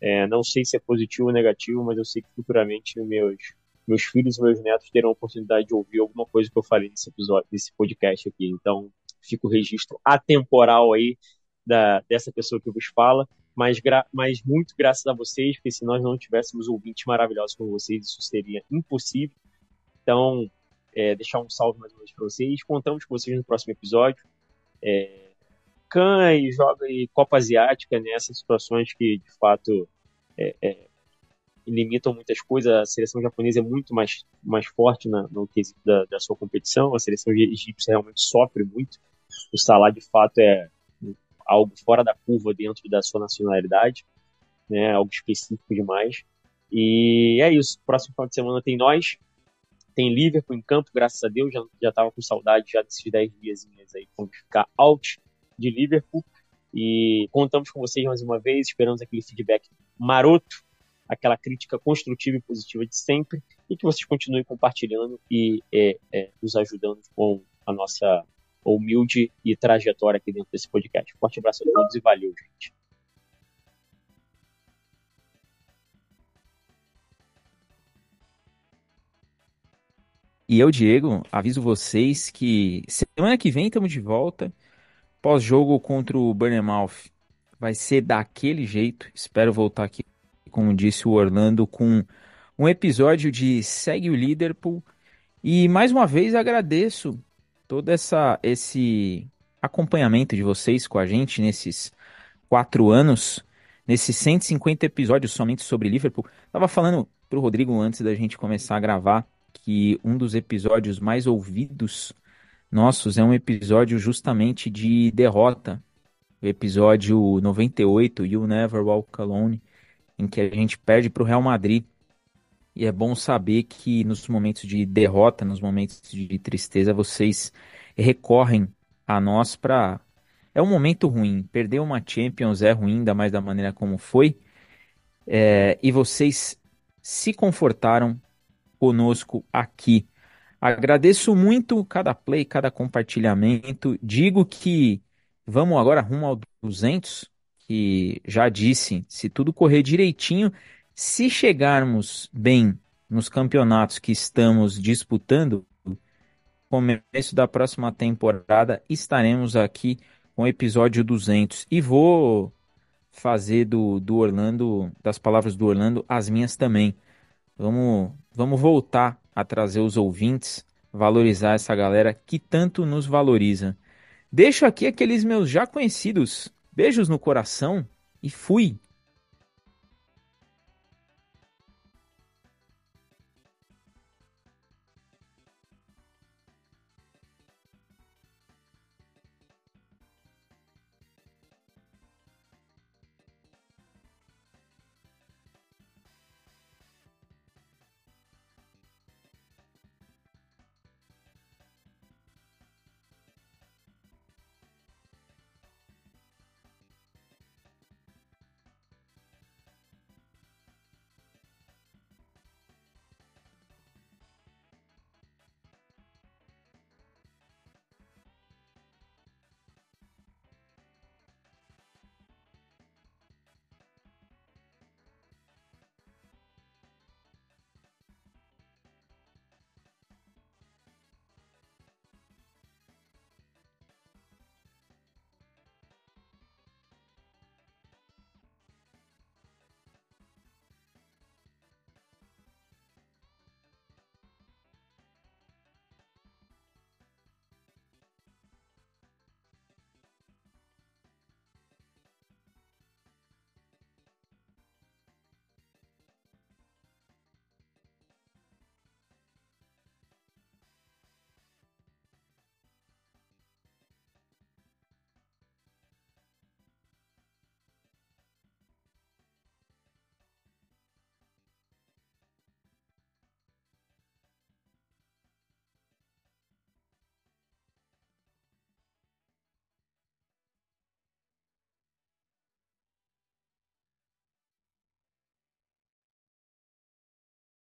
É, 0.00 0.26
não 0.26 0.42
sei 0.42 0.64
se 0.64 0.76
é 0.76 0.80
positivo 0.80 1.28
ou 1.28 1.34
negativo, 1.34 1.84
mas 1.84 1.98
eu 1.98 2.04
sei 2.04 2.22
que 2.22 2.28
futuramente 2.34 2.98
meus, 3.00 3.54
meus 3.86 4.02
filhos 4.04 4.38
e 4.38 4.42
meus 4.42 4.60
netos 4.62 4.90
terão 4.90 5.10
a 5.10 5.12
oportunidade 5.12 5.66
de 5.66 5.74
ouvir 5.74 6.00
alguma 6.00 6.24
coisa 6.26 6.50
que 6.50 6.58
eu 6.58 6.62
falei 6.62 6.88
nesse 6.88 7.10
episódio, 7.10 7.46
nesse 7.52 7.72
podcast 7.74 8.26
aqui. 8.28 8.48
Então, 8.48 8.90
fica 9.20 9.46
o 9.46 9.50
registro 9.50 10.00
atemporal 10.02 10.94
aí 10.94 11.18
da, 11.66 12.00
dessa 12.08 12.32
pessoa 12.32 12.60
que 12.60 12.70
vos 12.70 12.86
fala 12.86 13.28
mas, 13.54 13.80
mas 14.12 14.42
muito 14.44 14.74
graças 14.76 15.06
a 15.06 15.12
vocês, 15.12 15.56
porque 15.56 15.70
se 15.70 15.84
nós 15.84 16.02
não 16.02 16.18
tivéssemos 16.18 16.68
ouvintes 16.68 17.04
maravilhosos 17.06 17.54
como 17.56 17.70
vocês, 17.70 18.06
isso 18.06 18.20
seria 18.20 18.62
impossível. 18.70 19.36
Então, 20.02 20.50
é, 20.94 21.14
deixar 21.14 21.40
um 21.40 21.48
salve 21.48 21.78
mais 21.78 21.92
uma 21.92 22.00
vez 22.00 22.12
para 22.12 22.24
vocês. 22.24 22.62
Contamos 22.62 23.04
com 23.04 23.16
vocês 23.16 23.36
no 23.36 23.44
próximo 23.44 23.72
episódio. 23.72 24.22
É, 24.82 25.30
cães, 25.88 26.56
joga 26.56 26.86
e 26.90 27.08
Copa 27.08 27.36
Asiática 27.36 27.98
nessas 28.00 28.30
né, 28.30 28.34
situações 28.34 28.92
que, 28.94 29.18
de 29.18 29.30
fato, 29.38 29.88
é, 30.36 30.56
é, 30.60 30.86
limitam 31.66 32.12
muitas 32.12 32.40
coisas. 32.40 32.72
A 32.72 32.84
seleção 32.84 33.22
japonesa 33.22 33.60
é 33.60 33.62
muito 33.62 33.94
mais, 33.94 34.24
mais 34.42 34.66
forte 34.66 35.08
na, 35.08 35.28
no 35.28 35.46
quesito 35.46 35.80
da, 35.84 36.04
da 36.06 36.20
sua 36.20 36.36
competição. 36.36 36.94
A 36.94 36.98
seleção 36.98 37.32
egípcia 37.32 37.92
realmente 37.92 38.20
sofre 38.20 38.64
muito. 38.64 38.98
O 39.52 39.58
Salah, 39.58 39.90
de 39.90 40.00
fato, 40.00 40.38
é 40.38 40.68
algo 41.46 41.72
fora 41.84 42.02
da 42.02 42.14
curva 42.26 42.54
dentro 42.54 42.88
da 42.88 43.02
sua 43.02 43.20
nacionalidade, 43.20 44.04
né? 44.68 44.92
Algo 44.92 45.10
específico 45.12 45.74
demais. 45.74 46.24
E 46.70 47.40
é 47.42 47.52
isso. 47.52 47.78
Próximo 47.86 48.14
final 48.14 48.28
de 48.28 48.34
semana 48.34 48.62
tem 48.62 48.76
nós, 48.76 49.16
tem 49.94 50.12
Liverpool 50.12 50.56
em 50.56 50.62
campo, 50.62 50.90
graças 50.94 51.22
a 51.22 51.28
Deus. 51.28 51.52
Já, 51.52 51.62
já 51.82 51.92
tava 51.92 52.10
com 52.10 52.20
saudade 52.20 52.72
já 52.72 52.82
desses 52.82 53.04
10 53.10 53.32
dias 53.40 53.68
aí, 53.94 54.08
vamos 54.16 54.36
ficar 54.36 54.66
out 54.76 55.20
de 55.58 55.70
Liverpool. 55.70 56.24
E 56.72 57.28
contamos 57.30 57.70
com 57.70 57.80
vocês 57.80 58.04
mais 58.04 58.20
uma 58.20 58.40
vez, 58.40 58.66
esperamos 58.66 59.00
aquele 59.00 59.22
feedback 59.22 59.68
maroto, 59.96 60.64
aquela 61.08 61.36
crítica 61.36 61.78
construtiva 61.78 62.36
e 62.36 62.42
positiva 62.42 62.84
de 62.84 62.96
sempre, 62.96 63.40
e 63.70 63.76
que 63.76 63.84
vocês 63.84 64.04
continuem 64.04 64.42
compartilhando 64.42 65.20
e 65.30 65.62
é, 65.72 65.96
é, 66.12 66.30
nos 66.42 66.56
ajudando 66.56 67.00
com 67.14 67.40
a 67.64 67.72
nossa 67.72 68.24
humilde 68.64 69.30
e 69.44 69.56
trajetória 69.56 70.18
aqui 70.18 70.32
dentro 70.32 70.48
desse 70.52 70.68
podcast. 70.68 71.12
Forte 71.18 71.38
abraço 71.38 71.62
a 71.68 71.72
todos 71.72 71.94
e 71.94 72.00
valeu, 72.00 72.30
gente. 72.30 72.72
E 80.46 80.60
eu, 80.60 80.70
Diego, 80.70 81.22
aviso 81.32 81.60
vocês 81.62 82.28
que 82.30 82.82
semana 82.86 83.38
que 83.38 83.50
vem 83.50 83.66
estamos 83.66 83.90
de 83.90 84.00
volta. 84.00 84.52
Pós-jogo 85.22 85.80
contra 85.80 86.18
o 86.18 86.34
Burnemouth 86.34 87.10
vai 87.58 87.74
ser 87.74 88.02
daquele 88.02 88.66
jeito. 88.66 89.10
Espero 89.14 89.52
voltar 89.52 89.84
aqui, 89.84 90.04
como 90.50 90.74
disse 90.74 91.08
o 91.08 91.12
Orlando, 91.12 91.66
com 91.66 92.04
um 92.58 92.68
episódio 92.68 93.32
de 93.32 93.62
Segue 93.62 94.10
o 94.10 94.14
Liverpool. 94.14 94.84
E 95.42 95.66
mais 95.68 95.90
uma 95.90 96.06
vez 96.06 96.34
agradeço 96.34 97.18
todo 97.74 97.88
essa, 97.88 98.38
esse 98.40 99.26
acompanhamento 99.60 100.36
de 100.36 100.44
vocês 100.44 100.86
com 100.86 100.96
a 100.96 101.06
gente 101.06 101.42
nesses 101.42 101.92
quatro 102.48 102.90
anos, 102.90 103.44
nesses 103.84 104.16
150 104.16 104.86
episódios 104.86 105.32
somente 105.32 105.64
sobre 105.64 105.88
Liverpool. 105.88 106.24
Tava 106.52 106.68
falando 106.68 107.08
pro 107.28 107.40
Rodrigo 107.40 107.76
antes 107.80 108.00
da 108.00 108.14
gente 108.14 108.38
começar 108.38 108.76
a 108.76 108.80
gravar 108.80 109.26
que 109.52 109.98
um 110.04 110.16
dos 110.16 110.36
episódios 110.36 111.00
mais 111.00 111.26
ouvidos 111.26 112.12
nossos 112.70 113.18
é 113.18 113.24
um 113.24 113.34
episódio 113.34 113.98
justamente 113.98 114.70
de 114.70 115.10
derrota. 115.10 115.82
O 116.40 116.46
episódio 116.46 117.40
98, 117.40 118.24
You 118.24 118.46
Never 118.46 118.82
Walk 118.84 119.20
Alone, 119.20 119.60
em 120.16 120.28
que 120.28 120.40
a 120.40 120.48
gente 120.48 120.78
perde 120.78 121.10
para 121.10 121.24
o 121.24 121.26
Real 121.26 121.42
Madrid. 121.42 121.82
E 122.74 122.86
é 122.86 122.92
bom 122.92 123.14
saber 123.14 123.64
que 123.64 124.02
nos 124.04 124.26
momentos 124.28 124.62
de 124.66 124.84
derrota, 124.84 125.44
nos 125.44 125.60
momentos 125.60 126.00
de 126.10 126.38
tristeza, 126.38 126.92
vocês 126.92 127.52
recorrem 127.96 128.68
a 129.06 129.20
nós 129.20 129.56
para. 129.56 130.00
É 130.54 130.60
um 130.62 130.68
momento 130.68 131.08
ruim. 131.08 131.42
Perder 131.44 131.80
uma 131.80 132.02
Champions 132.04 132.62
é 132.62 132.72
ruim, 132.72 132.98
ainda 132.98 133.14
mais 133.14 133.30
da 133.32 133.40
maneira 133.40 133.72
como 133.72 133.98
foi. 133.98 134.38
É... 135.26 135.78
E 135.82 135.92
vocês 135.92 136.58
se 137.02 137.32
confortaram 137.32 138.20
conosco 138.78 139.44
aqui. 139.52 140.08
Agradeço 140.60 141.36
muito 141.36 141.84
cada 141.84 142.14
play, 142.14 142.44
cada 142.44 142.70
compartilhamento. 142.70 143.98
Digo 144.02 144.44
que 144.46 145.02
vamos 145.46 145.78
agora 145.78 146.00
rumo 146.00 146.26
ao 146.26 146.40
200, 146.62 147.30
que 147.66 148.20
já 148.26 148.48
disse, 148.48 149.04
se 149.08 149.28
tudo 149.28 149.52
correr 149.52 149.82
direitinho, 149.82 150.52
se 150.94 151.28
chegarmos 151.28 152.30
bem 152.32 152.78
nos 153.08 153.28
campeonatos 153.28 153.98
que 153.98 154.12
estamos 154.12 154.80
disputando, 154.80 155.66
começo 156.68 157.34
da 157.34 157.46
próxima 157.46 157.92
temporada 157.92 158.82
estaremos 158.88 159.56
aqui 159.56 159.98
com 160.34 160.42
o 160.42 160.46
episódio 160.46 161.04
200 161.04 161.66
e 161.70 161.80
vou 161.80 162.52
fazer 163.10 163.64
do, 163.64 164.00
do 164.00 164.16
Orlando, 164.16 164.90
das 165.02 165.18
palavras 165.18 165.56
do 165.56 165.66
Orlando, 165.66 166.04
as 166.08 166.28
minhas 166.28 166.56
também. 166.56 166.96
Vamos, 167.56 168.12
vamos 168.32 168.60
voltar 168.60 169.20
a 169.34 169.44
trazer 169.44 169.80
os 169.80 169.96
ouvintes, 169.96 170.64
valorizar 170.92 171.54
essa 171.54 171.74
galera 171.74 172.14
que 172.14 172.38
tanto 172.38 172.84
nos 172.84 173.06
valoriza. 173.06 173.76
Deixo 174.30 174.66
aqui 174.66 174.86
aqueles 174.86 175.24
meus 175.24 175.48
já 175.48 175.66
conhecidos 175.66 176.52
beijos 176.72 177.08
no 177.08 177.18
coração 177.18 177.86
e 178.22 178.30
fui! 178.30 178.78